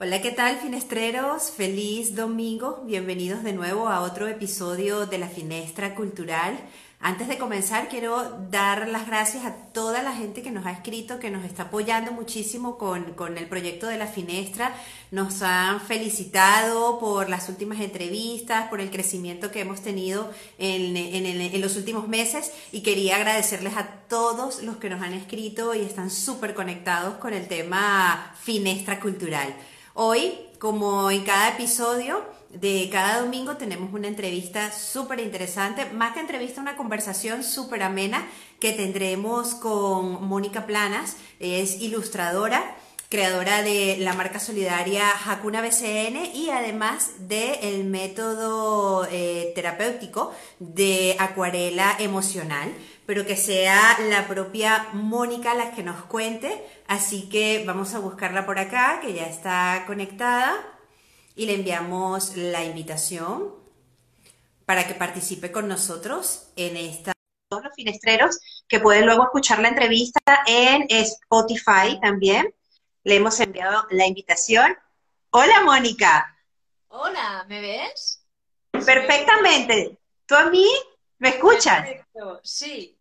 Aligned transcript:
Hola, 0.00 0.22
¿qué 0.22 0.30
tal, 0.30 0.56
finestreros? 0.58 1.50
Feliz 1.50 2.14
domingo. 2.14 2.84
Bienvenidos 2.86 3.42
de 3.42 3.52
nuevo 3.52 3.88
a 3.88 4.02
otro 4.02 4.28
episodio 4.28 5.06
de 5.06 5.18
la 5.18 5.26
Finestra 5.26 5.96
Cultural. 5.96 6.56
Antes 7.00 7.26
de 7.26 7.36
comenzar, 7.36 7.88
quiero 7.88 8.46
dar 8.48 8.86
las 8.86 9.08
gracias 9.08 9.44
a 9.44 9.56
toda 9.72 10.04
la 10.04 10.14
gente 10.14 10.40
que 10.40 10.52
nos 10.52 10.66
ha 10.66 10.70
escrito, 10.70 11.18
que 11.18 11.32
nos 11.32 11.44
está 11.44 11.64
apoyando 11.64 12.12
muchísimo 12.12 12.78
con, 12.78 13.14
con 13.14 13.38
el 13.38 13.48
proyecto 13.48 13.88
de 13.88 13.98
la 13.98 14.06
Finestra. 14.06 14.72
Nos 15.10 15.42
han 15.42 15.80
felicitado 15.80 17.00
por 17.00 17.28
las 17.28 17.48
últimas 17.48 17.80
entrevistas, 17.80 18.68
por 18.68 18.80
el 18.80 18.92
crecimiento 18.92 19.50
que 19.50 19.62
hemos 19.62 19.80
tenido 19.80 20.30
en, 20.58 20.96
en, 20.96 21.26
en 21.26 21.60
los 21.60 21.74
últimos 21.74 22.06
meses 22.06 22.52
y 22.70 22.82
quería 22.82 23.16
agradecerles 23.16 23.76
a 23.76 23.88
todos 24.08 24.62
los 24.62 24.76
que 24.76 24.90
nos 24.90 25.02
han 25.02 25.14
escrito 25.14 25.74
y 25.74 25.80
están 25.80 26.08
súper 26.08 26.54
conectados 26.54 27.14
con 27.14 27.34
el 27.34 27.48
tema 27.48 28.32
Finestra 28.40 29.00
Cultural. 29.00 29.56
Hoy, 30.00 30.38
como 30.60 31.10
en 31.10 31.24
cada 31.24 31.48
episodio, 31.48 32.24
de 32.50 32.88
cada 32.92 33.20
domingo 33.20 33.56
tenemos 33.56 33.92
una 33.92 34.06
entrevista 34.06 34.70
súper 34.70 35.18
interesante, 35.18 35.86
más 35.86 36.14
que 36.14 36.20
entrevista, 36.20 36.60
una 36.60 36.76
conversación 36.76 37.42
súper 37.42 37.82
amena 37.82 38.24
que 38.60 38.72
tendremos 38.72 39.56
con 39.56 40.24
Mónica 40.24 40.66
Planas, 40.66 41.16
es 41.40 41.80
ilustradora, 41.80 42.76
creadora 43.08 43.64
de 43.64 43.96
la 43.98 44.12
marca 44.12 44.38
solidaria 44.38 45.02
Hakuna 45.26 45.62
BCN 45.62 46.26
y 46.32 46.50
además 46.50 47.14
del 47.26 47.82
método 47.82 49.04
eh, 49.10 49.50
terapéutico 49.56 50.32
de 50.60 51.16
acuarela 51.18 51.96
emocional, 51.98 52.72
pero 53.08 53.24
que 53.24 53.36
sea 53.36 53.98
la 54.00 54.28
propia 54.28 54.90
Mónica 54.92 55.54
la 55.54 55.70
que 55.70 55.82
nos 55.82 56.04
cuente, 56.04 56.62
así 56.88 57.26
que 57.30 57.64
vamos 57.66 57.94
a 57.94 58.00
buscarla 58.00 58.44
por 58.44 58.58
acá, 58.58 59.00
que 59.00 59.14
ya 59.14 59.24
está 59.24 59.84
conectada 59.86 60.54
y 61.34 61.46
le 61.46 61.54
enviamos 61.54 62.36
la 62.36 62.62
invitación 62.66 63.54
para 64.66 64.86
que 64.86 64.92
participe 64.92 65.50
con 65.50 65.68
nosotros 65.68 66.50
en 66.54 66.76
esta. 66.76 67.12
Todos 67.48 67.64
los 67.64 67.74
finestreros 67.74 68.40
que 68.68 68.78
pueden 68.78 69.06
luego 69.06 69.22
escuchar 69.22 69.60
la 69.60 69.68
entrevista 69.68 70.20
en 70.46 70.84
Spotify 70.90 71.98
también. 72.02 72.54
Le 73.04 73.16
hemos 73.16 73.40
enviado 73.40 73.86
la 73.88 74.06
invitación. 74.06 74.76
Hola, 75.30 75.62
Mónica. 75.64 76.36
Hola, 76.88 77.46
¿me 77.48 77.62
ves? 77.62 78.22
Perfectamente. 78.70 79.98
¿Tú 80.26 80.34
a 80.34 80.50
mí 80.50 80.66
me 81.16 81.30
escuchas? 81.30 81.86
Perfecto, 81.86 82.40
sí. 82.42 82.96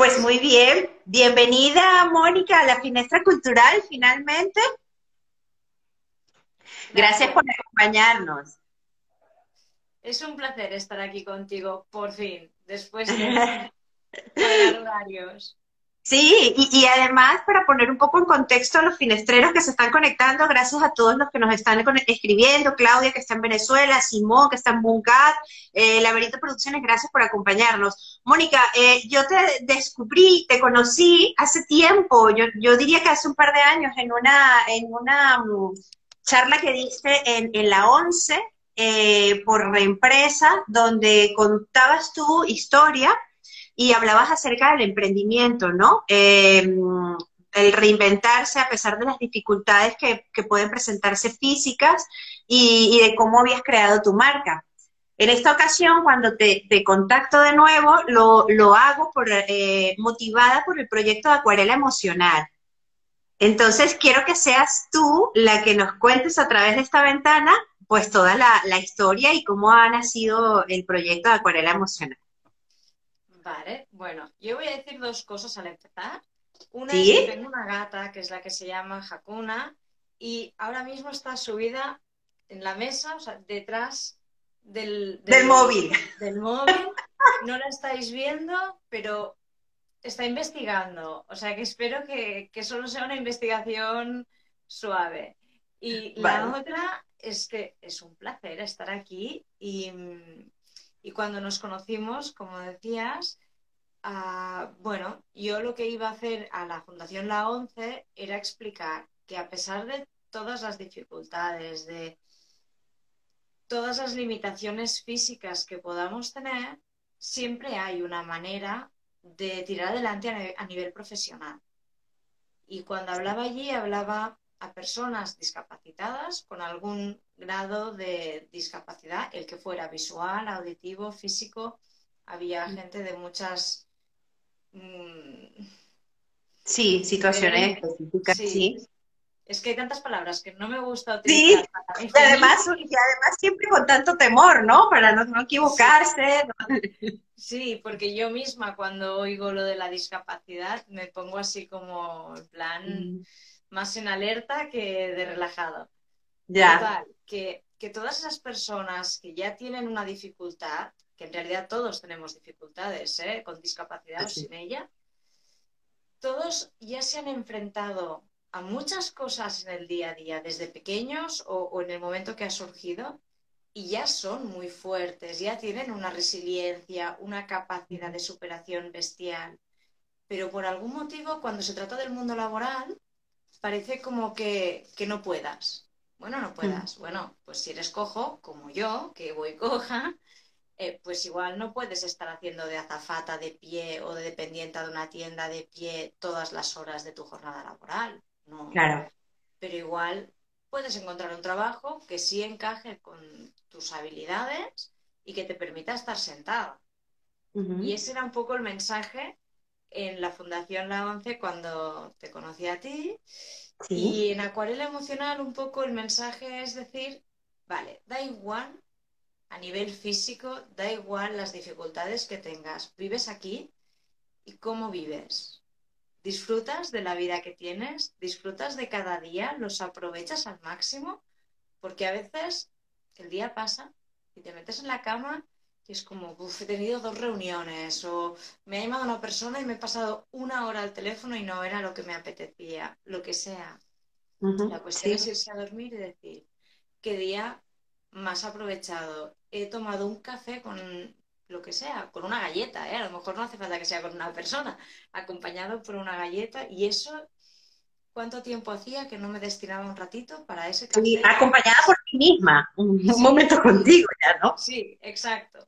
Pues 0.00 0.18
muy 0.18 0.38
bien. 0.38 0.88
Bienvenida, 1.04 2.06
Mónica, 2.10 2.62
a 2.62 2.64
la 2.64 2.80
Finestra 2.80 3.22
Cultural, 3.22 3.82
finalmente. 3.86 4.58
Gracias 6.94 7.30
por 7.32 7.44
acompañarnos. 7.46 8.58
Es 10.00 10.22
un 10.22 10.36
placer 10.36 10.72
estar 10.72 10.98
aquí 11.02 11.22
contigo, 11.22 11.86
por 11.90 12.12
fin, 12.12 12.50
después 12.64 13.08
de 13.08 13.70
horarios. 14.80 15.59
Sí, 16.02 16.54
y, 16.56 16.68
y, 16.72 16.86
además 16.86 17.42
para 17.46 17.66
poner 17.66 17.90
un 17.90 17.98
poco 17.98 18.18
en 18.18 18.24
contexto 18.24 18.78
a 18.78 18.82
los 18.82 18.96
finestreros 18.96 19.52
que 19.52 19.60
se 19.60 19.72
están 19.72 19.90
conectando, 19.90 20.48
gracias 20.48 20.82
a 20.82 20.92
todos 20.94 21.16
los 21.16 21.28
que 21.30 21.38
nos 21.38 21.54
están 21.54 21.84
escribiendo, 22.06 22.74
Claudia 22.74 23.12
que 23.12 23.20
está 23.20 23.34
en 23.34 23.42
Venezuela, 23.42 24.00
Simón 24.00 24.48
que 24.48 24.56
está 24.56 24.70
en 24.70 24.80
Buncat, 24.80 25.36
eh, 25.74 26.00
Laberinto 26.00 26.40
Producciones, 26.40 26.82
gracias 26.82 27.12
por 27.12 27.22
acompañarnos. 27.22 28.20
Mónica, 28.24 28.60
eh, 28.74 29.02
yo 29.08 29.26
te 29.26 29.36
descubrí, 29.62 30.46
te 30.48 30.58
conocí 30.58 31.34
hace 31.36 31.64
tiempo, 31.64 32.30
yo, 32.30 32.46
yo 32.58 32.78
diría 32.78 33.02
que 33.02 33.10
hace 33.10 33.28
un 33.28 33.34
par 33.34 33.52
de 33.52 33.60
años 33.60 33.92
en 33.98 34.10
una, 34.10 34.62
en 34.68 34.86
una 34.88 35.38
mm, 35.40 35.74
charla 36.24 36.60
que 36.60 36.72
diste 36.72 37.36
en, 37.36 37.50
en 37.52 37.68
la 37.68 37.90
11 37.90 38.40
eh, 38.76 39.42
por 39.44 39.70
reempresa, 39.70 40.64
donde 40.66 41.34
contabas 41.36 42.14
tu 42.14 42.44
historia 42.44 43.14
y 43.80 43.94
hablabas 43.94 44.30
acerca 44.30 44.72
del 44.72 44.82
emprendimiento, 44.82 45.72
¿no? 45.72 46.04
Eh, 46.06 46.70
el 47.52 47.72
reinventarse 47.72 48.60
a 48.60 48.68
pesar 48.68 48.98
de 48.98 49.06
las 49.06 49.18
dificultades 49.18 49.96
que, 49.96 50.26
pueden 50.46 50.68
presentarse 50.68 51.30
físicas 51.30 52.06
y, 52.46 53.00
de 53.02 53.14
cómo 53.14 53.40
habías 53.40 53.62
creado 53.62 54.02
tu 54.02 54.12
marca. 54.12 54.66
En 55.16 55.30
esta 55.30 55.52
ocasión, 55.52 56.02
cuando 56.02 56.36
te, 56.36 56.64
te 56.68 56.84
contacto 56.84 57.40
de 57.40 57.54
nuevo, 57.54 57.96
lo, 58.06 58.44
lo 58.50 58.74
hago 58.74 59.10
por, 59.14 59.30
eh, 59.30 59.94
motivada 59.96 60.62
por 60.66 60.78
el 60.78 60.86
proyecto 60.86 61.30
de 61.30 61.36
Acuarela 61.36 61.72
Emocional. 61.72 62.48
Entonces, 63.38 63.96
quiero 63.98 64.26
que 64.26 64.34
seas 64.34 64.88
tú 64.92 65.30
la 65.34 65.62
que 65.62 65.74
nos 65.74 65.94
cuentes 65.94 66.38
a 66.38 66.48
través 66.48 66.76
de 66.76 66.82
esta 66.82 67.02
ventana, 67.02 67.54
pues 67.88 68.10
toda 68.10 68.34
la, 68.34 68.60
la 68.66 68.78
historia 68.78 69.32
y 69.32 69.42
cómo 69.42 69.72
ha 69.72 69.88
nacido 69.88 70.66
el 70.68 70.84
proyecto 70.84 71.30
de 71.30 71.36
Acuarela 71.36 71.70
Emocional. 71.70 72.18
Vale, 73.42 73.88
bueno, 73.90 74.30
yo 74.40 74.56
voy 74.56 74.66
a 74.66 74.76
decir 74.76 74.98
dos 74.98 75.24
cosas 75.24 75.56
al 75.58 75.68
empezar. 75.68 76.22
Una 76.72 76.92
¿Sí? 76.92 77.12
es 77.12 77.20
que 77.20 77.32
tengo 77.32 77.48
una 77.48 77.66
gata 77.66 78.12
que 78.12 78.20
es 78.20 78.30
la 78.30 78.40
que 78.40 78.50
se 78.50 78.66
llama 78.66 79.06
Hakuna 79.08 79.74
y 80.18 80.54
ahora 80.58 80.84
mismo 80.84 81.10
está 81.10 81.36
subida 81.36 82.00
en 82.48 82.62
la 82.62 82.74
mesa, 82.74 83.14
o 83.14 83.20
sea, 83.20 83.40
detrás 83.46 84.18
del, 84.62 85.20
del, 85.24 85.38
del 85.38 85.46
móvil. 85.46 85.92
Del 86.18 86.40
móvil. 86.40 86.88
No 87.46 87.56
la 87.56 87.66
estáis 87.68 88.12
viendo, 88.12 88.80
pero 88.88 89.36
está 90.02 90.24
investigando. 90.26 91.24
O 91.28 91.36
sea 91.36 91.54
que 91.54 91.62
espero 91.62 92.04
que, 92.04 92.50
que 92.52 92.62
solo 92.62 92.88
sea 92.88 93.04
una 93.04 93.16
investigación 93.16 94.26
suave. 94.66 95.36
Y 95.80 96.20
vale. 96.20 96.50
la 96.50 96.58
otra 96.58 97.04
es 97.18 97.48
que 97.48 97.76
es 97.80 98.02
un 98.02 98.14
placer 98.16 98.60
estar 98.60 98.90
aquí 98.90 99.44
y, 99.58 99.92
y 101.02 101.12
cuando 101.12 101.40
nos 101.40 101.58
conocimos, 101.58 102.32
como 102.32 102.58
decías, 102.58 103.38
uh, 104.04 104.66
bueno, 104.80 105.24
yo 105.34 105.60
lo 105.60 105.74
que 105.74 105.88
iba 105.88 106.08
a 106.08 106.12
hacer 106.12 106.48
a 106.52 106.66
la 106.66 106.82
Fundación 106.82 107.28
La 107.28 107.48
Once 107.48 108.06
era 108.14 108.36
explicar 108.36 109.08
que 109.26 109.38
a 109.38 109.48
pesar 109.48 109.86
de 109.86 110.06
todas 110.30 110.62
las 110.62 110.78
dificultades, 110.78 111.86
de 111.86 112.18
todas 113.66 113.98
las 113.98 114.14
limitaciones 114.14 115.02
físicas 115.02 115.64
que 115.64 115.78
podamos 115.78 116.32
tener, 116.32 116.80
siempre 117.18 117.76
hay 117.76 118.02
una 118.02 118.22
manera 118.22 118.90
de 119.22 119.62
tirar 119.62 119.88
adelante 119.88 120.54
a 120.56 120.66
nivel 120.66 120.92
profesional. 120.92 121.60
Y 122.66 122.82
cuando 122.82 123.12
hablaba 123.12 123.44
allí, 123.44 123.70
hablaba 123.70 124.39
a 124.60 124.72
personas 124.72 125.38
discapacitadas 125.38 126.44
con 126.46 126.60
algún 126.60 127.20
grado 127.36 127.92
de 127.92 128.48
discapacidad, 128.52 129.28
el 129.32 129.46
que 129.46 129.56
fuera 129.56 129.88
visual, 129.88 130.46
auditivo, 130.48 131.10
físico. 131.12 131.78
Había 132.26 132.68
gente 132.68 133.02
de 133.02 133.14
muchas. 133.14 133.88
Mmm, 134.72 135.66
sí, 136.64 137.02
situaciones 137.04 137.78
específicas, 137.78 138.36
sí. 138.36 138.48
sí. 138.48 138.78
Es 139.46 139.60
que 139.60 139.70
hay 139.70 139.76
tantas 139.76 140.00
palabras 140.00 140.42
que 140.42 140.52
no 140.52 140.68
me 140.68 140.78
gusta 140.78 141.16
utilizar. 141.16 141.68
Sí, 141.96 142.04
y 142.04 142.18
además, 142.18 142.64
y 142.66 142.70
además 142.70 143.36
siempre 143.36 143.68
con 143.68 143.84
tanto 143.84 144.16
temor, 144.16 144.64
¿no? 144.64 144.88
Para 144.88 145.12
no, 145.12 145.24
no 145.24 145.40
equivocarse. 145.40 146.46
Sí. 147.00 147.22
sí. 147.34 147.80
porque 147.82 148.14
yo 148.14 148.30
misma 148.30 148.76
cuando 148.76 149.18
oigo 149.18 149.50
lo 149.50 149.64
de 149.64 149.74
la 149.74 149.88
discapacidad 149.88 150.86
me 150.86 151.08
pongo 151.08 151.38
así 151.38 151.66
como 151.66 152.36
en 152.36 152.46
plan 152.46 153.14
mm. 153.14 153.24
Más 153.70 153.96
en 153.96 154.08
alerta 154.08 154.68
que 154.68 155.12
de 155.14 155.24
relajado. 155.24 155.88
Ya. 156.46 156.78
Total, 156.78 157.06
que, 157.26 157.64
que 157.78 157.90
todas 157.90 158.18
esas 158.18 158.38
personas 158.40 159.18
que 159.20 159.34
ya 159.34 159.56
tienen 159.56 159.88
una 159.88 160.04
dificultad, 160.04 160.92
que 161.16 161.24
en 161.24 161.32
realidad 161.32 161.68
todos 161.68 162.00
tenemos 162.00 162.34
dificultades, 162.34 163.18
¿eh? 163.20 163.42
con 163.44 163.60
discapacidad 163.60 164.24
o 164.24 164.28
sin 164.28 164.52
ella, 164.52 164.90
todos 166.18 166.72
ya 166.80 167.02
se 167.02 167.18
han 167.18 167.28
enfrentado 167.28 168.24
a 168.52 168.60
muchas 168.60 169.12
cosas 169.12 169.64
en 169.64 169.72
el 169.72 169.86
día 169.86 170.10
a 170.10 170.14
día, 170.14 170.40
desde 170.40 170.66
pequeños 170.66 171.44
o, 171.46 171.54
o, 171.54 171.80
en 171.82 171.90
el 171.90 172.00
momento 172.00 172.34
que 172.36 172.44
ha 172.44 172.50
surgido, 172.50 173.20
y 173.72 173.88
ya 173.88 174.06
son 174.06 174.48
muy 174.48 174.68
fuertes, 174.68 175.38
ya 175.38 175.56
tienen 175.56 175.92
una 175.92 176.10
resiliencia, 176.10 177.16
una 177.20 177.46
capacidad 177.46 178.10
de 178.10 178.18
superación 178.18 178.90
bestial. 178.90 179.58
Pero 180.26 180.50
por 180.50 180.66
algún 180.66 180.92
motivo, 180.92 181.40
cuando 181.40 181.62
se 181.62 181.74
trata 181.74 181.96
del 181.96 182.10
mundo 182.10 182.34
laboral, 182.34 183.00
parece 183.60 184.00
como 184.00 184.34
que, 184.34 184.86
que 184.96 185.06
no 185.06 185.22
puedas. 185.22 185.88
Bueno, 186.18 186.40
no 186.40 186.52
puedas. 186.54 186.98
Mm. 186.98 187.00
Bueno, 187.00 187.36
pues 187.44 187.62
si 187.62 187.70
eres 187.70 187.90
cojo, 187.90 188.40
como 188.40 188.70
yo, 188.70 189.12
que 189.14 189.32
voy 189.32 189.56
coja, 189.56 190.14
eh, 190.76 191.00
pues 191.02 191.24
igual 191.26 191.58
no 191.58 191.72
puedes 191.72 192.04
estar 192.04 192.28
haciendo 192.28 192.66
de 192.66 192.78
azafata 192.78 193.38
de 193.38 193.52
pie 193.52 194.02
o 194.02 194.14
de 194.14 194.22
dependiente 194.22 194.78
de 194.78 194.90
una 194.90 195.08
tienda 195.08 195.48
de 195.48 195.68
pie 195.74 196.14
todas 196.18 196.52
las 196.52 196.76
horas 196.76 197.04
de 197.04 197.12
tu 197.12 197.24
jornada 197.24 197.64
laboral. 197.64 198.22
No. 198.46 198.70
Claro. 198.70 199.10
Pero 199.58 199.76
igual 199.76 200.32
puedes 200.68 200.96
encontrar 200.96 201.34
un 201.34 201.42
trabajo 201.42 202.04
que 202.06 202.18
sí 202.18 202.42
encaje 202.42 202.98
con 203.00 203.18
tus 203.68 203.92
habilidades 203.92 204.92
y 205.24 205.34
que 205.34 205.44
te 205.44 205.54
permita 205.54 205.94
estar 205.94 206.16
sentado. 206.16 206.78
Uh 207.54 207.62
-huh. 207.62 207.84
Y 207.84 207.92
ese 207.92 208.12
era 208.12 208.24
un 208.24 208.30
poco 208.30 208.54
el 208.54 208.62
mensaje 208.62 209.38
en 209.90 210.20
la 210.20 210.30
Fundación 210.30 210.88
La 210.88 211.06
Once 211.06 211.38
cuando 211.38 212.14
te 212.18 212.30
conocí 212.30 212.66
a 212.66 212.80
ti. 212.80 213.16
Y 213.88 214.30
en 214.30 214.40
acuarela 214.40 214.84
emocional 214.84 215.40
un 215.40 215.52
poco 215.52 215.82
el 215.84 215.92
mensaje 215.92 216.62
es 216.62 216.74
decir, 216.74 217.22
vale, 217.66 218.02
da 218.06 218.20
igual 218.20 218.78
a 219.48 219.58
nivel 219.58 219.90
físico, 219.90 220.60
da 220.76 220.92
igual 220.92 221.36
las 221.36 221.52
dificultades 221.52 222.26
que 222.26 222.38
tengas, 222.38 222.94
vives 222.96 223.28
aquí 223.28 223.72
y 224.44 224.58
cómo 224.58 224.90
vives. 224.90 225.62
Disfrutas 226.22 226.90
de 226.90 227.02
la 227.02 227.14
vida 227.14 227.40
que 227.40 227.52
tienes, 227.52 228.14
disfrutas 228.20 228.76
de 228.76 228.88
cada 228.88 229.18
día, 229.18 229.56
los 229.58 229.80
aprovechas 229.80 230.46
al 230.46 230.60
máximo, 230.60 231.22
porque 231.80 232.06
a 232.06 232.12
veces 232.12 232.70
el 233.16 233.30
día 233.30 233.54
pasa 233.54 233.92
y 234.34 234.42
te 234.42 234.52
metes 234.52 234.80
en 234.80 234.88
la 234.88 235.02
cama 235.02 235.44
es 235.92 236.04
como, 236.04 236.36
he 236.60 236.64
tenido 236.64 237.00
dos 237.00 237.18
reuniones 237.18 238.04
o 238.04 238.36
me 238.64 238.78
ha 238.78 238.82
llamado 238.82 239.04
una 239.04 239.20
persona 239.20 239.60
y 239.60 239.64
me 239.64 239.74
he 239.74 239.76
pasado 239.76 240.28
una 240.30 240.66
hora 240.66 240.82
al 240.82 240.92
teléfono 240.92 241.36
y 241.36 241.42
no 241.42 241.64
era 241.64 241.82
lo 241.82 241.94
que 241.94 242.02
me 242.02 242.14
apetecía, 242.14 242.98
lo 243.04 243.22
que 243.22 243.34
sea. 243.34 243.78
la 244.40 244.80
cuestión 244.80 245.14
es 245.14 245.26
irse 245.26 245.50
a 245.52 245.56
dormir 245.56 245.92
y 245.94 245.96
decir, 245.96 246.46
¿qué 247.00 247.16
día 247.16 247.62
más 248.10 248.44
aprovechado? 248.44 249.36
He 249.50 249.66
tomado 249.66 250.06
un 250.06 250.20
café 250.20 250.62
con 250.62 250.78
lo 251.48 251.62
que 251.62 251.72
sea, 251.72 252.10
con 252.12 252.24
una 252.24 252.40
galleta, 252.40 252.90
¿eh? 252.90 252.96
a 252.96 253.04
lo 253.04 253.18
mejor 253.18 253.36
no 253.36 253.42
hace 253.42 253.58
falta 253.58 253.78
que 253.78 253.84
sea 253.84 254.02
con 254.02 254.14
una 254.14 254.32
persona, 254.32 254.78
acompañado 255.12 255.82
por 255.82 255.96
una 255.96 256.16
galleta 256.16 256.68
y 256.70 256.86
eso 256.86 257.28
¿Cuánto 258.12 258.42
tiempo 258.42 258.72
hacía 258.72 259.08
que 259.08 259.18
no 259.18 259.28
me 259.28 259.38
destinaba 259.38 259.88
un 259.88 259.96
ratito 259.96 260.44
para 260.44 260.68
ese 260.68 260.88
café? 260.88 261.22
acompañada 261.24 261.76
por 261.86 261.96
ti 262.10 262.18
misma, 262.18 262.68
un, 262.76 263.00
momento 263.18 263.62
contigo 263.62 264.08
ya, 264.20 264.38
¿no? 264.42 264.58
Sí, 264.58 264.98
exacto. 265.00 265.66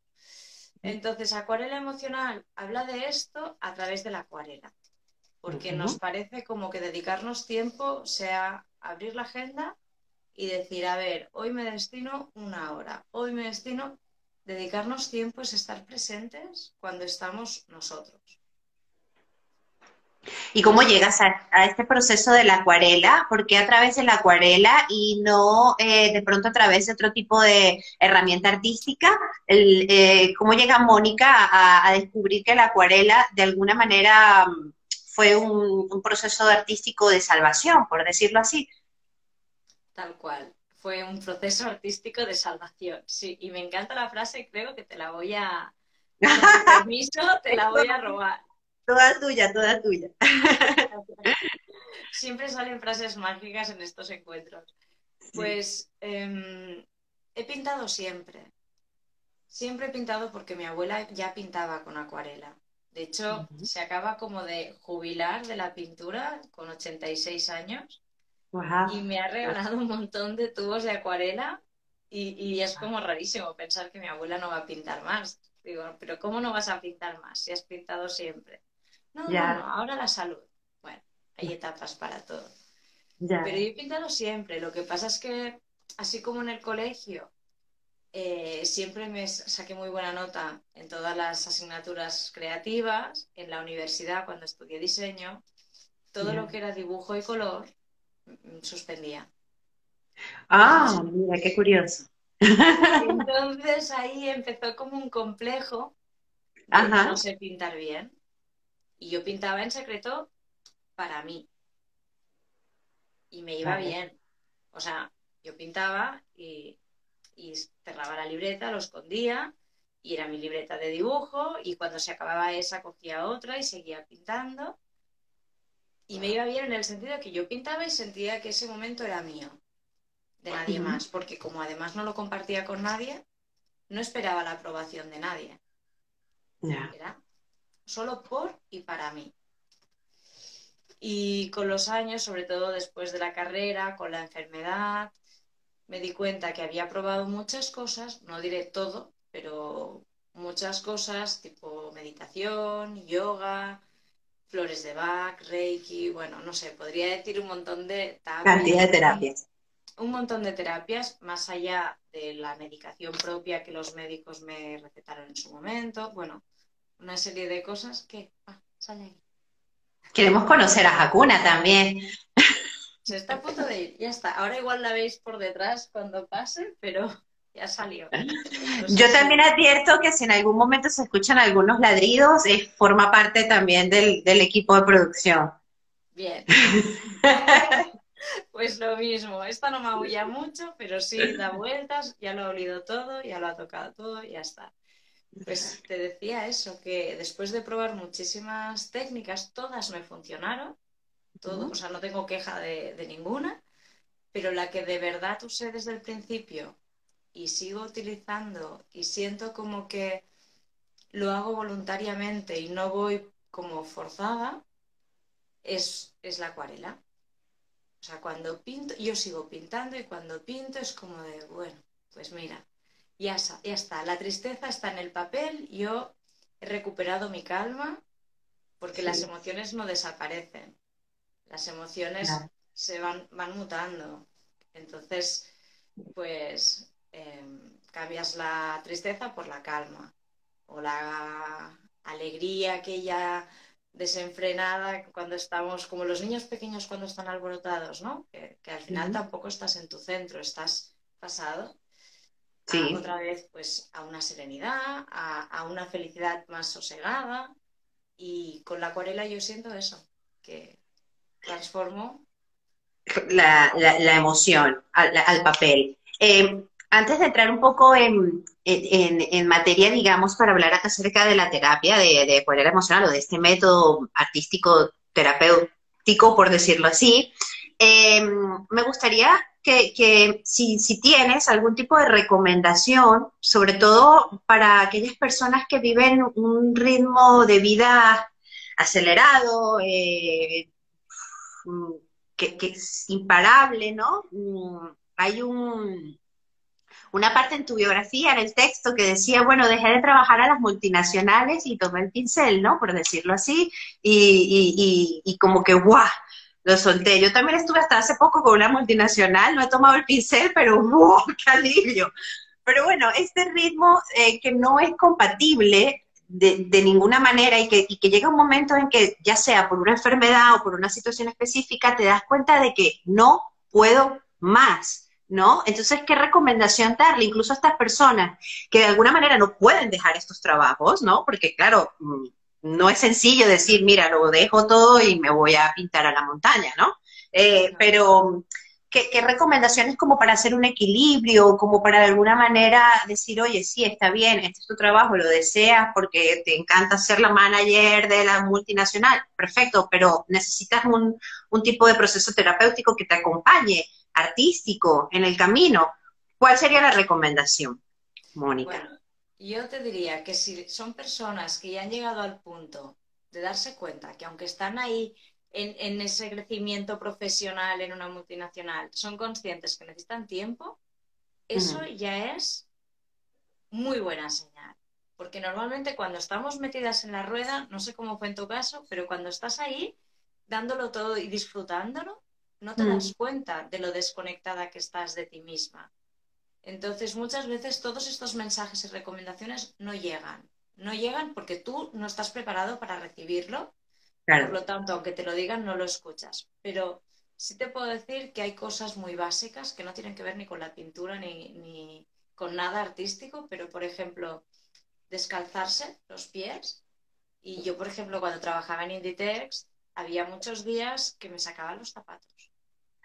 Entonces, 0.83 1.33
acuarela 1.33 1.77
emocional 1.77 2.45
habla 2.57 2.85
de 2.85 3.07
esto 3.07 3.57
a 3.61 3.73
través 3.75 4.03
de 4.03 4.11
la 4.11 4.21
acuarela, 4.21 4.73
porque 5.41 5.73
nos 5.73 5.99
parece 5.99 6.43
como 6.43 6.71
que 6.71 6.81
dedicarnos 6.81 7.47
tiempo 7.47 8.05
sea 8.05 8.67
abrir 8.81 9.15
la 9.15 9.23
agenda 9.23 9.77
y 10.35 10.49
decir, 10.49 10.87
a 10.87 10.97
ver, 10.97 11.29
hoy 11.33 11.53
me 11.53 11.65
destino 11.65 12.33
una 12.35 12.73
hora, 12.73 13.07
hoy 13.13 13.33
me 13.33 13.45
destino, 13.45 13.99
dedicarnos 14.45 15.11
tiempo 15.11 15.43
es 15.43 15.53
estar 15.53 15.85
presentes 15.85 16.75
cuando 16.81 17.05
estamos 17.05 17.65
nosotros. 17.69 18.42
¿Y 20.53 20.63
cómo 20.63 20.83
llegas 20.83 21.21
a, 21.21 21.65
este 21.65 21.85
proceso 21.85 22.33
de 22.33 22.45
la 22.45 22.57
acuarela? 22.57 23.27
¿Por 23.29 23.47
qué 23.47 23.59
a 23.59 23.67
través 23.67 23.97
de 23.97 24.05
la 24.05 24.15
acuarela 24.15 24.87
y 24.89 25.21
no 25.23 25.75
eh, 25.79 26.13
de 26.13 26.23
pronto 26.23 26.49
a 26.49 26.53
través 26.53 26.87
de 26.87 26.93
otro 26.93 27.13
tipo 27.13 27.41
de 27.41 27.83
herramienta 27.99 28.51
artística? 28.51 29.19
Eh, 29.47 30.33
¿Cómo 30.39 30.53
llega 30.53 30.79
Mónica 30.79 31.49
a, 31.51 31.93
descubrir 31.93 32.45
que 32.45 32.55
la 32.55 32.67
acuarela 32.67 33.27
de 33.35 33.43
alguna 33.43 33.75
manera 33.75 34.47
mm, 34.47 34.73
fue 35.09 35.37
un, 35.37 35.89
un, 35.91 36.03
proceso 36.03 36.45
artístico 36.45 37.11
de 37.11 37.21
salvación, 37.21 37.87
por 37.89 38.05
decirlo 38.05 38.41
así? 38.41 38.69
Tal 39.95 40.15
cual, 40.17 40.53
fue 40.77 41.05
un 41.05 41.21
proceso 41.21 41.67
artístico 41.67 42.25
de 42.25 42.35
salvación, 42.35 43.03
sí, 43.07 43.37
y 43.41 43.51
me 43.51 43.61
encanta 43.61 43.95
la 43.95 44.09
frase, 44.09 44.49
creo 44.51 44.75
que 44.75 44.85
te 44.85 44.97
la 44.97 45.11
voy 45.11 45.35
a, 45.35 45.73
con 46.21 46.31
permiso, 46.87 47.21
te 47.43 47.57
la 47.57 47.71
voy 47.71 47.89
a 47.89 47.99
robar. 47.99 48.41
Toda 48.85 49.21
tuya, 49.21 49.53
toda 49.53 49.81
tuya. 49.81 50.09
Siempre 52.13 52.49
salen 52.49 52.81
frases 52.81 53.17
mágicas 53.17 53.71
en 53.71 53.81
estos 53.81 54.11
encuentros. 54.11 54.75
Pues 55.35 55.91
em, 56.01 56.85
he 57.35 57.45
pintado 57.45 57.89
siempre. 57.89 58.53
Siempre 59.47 59.87
he 59.87 59.91
pintado 59.91 60.31
porque 60.31 60.57
mi 60.57 60.65
abuela 60.65 61.09
ya 61.11 61.35
pintaba 61.35 61.85
con 61.85 61.97
acuarela. 61.97 62.57
De 62.91 63.05
hecho, 63.05 63.49
se 63.63 63.81
acaba 63.81 64.19
como 64.19 64.43
de 64.43 64.77
jubilar 64.83 65.47
de 65.47 65.57
la 65.57 65.75
pintura 65.75 66.41
con 66.51 66.69
86 66.69 67.49
años. 67.51 68.03
Y 68.93 69.01
me 69.01 69.19
ha 69.19 69.29
regalado 69.29 69.79
un 69.79 69.87
montón 69.87 70.37
de 70.37 70.49
tubos 70.49 70.83
de 70.83 70.91
acuarela 70.91 71.63
y, 72.11 72.35
y, 72.39 72.61
es 72.61 72.77
como 72.77 73.01
rarísimo 73.01 73.57
pensar 73.57 73.91
que 73.91 73.99
mi 73.99 74.07
abuela 74.07 74.37
no 74.37 74.49
va 74.49 74.59
a 74.59 74.67
pintar 74.67 75.03
más. 75.05 75.41
Digo, 75.65 75.97
pero 75.99 76.19
¿cómo 76.19 76.43
no 76.43 76.53
vas 76.53 76.69
a 76.69 76.83
pintar 76.83 77.19
más 77.21 77.39
si 77.39 77.53
has 77.53 77.63
pintado 77.63 78.11
siempre? 78.11 78.61
No, 79.15 79.29
no, 79.29 79.41
ahora 79.41 79.97
la 79.97 80.09
salud. 80.09 80.39
Bueno, 80.81 81.01
hay 81.37 81.53
etapas 81.53 81.95
para 81.95 82.25
todo. 82.25 82.49
Pero 83.29 83.57
yo 83.57 83.67
he 83.69 83.73
pintado 83.75 84.09
siempre. 84.09 84.61
Lo 84.61 84.73
que 84.73 84.83
pasa 84.83 85.07
es 85.07 85.19
que, 85.19 85.61
así 85.97 86.23
como 86.23 86.41
en 86.41 86.49
el 86.49 86.61
colegio, 86.61 87.31
eh, 88.13 88.65
siempre 88.65 89.09
me 89.09 89.27
saqué 89.27 89.75
muy 89.75 89.89
buena 89.89 90.13
nota 90.13 90.63
en 90.75 90.89
todas 90.89 91.17
las 91.17 91.47
asignaturas 91.47 92.31
creativas. 92.35 93.29
En 93.35 93.51
la 93.51 93.63
universidad, 93.63 94.25
cuando 94.25 94.45
estudié 94.45 94.79
diseño, 94.79 95.43
todo 96.13 96.33
lo 96.35 96.47
que 96.47 96.59
era 96.59 96.73
dibujo 96.73 97.17
y 97.17 97.23
color 97.23 97.67
mm, 98.27 98.63
suspendía. 98.63 99.29
Ah, 100.49 101.03
mira, 101.11 101.41
qué 101.43 101.55
curioso. 101.55 102.05
Entonces 102.41 103.91
ahí 103.93 104.29
empezó 104.29 104.77
como 104.77 104.97
un 104.97 105.09
complejo 105.09 105.95
de 106.67 106.89
no 106.89 107.17
sé 107.17 107.37
pintar 107.37 107.77
bien. 107.77 108.13
Y 109.03 109.11
yo 109.11 109.25
pintaba 109.25 109.65
en 109.65 109.73
secreto 109.73 110.31
para 110.95 111.25
mí. 111.25 111.49
Y 113.31 113.43
me 113.43 113.59
iba 113.59 113.77
bien. 113.77 114.17
O 114.71 114.79
sea, 114.79 115.11
yo 115.43 115.57
pintaba 115.57 116.23
y, 116.37 116.79
cerraba 117.85 118.15
la 118.15 118.27
libreta, 118.27 118.71
lo 118.71 118.79
escondía 118.79 119.53
y 120.03 120.15
era 120.15 120.29
mi 120.29 120.39
libreta 120.39 120.77
de 120.79 120.91
dibujo 120.91 121.57
y 121.65 121.75
cuando 121.75 121.99
se 121.99 122.13
acababa 122.13 122.53
esa 122.53 122.81
cogía 122.81 123.27
otra 123.27 123.59
y 123.59 123.65
seguía 123.65 124.07
pintando. 124.07 124.79
Y 126.07 126.21
me 126.21 126.29
iba 126.29 126.45
bien 126.45 126.67
en 126.67 126.75
el 126.75 126.85
sentido 126.85 127.15
de 127.15 127.21
que 127.21 127.33
yo 127.33 127.49
pintaba 127.49 127.85
y 127.85 127.91
sentía 127.91 128.41
que 128.41 128.51
ese 128.51 128.69
momento 128.69 129.03
era 129.03 129.21
mío, 129.23 129.51
de 130.43 130.53
nadie 130.53 130.79
más, 130.79 131.09
porque 131.09 131.41
como 131.41 131.61
además 131.61 131.97
no 131.97 132.05
lo 132.05 132.15
compartía 132.15 132.65
con 132.65 132.83
nadie, 132.83 133.27
no 133.89 134.01
esperaba 134.01 134.45
la 134.45 134.53
aprobación 134.53 135.11
de 135.11 135.19
nadie. 135.19 135.61
Era 136.95 137.22
solo 137.93 138.23
por 138.23 138.59
y 138.71 138.81
para 138.81 139.13
mí. 139.13 139.35
Y 140.99 141.51
con 141.51 141.69
los 141.69 141.89
años, 141.89 142.23
sobre 142.23 142.45
todo 142.45 142.71
después 142.71 143.13
de 143.13 143.19
la 143.19 143.33
carrera, 143.33 143.97
con 143.97 144.13
la 144.13 144.23
enfermedad, 144.23 145.13
me 145.89 146.01
di 146.01 146.13
cuenta 146.13 146.55
que 146.55 146.63
había 146.63 146.89
probado 146.89 147.27
muchas 147.27 147.71
cosas, 147.71 148.23
no 148.23 148.41
diré 148.41 148.65
todo, 148.65 149.13
pero 149.31 150.05
muchas 150.33 150.81
cosas 150.81 151.43
tipo 151.43 151.93
meditación, 151.93 153.07
yoga, 153.07 153.83
flores 154.47 154.83
de 154.85 154.95
Bach, 154.95 155.41
Reiki, 155.49 156.11
bueno, 156.11 156.41
no 156.41 156.53
sé, 156.55 156.71
podría 156.71 157.17
decir 157.17 157.41
un 157.41 157.49
montón 157.49 157.89
de 157.89 158.21
cantidad 158.25 158.83
de 158.83 158.89
terapias. 158.89 159.49
Un 159.99 160.11
montón 160.11 160.43
de 160.43 160.53
terapias, 160.53 161.21
más 161.21 161.51
allá 161.51 161.99
de 162.13 162.35
la 162.35 162.57
medicación 162.57 163.13
propia 163.13 163.63
que 163.63 163.73
los 163.73 163.95
médicos 163.95 164.43
me 164.43 164.79
recetaron 164.79 165.29
en 165.29 165.37
su 165.37 165.53
momento. 165.53 166.13
Bueno, 166.13 166.43
una 167.03 167.17
serie 167.17 167.49
de 167.49 167.63
cosas 167.63 168.05
que... 168.09 168.31
Ah, 168.47 168.59
sale 168.79 169.13
Queremos 170.13 170.45
conocer 170.45 170.87
a 170.87 171.03
Hakuna 171.03 171.43
también. 171.43 172.01
Se 173.03 173.17
está 173.17 173.35
a 173.35 173.41
punto 173.41 173.65
de 173.65 173.81
ir, 173.81 173.97
ya 173.99 174.11
está. 174.11 174.33
Ahora 174.33 174.59
igual 174.59 174.83
la 174.83 174.93
veis 174.93 175.19
por 175.19 175.39
detrás 175.39 175.89
cuando 175.91 176.27
pase, 176.27 176.75
pero 176.81 177.11
ya 177.55 177.67
salió. 177.67 178.11
Yo 178.89 179.11
también 179.11 179.41
advierto 179.41 180.01
que 180.01 180.13
si 180.13 180.25
en 180.25 180.33
algún 180.33 180.57
momento 180.57 180.91
se 180.91 181.03
escuchan 181.03 181.39
algunos 181.39 181.81
ladridos, 181.81 182.43
forma 182.77 183.11
parte 183.11 183.45
también 183.45 183.89
del, 183.89 184.23
del 184.23 184.43
equipo 184.43 184.77
de 184.77 184.83
producción. 184.83 185.51
Bien. 186.15 186.45
pues 188.53 188.79
lo 188.79 188.99
mismo. 188.99 189.43
Esta 189.45 189.71
no 189.71 189.81
me 189.81 189.89
agulla 189.89 190.27
mucho, 190.27 190.75
pero 190.77 191.01
sí 191.01 191.37
da 191.37 191.51
vueltas, 191.51 192.17
ya 192.21 192.35
lo 192.35 192.45
ha 192.45 192.49
olido 192.51 192.85
todo, 192.85 193.23
ya 193.23 193.39
lo 193.39 193.47
ha 193.47 193.57
tocado 193.57 193.93
todo, 193.93 194.23
y 194.23 194.33
ya 194.33 194.41
está. 194.41 194.73
Pues 195.45 195.83
te 195.89 195.99
decía 195.99 196.47
eso, 196.47 196.81
que 196.81 197.17
después 197.17 197.53
de 197.53 197.63
probar 197.63 197.95
muchísimas 197.95 198.91
técnicas, 198.91 199.53
todas 199.53 199.91
me 199.91 200.03
funcionaron, 200.03 200.77
todo, 201.41 201.69
o 201.71 201.75
sea, 201.75 201.89
no 201.89 202.01
tengo 202.01 202.27
queja 202.27 202.61
de, 202.61 203.07
ninguna, 203.09 203.63
pero 204.31 204.53
la 204.53 204.71
que 204.71 204.85
de 204.85 204.99
verdad 204.99 205.43
usé 205.43 205.73
desde 205.73 205.93
el 205.93 206.03
principio 206.03 206.77
y 207.33 207.49
sigo 207.49 207.83
utilizando 207.83 208.85
y 208.93 209.05
siento 209.05 209.53
como 209.53 209.89
que 209.89 210.25
lo 211.13 211.31
hago 211.31 211.55
voluntariamente 211.57 212.61
y 212.61 212.69
no 212.69 212.91
voy 212.91 213.27
como 213.51 213.85
forzada, 213.85 214.63
es, 215.65 216.15
es 216.23 216.39
la 216.39 216.49
acuarela. 216.49 216.99
O 218.01 218.05
sea, 218.05 218.21
cuando 218.21 218.61
pinto, 218.63 218.95
yo 218.97 219.17
sigo 219.17 219.49
pintando 219.49 219.97
y 219.97 220.05
cuando 220.05 220.43
pinto 220.43 220.79
es 220.79 220.93
como 220.93 221.23
de, 221.23 221.45
bueno, 221.47 221.77
pues 222.13 222.33
mira, 222.33 222.65
ya, 223.23 223.37
ya 223.37 223.75
está, 223.75 224.05
la 224.05 224.19
tristeza 224.19 224.69
está 224.69 224.93
en 224.93 224.99
el 224.99 225.13
papel, 225.13 225.69
yo 225.69 226.15
he 226.61 226.67
recuperado 226.67 227.31
mi 227.31 227.43
calma 227.43 228.03
porque 228.79 229.03
las 229.03 229.23
emociones 229.23 229.75
no 229.75 229.87
desaparecen, 229.87 230.77
las 231.47 231.69
emociones 231.69 232.31
se 232.73 232.99
van, 232.99 233.29
van 233.31 233.57
mutando. 233.57 234.27
Entonces, 234.75 235.47
pues 236.15 236.93
em, 237.13 237.79
cambias 237.93 238.37
la 238.37 238.81
tristeza 238.83 239.35
por 239.35 239.47
la 239.47 239.63
calma 239.63 240.13
o 240.67 240.81
la 240.81 241.79
alegría 242.05 242.75
aquella 242.75 243.49
desenfrenada 243.93 245.05
cuando 245.13 245.35
estamos, 245.35 245.87
como 245.87 246.05
los 246.05 246.23
niños 246.23 246.45
pequeños 246.45 246.87
cuando 246.87 247.07
están 247.07 247.29
alborotados, 247.29 248.03
¿no? 248.03 248.27
Que, 248.33 248.59
al 248.67 248.83
final 248.83 249.13
tampoco 249.13 249.49
estás 249.49 249.77
en 249.77 249.89
tu 249.89 249.99
centro, 249.99 250.41
estás 250.41 250.97
pasado. 251.21 251.77
Sí. 252.67 252.95
otra 252.95 253.17
vez, 253.17 253.49
pues, 253.53 253.91
a 253.93 254.05
una 254.05 254.21
serenidad, 254.21 255.05
a, 255.11 255.67
una 255.69 255.87
felicidad 255.87 256.47
más 256.49 256.69
sosegada. 256.69 257.55
Y 258.17 258.63
con 258.65 258.81
la 258.81 258.89
acuarela 258.89 259.27
yo 259.27 259.41
siento 259.41 259.73
eso, 259.75 260.07
que 260.43 260.79
transformo. 261.41 262.25
La, 263.31 263.73
la, 263.77 264.17
emoción 264.17 264.83
al, 264.93 265.43
papel. 265.43 265.99
Eh, 266.21 266.65
antes 266.91 267.19
de 267.19 267.27
entrar 267.27 267.51
un 267.51 267.61
poco 267.61 267.97
en, 267.97 268.45
materia, 269.47 269.91
digamos, 269.91 270.37
para 270.37 270.53
hablar 270.53 270.75
acerca 270.83 271.25
de 271.25 271.35
la 271.35 271.51
terapia 271.51 271.99
de, 271.99 272.27
de 272.27 272.39
acuarela 272.39 272.71
emocional 272.71 273.05
o 273.05 273.11
de 273.11 273.19
este 273.19 273.39
método 273.39 274.09
artístico 274.15 274.93
terapéutico, 275.13 276.37
por 276.37 276.51
decirlo 276.51 276.89
así, 276.89 277.33
em, 277.79 278.67
me 278.71 278.83
gustaría 278.83 279.29
que, 279.63 280.43
si, 280.45 281.01
tienes 281.01 281.49
algún 281.49 281.75
tipo 281.75 281.97
de 281.97 282.09
recomendación, 282.09 283.29
sobre 283.41 283.75
todo 283.75 284.43
para 284.47 284.81
aquellas 284.81 285.15
personas 285.17 285.65
que 285.69 285.79
viven 285.79 286.25
un 286.35 286.75
ritmo 286.75 287.47
de 287.47 287.61
vida 287.61 288.33
acelerado, 288.77 289.79
eh, 289.81 290.71
que, 292.37 292.57
que, 292.57 292.67
es 292.67 293.05
imparable, 293.09 293.93
¿no? 293.93 294.25
Mm, 294.33 294.89
hay 295.17 295.43
un, 295.43 296.19
una 297.13 297.33
parte 297.35 297.55
en 297.55 297.67
tu 297.67 297.77
biografía, 297.77 298.33
en 298.33 298.39
el 298.39 298.55
texto, 298.55 298.95
que 298.95 299.05
decía, 299.05 299.43
bueno, 299.43 299.69
dejé 299.69 299.89
de 299.89 300.01
trabajar 300.01 300.41
a 300.41 300.49
las 300.49 300.61
multinacionales 300.61 301.67
y 301.67 301.77
tomé 301.77 302.01
el 302.01 302.11
pincel, 302.11 302.63
¿no? 302.63 302.79
Por 302.81 302.93
decirlo 302.93 303.35
así, 303.35 303.71
y, 304.03 305.23
y, 305.25 305.31
y, 305.31 305.39
como 305.39 305.63
que, 305.63 305.75
¡guau! 305.75 306.09
Lo 306.65 306.77
solté. 306.77 307.21
Yo 307.21 307.33
también 307.33 307.59
estuve 307.59 307.81
hasta 307.81 307.99
hace 307.99 308.15
poco 308.17 308.43
con 308.43 308.55
una 308.55 308.69
multinacional, 308.69 309.55
no 309.55 309.63
he 309.63 309.69
tomado 309.69 309.97
el 309.97 310.05
pincel, 310.05 310.53
pero 310.55 310.81
¡wow! 310.81 311.23
¡Qué 311.45 311.51
alivio! 311.51 312.13
Pero 312.65 312.85
bueno, 312.85 313.11
este 313.17 313.51
ritmo 313.53 314.01
eh, 314.15 314.41
que 314.41 314.53
no 314.53 314.79
es 314.79 314.91
compatible 314.97 316.05
de, 316.29 316.65
de, 316.69 316.83
ninguna 316.83 317.19
manera 317.19 317.59
y 317.59 317.69
que, 317.69 317.85
y 317.89 317.99
que 317.99 318.09
llega 318.09 318.29
un 318.29 318.37
momento 318.37 318.77
en 318.77 318.89
que, 318.89 319.17
ya 319.23 319.37
sea 319.37 319.69
por 319.69 319.81
una 319.81 319.93
enfermedad 319.93 320.55
o 320.55 320.63
por 320.63 320.75
una 320.75 320.89
situación 320.89 321.29
específica, 321.29 321.97
te 321.97 322.05
das 322.05 322.23
cuenta 322.29 322.63
de 322.63 322.73
que 322.73 323.01
no 323.05 323.43
puedo 323.71 324.21
más 324.39 325.03
¿no? 325.33 325.63
Entonces, 325.65 326.03
¿qué 326.07 326.15
recomendación 326.15 326.95
darle 326.99 327.25
incluso 327.25 327.55
a 327.55 327.57
estas 327.57 327.77
personas 327.77 328.39
que 328.71 328.81
de 328.81 328.85
alguna 328.85 329.13
manera 329.13 329.39
no 329.39 329.57
pueden 329.57 329.89
dejar 329.89 330.15
estos 330.15 330.43
trabajos, 330.43 331.01
¿no? 331.01 331.25
Porque 331.25 331.57
claro, 331.57 331.91
mm, 332.01 332.27
no 332.63 332.89
es 332.89 332.99
sencillo 332.99 333.47
decir, 333.47 333.85
mira, 333.85 334.09
lo 334.09 334.31
dejo 334.31 334.67
todo 334.67 335.01
y 335.01 335.19
me 335.19 335.31
voy 335.31 335.55
a 335.55 335.73
pintar 335.75 336.07
a 336.07 336.13
la 336.13 336.25
montaña, 336.25 336.73
¿no? 336.79 336.95
Eh, 337.33 337.75
pero, 337.79 338.45
¿qué, 338.89 339.09
recomendaciones 339.21 339.97
como 339.97 340.19
para 340.19 340.35
hacer 340.35 340.55
un 340.55 340.65
equilibrio, 340.65 341.57
como 341.57 341.83
para 341.83 342.01
de 342.01 342.07
alguna 342.07 342.37
manera 342.37 342.85
decir, 343.09 343.41
oye, 343.41 343.65
sí, 343.65 343.85
está 343.85 344.11
bien, 344.11 344.39
este 344.39 344.61
es 344.61 344.67
tu 344.67 344.77
trabajo, 344.77 345.17
lo 345.17 345.27
deseas 345.27 345.89
porque 345.95 346.43
te 346.45 346.57
encanta 346.57 346.99
ser 346.99 347.21
la 347.21 347.31
manager 347.31 348.09
de 348.09 348.25
la 348.25 348.45
multinacional, 348.45 349.21
perfecto, 349.35 349.89
pero 349.91 350.25
necesitas 350.29 350.85
un, 350.85 351.19
un 351.51 351.63
tipo 351.63 351.87
de 351.87 351.95
proceso 351.95 352.33
terapéutico 352.33 352.95
que 352.95 353.07
te 353.07 353.15
acompañe 353.15 353.85
artístico 354.15 355.09
en 355.11 355.25
el 355.25 355.37
camino, 355.37 355.91
¿cuál 356.39 356.59
sería 356.59 356.83
la 356.83 356.91
recomendación, 356.91 357.83
Mónica? 358.35 358.79
Bueno, 358.79 359.02
yo 359.49 359.69
te 359.69 359.83
diría 359.83 360.23
que 360.23 360.35
si 360.35 360.69
son 360.69 360.95
personas 360.95 361.59
que 361.59 361.73
ya 361.73 361.83
han 361.83 361.91
llegado 361.91 362.21
al 362.21 362.41
punto 362.41 362.97
de 363.31 363.41
darse 363.41 363.75
cuenta 363.75 364.17
que 364.17 364.25
aunque 364.25 364.45
están 364.45 364.79
ahí 364.79 365.15
en, 365.51 366.01
ese 366.01 366.31
crecimiento 366.31 366.99
profesional 366.99 367.81
en 367.81 367.93
una 367.93 368.09
multinacional, 368.09 368.89
son 368.93 369.17
conscientes 369.17 369.77
que 369.77 369.85
necesitan 369.85 370.27
tiempo, 370.27 370.79
eso 371.49 371.85
ya 371.85 372.35
es 372.35 372.67
muy 373.71 374.01
buena 374.01 374.31
señal. 374.31 374.77
Porque 375.17 375.41
normalmente 375.41 375.95
cuando 375.95 376.19
estamos 376.19 376.59
metidas 376.59 377.05
en 377.05 377.13
la 377.13 377.23
rueda, 377.23 377.67
no 377.71 377.81
sé 377.81 377.95
cómo 377.95 378.19
fue 378.19 378.29
en 378.29 378.35
tu 378.35 378.49
caso, 378.49 378.87
pero 378.89 379.07
cuando 379.07 379.29
estás 379.29 379.59
ahí 379.59 379.95
dándolo 380.47 380.91
todo 380.91 381.17
y 381.17 381.29
disfrutándolo, 381.29 382.23
no 382.61 382.75
te 382.75 382.87
das 382.87 383.11
mm. 383.11 383.13
cuenta 383.17 383.69
de 383.71 383.79
lo 383.79 383.93
desconectada 383.93 384.71
que 384.71 384.79
estás 384.79 385.15
de 385.15 385.27
ti 385.27 385.41
misma. 385.41 385.93
Entonces, 386.63 387.17
muchas 387.17 387.47
veces 387.49 387.81
todos 387.81 388.09
estos 388.09 388.35
mensajes 388.35 388.85
y 388.85 388.89
recomendaciones 388.89 389.75
no 389.79 389.95
llegan. 389.95 390.49
No 390.77 390.95
llegan 390.95 391.35
porque 391.35 391.57
tú 391.57 391.91
no 391.93 392.07
estás 392.07 392.31
preparado 392.31 392.79
para 392.79 393.01
recibirlo. 393.01 393.75
Por 394.25 394.51
lo 394.51 394.65
tanto, 394.65 394.93
aunque 394.93 395.13
te 395.13 395.25
lo 395.25 395.33
digan, 395.33 395.65
no 395.65 395.77
lo 395.77 395.85
escuchas. 395.85 396.49
Pero 396.63 397.03
sí 397.37 397.59
te 397.59 397.69
puedo 397.69 397.87
decir 397.87 398.33
que 398.33 398.43
hay 398.43 398.55
cosas 398.55 398.97
muy 398.97 399.17
básicas 399.17 399.73
que 399.73 399.85
no 399.85 399.93
tienen 399.93 400.15
que 400.15 400.23
ver 400.23 400.37
ni 400.37 400.47
con 400.47 400.61
la 400.61 400.75
pintura 400.75 401.19
ni, 401.19 401.53
ni 401.55 402.07
con 402.35 402.55
nada 402.55 402.81
artístico, 402.81 403.49
pero 403.49 403.69
por 403.69 403.83
ejemplo, 403.83 404.45
descalzarse 405.11 406.01
los 406.09 406.29
pies. 406.29 406.85
Y 407.43 407.63
yo, 407.63 407.77
por 407.77 407.89
ejemplo, 407.89 408.21
cuando 408.21 408.41
trabajaba 408.41 408.85
en 408.85 408.93
Inditex, 408.93 409.67
había 409.95 410.25
muchos 410.25 410.65
días 410.65 411.17
que 411.19 411.29
me 411.29 411.39
sacaban 411.39 411.79
los 411.79 411.91
zapatos. 411.91 412.51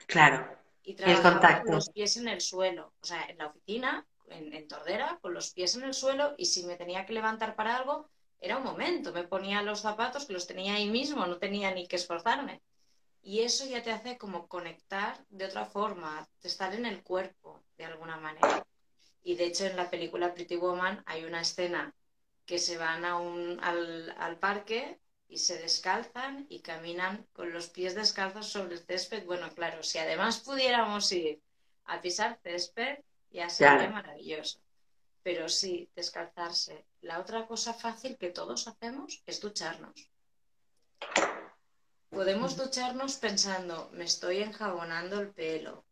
Claro. 0.06 0.58
Y 0.88 0.94
trabajaba 0.94 1.64
con 1.64 1.76
los 1.76 1.90
pies 1.90 2.16
en 2.16 2.30
el 2.30 2.40
suelo, 2.40 2.94
o 3.02 3.06
sea, 3.06 3.26
en 3.26 3.38
la 3.40 3.48
oficina, 3.48 4.08
en, 4.30 4.68
Tordera, 4.70 5.20
con 5.22 5.34
los 5.34 5.52
pies 5.52 5.76
en 5.76 5.84
el 5.84 5.94
suelo 5.94 6.34
y 6.38 6.46
si 6.46 6.66
me 6.66 6.78
tenía 6.78 7.06
que 7.06 7.12
levantar 7.12 7.58
para 7.58 7.76
algo, 7.76 8.10
era 8.40 8.56
un 8.56 8.64
momento, 8.64 9.12
me 9.12 9.26
ponía 9.26 9.62
los 9.64 9.82
zapatos 9.82 10.26
que 10.26 10.32
los 10.32 10.48
tenía 10.48 10.76
ahí 10.76 10.90
mismo, 10.90 11.26
no 11.26 11.40
tenía 11.40 11.72
ni 11.72 11.90
que 11.90 11.98
esforzarme. 11.98 12.62
Y 13.22 13.42
eso 13.42 13.66
ya 13.66 13.84
te 13.84 13.92
hace 13.92 14.18
como 14.18 14.48
conectar 14.48 15.26
de 15.28 15.44
otra 15.44 15.66
forma, 15.66 16.26
estar 16.42 16.74
en 16.74 16.86
el 16.86 17.04
cuerpo, 17.04 17.62
de 17.78 17.84
alguna 17.84 18.16
manera. 18.16 18.66
Y 19.24 19.36
de 19.36 19.48
hecho 19.48 19.66
en 19.66 19.76
la 19.76 19.90
película 19.90 20.34
Pretty 20.34 20.56
Woman 20.56 21.04
hay 21.06 21.26
una 21.26 21.42
escena 21.42 21.94
que 22.46 22.60
se 22.60 22.78
van 22.78 23.04
a 23.04 23.18
un, 23.18 23.60
al, 23.62 24.16
al 24.18 24.40
parque 24.40 25.02
y 25.30 25.38
se 25.38 25.58
descalzan 25.58 26.46
y 26.50 26.62
caminan 26.62 27.26
con 27.34 27.52
los 27.52 27.70
pies 27.70 27.96
descalzos 27.96 28.48
sobre 28.48 28.76
el 28.76 28.86
césped. 28.86 29.26
Bueno, 29.26 29.54
claro, 29.54 29.84
si 29.84 29.98
además 29.98 30.40
pudiéramos 30.40 31.12
ir 31.12 31.42
a 31.86 32.02
pisar 32.02 32.40
césped, 32.44 33.00
ya 33.32 33.50
sería 33.50 33.90
maravilloso. 33.90 34.60
Pero 35.24 35.50
sí, 35.50 35.90
descalzarse. 35.96 36.86
La 37.02 37.20
otra 37.20 37.46
cosa 37.48 37.74
fácil 37.74 38.18
que 38.18 38.30
todos 38.30 38.68
hacemos 38.68 39.22
es 39.26 39.42
ducharnos. 39.42 40.10
Podemos 42.10 42.56
ducharnos 42.56 43.18
pensando, 43.18 43.90
me 43.92 44.06
estoy 44.06 44.42
enjabonando 44.42 45.20
el 45.20 45.30
pelo, 45.30 45.84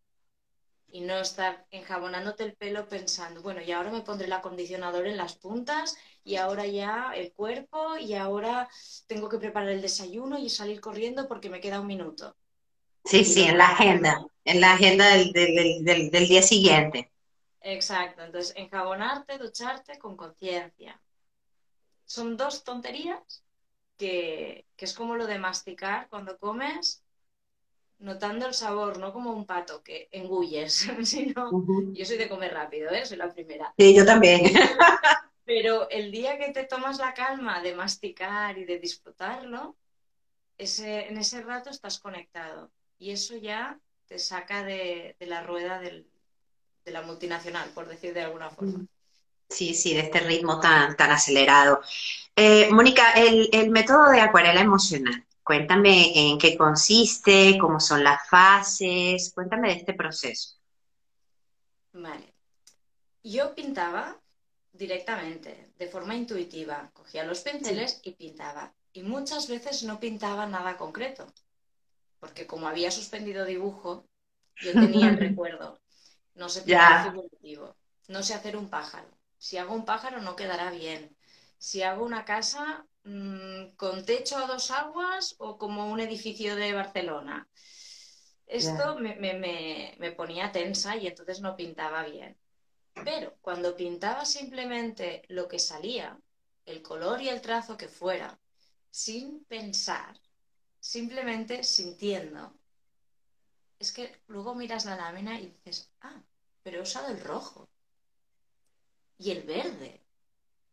y 0.96 1.02
no 1.02 1.18
estar 1.20 1.66
enjabonándote 1.72 2.46
el 2.46 2.54
pelo 2.54 2.88
pensando, 2.88 3.42
bueno, 3.42 3.60
y 3.62 3.70
ahora 3.74 3.92
me 3.92 4.00
pondré 4.00 4.28
el 4.28 4.34
acondicionador 4.34 5.08
en 5.08 5.18
las 5.18 5.36
puntas 5.36 5.98
y 6.24 6.38
ahora 6.38 6.66
ya 6.68 7.12
el 7.14 7.34
cuerpo 7.34 7.98
y 7.98 8.14
ahora 8.14 8.70
tengo 9.06 9.28
que 9.28 9.38
preparar 9.38 9.68
el 9.68 9.82
desayuno 9.82 10.40
y 10.40 10.50
salir 10.50 10.80
corriendo 10.80 11.28
porque 11.28 11.50
me 11.50 11.60
queda 11.60 11.82
un 11.82 11.88
minuto. 11.88 12.38
Sí, 13.04 13.26
sí, 13.26 13.44
en 13.44 13.58
la 13.58 13.72
agenda, 13.72 14.26
en 14.46 14.62
la 14.62 14.72
agenda 14.76 15.10
del, 15.10 15.34
del, 15.34 15.84
del, 15.84 16.28
día 16.30 16.42
siguiente. 16.42 17.12
Exacto, 17.60 18.24
entonces 18.24 18.54
enjabonarte, 18.56 19.38
ducharte 19.38 20.00
con 20.00 20.16
conciencia. 20.16 21.02
Son 22.06 22.38
dos 22.38 22.64
tonterías 22.64 23.44
que, 23.98 24.66
que 24.78 24.86
es 24.86 24.94
como 24.94 25.18
lo 25.18 25.28
de 25.28 25.40
masticar 25.40 26.08
cuando 26.08 26.38
comes 26.38 27.05
notando 28.00 28.46
el 28.48 28.54
sabor, 28.54 29.00
no 29.00 29.14
como 29.14 29.32
un 29.32 29.46
pato 29.46 29.84
que 29.84 30.10
engulles, 30.12 30.88
sino 31.04 31.52
yo 31.94 32.06
soy 32.06 32.18
de 32.18 32.30
comer 32.30 32.54
rápido, 32.54 32.92
¿eh? 32.92 33.06
soy 33.06 33.18
la 33.18 33.34
primera. 33.34 33.74
Sí, 33.78 33.96
yo 33.96 34.06
también. 34.06 34.42
Pero 35.46 35.90
el 35.90 36.12
día 36.12 36.38
que 36.40 36.52
te 36.52 36.64
tomas 36.64 36.98
la 36.98 37.14
calma 37.14 37.62
de 37.62 37.76
masticar 37.76 38.58
y 38.58 38.66
de 38.66 38.80
disfrutarlo, 38.80 39.76
ese, 40.58 41.08
en 41.08 41.18
ese 41.18 41.42
rato 41.42 41.70
estás 41.70 42.00
conectado 42.00 42.72
y 42.98 43.12
eso 43.12 43.36
ya 43.36 43.80
te 44.08 44.18
saca 44.18 44.64
de, 44.64 45.16
la 45.20 45.44
rueda 45.44 45.80
de 45.80 46.06
la 46.86 47.02
multinacional, 47.04 47.70
por 47.70 47.88
decir 47.88 48.14
de 48.14 48.22
alguna 48.22 48.50
forma. 48.50 48.86
Sí, 49.50 49.74
sí, 49.76 49.94
de 49.94 50.02
este 50.02 50.20
ritmo 50.20 50.60
tan, 50.60 50.96
tan 50.96 51.12
acelerado. 51.12 51.82
Eh, 52.36 52.70
Mónica, 52.72 53.12
el, 53.12 53.50
el 53.52 53.70
método 53.70 54.10
de 54.10 54.20
acuarela 54.20 54.62
emocional, 54.62 55.24
Cuéntame 55.46 56.32
en 56.32 56.40
qué 56.40 56.58
consiste, 56.58 57.58
cómo 57.60 57.80
son 57.80 58.04
las 58.04 58.28
fases, 58.28 59.32
cuéntame 59.34 59.70
de 59.70 59.76
este 59.76 59.94
proceso. 59.94 60.56
Vale. 61.94 62.34
Yo 63.24 63.54
pintaba 63.54 64.20
directamente, 64.74 65.72
de 65.78 65.88
forma 65.88 66.16
intuitiva. 66.16 66.90
Cogía 66.94 67.24
los 67.24 67.42
pinceles 67.42 68.00
y 68.04 68.14
pintaba. 68.14 68.74
Y 68.92 69.04
muchas 69.04 69.48
veces 69.48 69.84
no 69.84 70.00
pintaba 70.00 70.48
nada 70.48 70.78
concreto, 70.78 71.28
porque 72.20 72.48
como 72.48 72.68
había 72.68 72.90
suspendido 72.90 73.46
dibujo, 73.46 74.08
yo 74.60 74.74
tenía 74.74 75.10
el 75.10 75.18
recuerdo. 75.28 75.80
No 76.34 76.50
sé 76.50 76.64
pintar 76.64 77.12
figurativo, 77.12 77.76
no 78.08 78.24
sé 78.24 78.34
hacer 78.34 78.58
un 78.58 78.70
pájaro. 78.70 79.08
Si 79.38 79.58
hago 79.58 79.76
un 79.76 79.86
pájaro 79.86 80.22
no 80.22 80.36
quedará 80.36 80.72
bien. 80.72 81.16
Si 81.60 81.84
hago 81.84 82.04
una 82.04 82.26
casa, 82.26 82.86
mm, 83.06 83.76
con 83.78 84.06
techo 84.06 84.38
a 84.38 84.48
dos 84.48 84.70
aguas 84.72 85.36
o 85.40 85.58
como 85.58 85.90
un 85.92 86.00
edificio 86.00 86.56
de 86.56 86.74
Barcelona. 86.74 87.48
Esto 88.48 88.98
me, 89.00 90.12
ponía 90.16 90.52
tensa 90.52 90.96
y 90.98 91.08
entonces 91.08 91.42
no 91.42 91.56
pintaba 91.56 92.04
bien. 92.04 92.38
Pero 93.04 93.36
cuando 93.42 93.76
pintaba 93.76 94.26
simplemente 94.26 95.24
lo 95.30 95.48
que 95.48 95.60
salía, 95.60 96.20
el 96.66 96.82
color 96.82 97.22
y 97.22 97.30
el 97.30 97.42
trazo 97.42 97.76
que 97.76 97.88
fuera, 97.88 98.40
sin 98.90 99.44
pensar, 99.46 100.20
simplemente 100.80 101.64
sintiendo, 101.64 102.54
es 103.80 103.92
que 103.92 104.22
luego 104.28 104.56
miras 104.56 104.86
la 104.86 104.96
lámina 104.96 105.40
y 105.40 105.48
dices, 105.48 105.92
ah, 106.02 106.22
pero 106.64 106.78
he 106.78 106.82
usado 106.82 107.10
el 107.10 107.20
rojo 107.20 107.68
y 109.18 109.32
el 109.32 109.44
verde. 109.44 110.02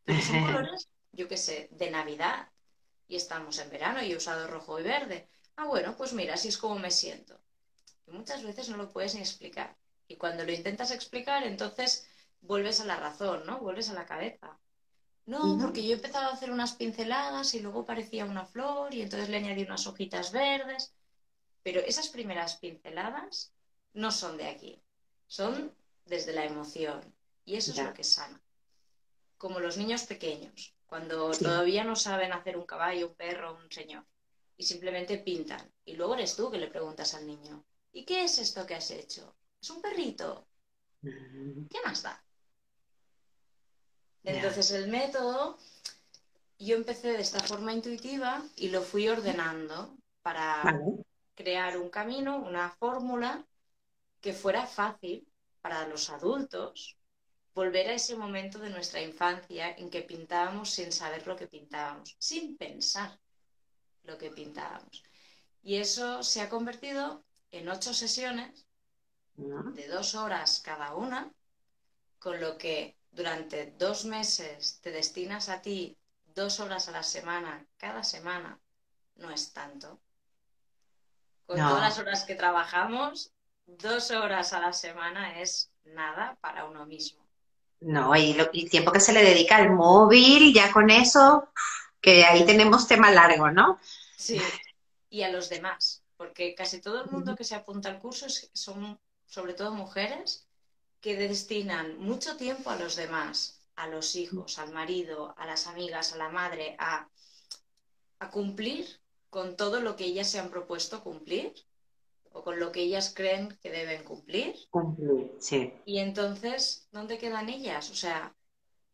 Pero 0.05 0.21
son 0.21 0.43
colores, 0.47 0.89
yo 1.13 1.29
qué 1.29 1.37
sé, 1.37 1.69
de 1.73 1.91
Navidad. 1.91 2.49
Y 3.09 3.17
estamos 3.17 3.59
en 3.59 3.71
verano 3.71 4.03
y 4.03 4.13
he 4.13 4.17
usado 4.17 4.47
rojo 4.47 4.81
y 4.81 4.83
verde. 4.83 5.29
Ah, 5.57 5.67
bueno, 5.67 5.97
pues 5.97 6.13
mira, 6.13 6.35
así 6.35 6.49
es 6.49 6.59
como 6.59 6.79
me 6.79 6.91
siento. 6.91 7.39
Y 8.07 8.11
muchas 8.11 8.43
veces 8.43 8.69
no 8.69 8.77
lo 8.77 8.91
puedes 8.91 9.15
ni 9.15 9.21
explicar. 9.21 9.77
Y 10.09 10.17
cuando 10.17 10.45
lo 10.45 10.53
intentas 10.53 10.91
explicar, 10.91 11.45
entonces 11.45 12.07
vuelves 12.41 12.81
a 12.81 12.85
la 12.85 12.97
razón, 12.97 13.45
¿no? 13.47 13.61
Vuelves 13.61 13.91
a 13.91 13.95
la 13.95 14.07
cabeza. 14.07 14.59
No, 15.25 15.57
porque 15.61 15.85
yo 15.85 15.91
he 15.91 15.95
empezado 15.95 16.29
a 16.29 16.33
hacer 16.33 16.51
unas 16.51 16.73
pinceladas 16.73 17.55
y 17.55 17.61
luego 17.61 17.87
parecía 17.87 18.25
una 18.25 18.45
flor 18.45 18.93
y 18.93 19.03
entonces 19.03 19.29
le 19.29 19.37
añadí 19.37 19.63
unas 19.63 19.87
hojitas 19.87 20.33
verdes. 20.33 20.93
Pero 21.63 21.81
esas 21.81 22.09
primeras 22.09 22.57
pinceladas 22.57 23.53
no 23.93 24.11
son 24.11 24.37
de 24.37 24.49
aquí, 24.49 24.83
son 25.29 25.73
desde 26.07 26.33
la 26.33 26.45
emoción. 26.45 27.15
Y 27.45 27.57
eso 27.57 27.71
es 27.71 27.79
lo 27.79 27.93
que 27.93 28.05
sana. 28.05 28.41
Como 29.39 29.61
los 29.61 29.77
niños 29.77 30.05
pequeños, 30.05 30.75
cuando 30.93 31.31
todavía 31.31 31.85
no 31.85 31.97
saben 31.97 32.35
hacer 32.35 32.55
un 32.55 32.67
caballo, 32.67 33.09
un 33.09 33.15
perro, 33.15 33.57
un 33.57 33.73
señor, 33.73 34.05
y 34.59 34.63
simplemente 34.63 35.17
pintan. 35.17 35.73
Y 35.87 35.95
luego 35.95 36.13
eres 36.13 36.37
tú 36.37 36.51
que 36.51 36.59
le 36.59 36.67
preguntas 36.67 37.15
al 37.15 37.27
niño, 37.27 37.65
¿y 37.93 38.05
qué 38.05 38.25
es 38.25 38.39
esto 38.39 38.67
que 38.67 38.75
has 38.75 38.91
hecho? 38.91 39.35
Es 39.59 39.71
un 39.71 39.81
perrito. 39.81 40.47
¿Qué 41.01 41.79
más 41.83 42.03
da? 42.03 42.23
Entonces 44.23 44.71
el 44.73 44.89
método, 44.89 45.57
yo 46.59 46.77
empecé 46.77 47.13
de 47.15 47.23
esta 47.23 47.41
forma 47.41 47.73
intuitiva 47.73 48.45
y 48.57 48.69
lo 48.69 48.83
fui 48.83 49.09
ordenando 49.09 49.97
para 50.21 50.79
crear 51.35 51.79
un 51.79 51.89
camino, 51.89 52.37
una 52.37 52.69
fórmula 52.69 53.43
que 54.21 54.35
fuera 54.35 54.67
fácil 54.67 55.27
para 55.63 55.89
los 55.89 56.11
adultos 56.11 56.99
volver 57.55 57.89
a 57.89 57.95
ese 57.95 58.17
momento 58.17 58.59
de 58.59 58.71
nuestra 58.71 59.01
infancia 59.01 59.75
en 59.77 59.91
que 59.91 60.03
pintábamos 60.03 60.71
sin 60.71 60.93
saber 60.93 61.27
lo 61.27 61.37
que 61.37 61.47
pintábamos, 61.47 62.17
sin 62.19 62.57
pensar 62.57 63.19
lo 64.05 64.17
que 64.19 64.31
pintábamos. 64.31 65.03
Y 65.63 65.77
eso 65.77 66.23
se 66.23 66.41
ha 66.41 66.49
convertido 66.49 67.25
en 67.51 67.69
ocho 67.69 67.95
sesiones 67.95 68.67
de 69.35 69.89
dos 69.89 70.15
horas 70.15 70.61
cada 70.65 70.95
una, 70.95 71.33
con 72.19 72.41
lo 72.41 72.59
que 72.59 72.97
durante 73.11 73.73
dos 73.73 74.05
meses 74.05 74.81
te 74.81 74.91
destinas 74.91 75.49
a 75.49 75.61
ti 75.61 75.97
dos 76.35 76.61
horas 76.61 76.89
a 76.89 76.93
la 76.93 77.03
semana, 77.03 77.67
cada 77.77 78.03
semana, 78.03 78.59
no 79.17 79.31
es 79.31 79.53
tanto. 79.53 80.01
Con 81.47 81.59
todas 81.59 81.83
las 81.83 81.99
horas 81.99 82.25
que 82.25 82.35
trabajamos, 82.35 83.33
dos 83.67 84.11
horas 84.11 84.53
a 84.53 84.61
la 84.61 84.73
semana 84.73 85.41
es 85.41 85.71
nada 85.85 86.37
para 86.41 86.65
uno 86.65 86.87
mismo. 86.87 87.22
No, 87.85 88.15
y 88.17 88.33
el 88.33 88.71
tiempo 88.71 88.93
que 88.93 89.01
se 89.01 89.13
le 89.13 89.23
dedica 89.23 89.57
al 89.57 89.71
móvil, 89.71 90.53
ya 90.55 90.73
con 90.73 90.91
eso, 90.91 91.49
que 92.01 92.25
ahí 92.25 92.45
tenemos 92.45 92.87
tema 92.87 93.11
largo, 93.11 93.51
¿no? 93.51 93.79
Sí, 94.17 94.41
y 95.11 95.23
a 95.23 95.31
los 95.31 95.49
demás, 95.49 96.03
porque 96.17 96.55
casi 96.55 96.81
todo 96.81 97.03
el 97.03 97.11
mundo 97.11 97.35
que 97.35 97.45
se 97.45 97.55
apunta 97.55 97.89
al 97.89 98.01
curso 98.01 98.27
son 98.53 98.99
sobre 99.27 99.55
todo 99.55 99.73
mujeres 99.73 100.47
que 101.01 101.17
destinan 101.17 101.99
mucho 101.99 102.37
tiempo 102.37 102.71
a 102.71 102.77
los 102.77 102.97
demás, 102.97 103.61
a 103.75 103.89
los 103.89 104.15
hijos, 104.15 104.59
al 104.59 104.73
marido, 104.73 105.35
a 105.37 105.47
las 105.47 105.67
amigas, 105.67 106.13
a 106.13 106.17
la 106.17 106.29
madre, 106.29 106.77
a, 106.79 107.09
a 108.21 108.31
cumplir 108.31 108.87
con 109.31 109.57
todo 109.57 109.81
lo 109.81 109.97
que 109.97 110.05
ellas 110.05 110.31
se 110.31 110.39
han 110.39 110.51
propuesto 110.51 111.03
cumplir 111.03 111.55
o 112.33 112.43
con 112.43 112.59
lo 112.59 112.73
que 112.73 112.83
ellas 112.83 113.13
creen 113.15 113.57
que 113.63 113.71
deben 113.71 114.05
cumplir. 114.05 114.55
Cumplir, 114.71 115.37
sí. 115.39 115.73
Y 115.85 115.99
entonces, 115.99 116.89
¿dónde 116.91 117.19
quedan 117.19 117.49
ellas? 117.49 117.91
O 117.91 117.95
sea, 117.95 118.35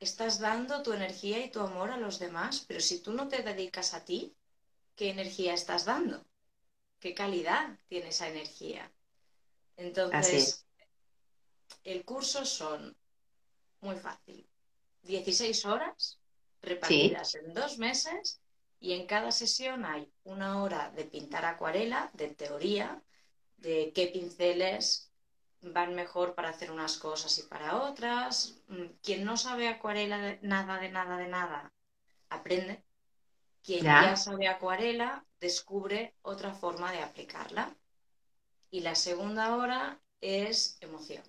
estás 0.00 0.38
dando 0.38 0.82
tu 0.82 0.92
energía 0.92 1.44
y 1.44 1.50
tu 1.50 1.60
amor 1.60 1.90
a 1.90 1.96
los 1.96 2.18
demás, 2.18 2.64
pero 2.66 2.80
si 2.80 3.00
tú 3.00 3.12
no 3.12 3.28
te 3.28 3.42
dedicas 3.42 3.94
a 3.94 4.04
ti, 4.04 4.36
¿qué 4.94 5.10
energía 5.10 5.54
estás 5.54 5.84
dando? 5.84 6.24
¿Qué 7.00 7.14
calidad 7.14 7.78
tiene 7.88 8.08
esa 8.08 8.28
energía? 8.28 8.90
Entonces, 9.76 10.66
el 11.84 12.04
curso 12.04 12.44
son 12.44 12.96
muy 13.80 13.96
fácil. 13.96 14.46
16 15.02 15.64
horas 15.64 16.18
repartidas 16.60 17.34
en 17.36 17.54
dos 17.54 17.78
meses 17.78 18.40
y 18.80 18.92
en 18.92 19.06
cada 19.06 19.30
sesión 19.30 19.84
hay 19.84 20.12
una 20.24 20.62
hora 20.62 20.90
de 20.90 21.04
pintar 21.04 21.44
acuarela, 21.44 22.10
de 22.14 22.28
teoría, 22.28 23.02
de 23.58 23.92
qué 23.94 24.06
pinceles 24.08 25.10
van 25.60 25.94
mejor 25.94 26.34
para 26.34 26.50
hacer 26.50 26.70
unas 26.70 26.96
cosas 26.98 27.36
y 27.38 27.42
para 27.42 27.82
otras. 27.82 28.60
Mm, 28.68 28.86
quien 29.02 29.24
no 29.24 29.36
sabe 29.36 29.68
acuarela 29.68 30.38
nada 30.42 30.78
de 30.78 30.90
nada 30.90 31.16
de 31.16 31.28
nada, 31.28 31.72
aprende. 32.30 32.82
Quien 33.62 33.84
ya. 33.84 34.16
sabe 34.16 34.48
acuarela, 34.48 35.24
descubre 35.40 36.14
otra 36.22 36.54
forma 36.54 36.90
de 36.92 37.02
aplicarla. 37.02 37.74
Y 38.70 38.80
la 38.80 38.94
segunda 38.94 39.56
hora 39.56 40.00
es 40.20 40.78
emoción. 40.80 41.22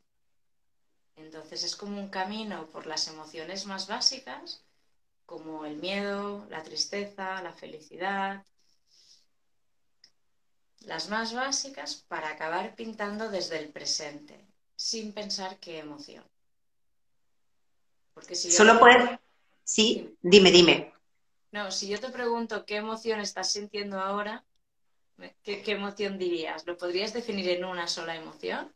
Entonces 1.15 1.63
es 1.63 1.75
como 1.75 1.99
un 1.99 2.09
camino 2.09 2.67
por 2.67 2.85
las 2.85 3.07
emociones 3.07 3.65
más 3.65 3.87
básicas, 3.87 4.63
como 5.25 5.65
el 5.65 5.77
miedo, 5.77 6.45
la 6.49 6.63
tristeza, 6.63 7.41
la 7.41 7.51
felicidad, 7.51 8.45
las 10.85 11.09
más 11.09 11.33
básicas 11.33 12.05
para 12.07 12.29
acabar 12.29 12.75
pintando 12.75 13.29
desde 13.29 13.59
el 13.59 13.69
presente, 13.69 14.39
sin 14.75 15.13
pensar 15.13 15.57
qué 15.59 15.79
emoción. 15.79 16.23
Porque 18.13 18.35
si 18.35 18.51
Solo 18.51 18.79
puedes... 18.79 19.19
Sí, 19.63 20.15
dime, 20.21 20.51
dime. 20.51 20.93
No, 21.51 21.71
si 21.71 21.87
yo 21.87 21.99
te 21.99 22.09
pregunto 22.09 22.65
qué 22.65 22.77
emoción 22.77 23.19
estás 23.19 23.51
sintiendo 23.51 23.99
ahora, 23.99 24.43
¿qué, 25.43 25.63
emoción 25.67 26.17
dirías? 26.17 26.65
¿Lo 26.65 26.77
podrías 26.77 27.13
definir 27.13 27.49
en 27.49 27.65
una 27.65 27.87
sola 27.87 28.15
emoción? 28.15 28.73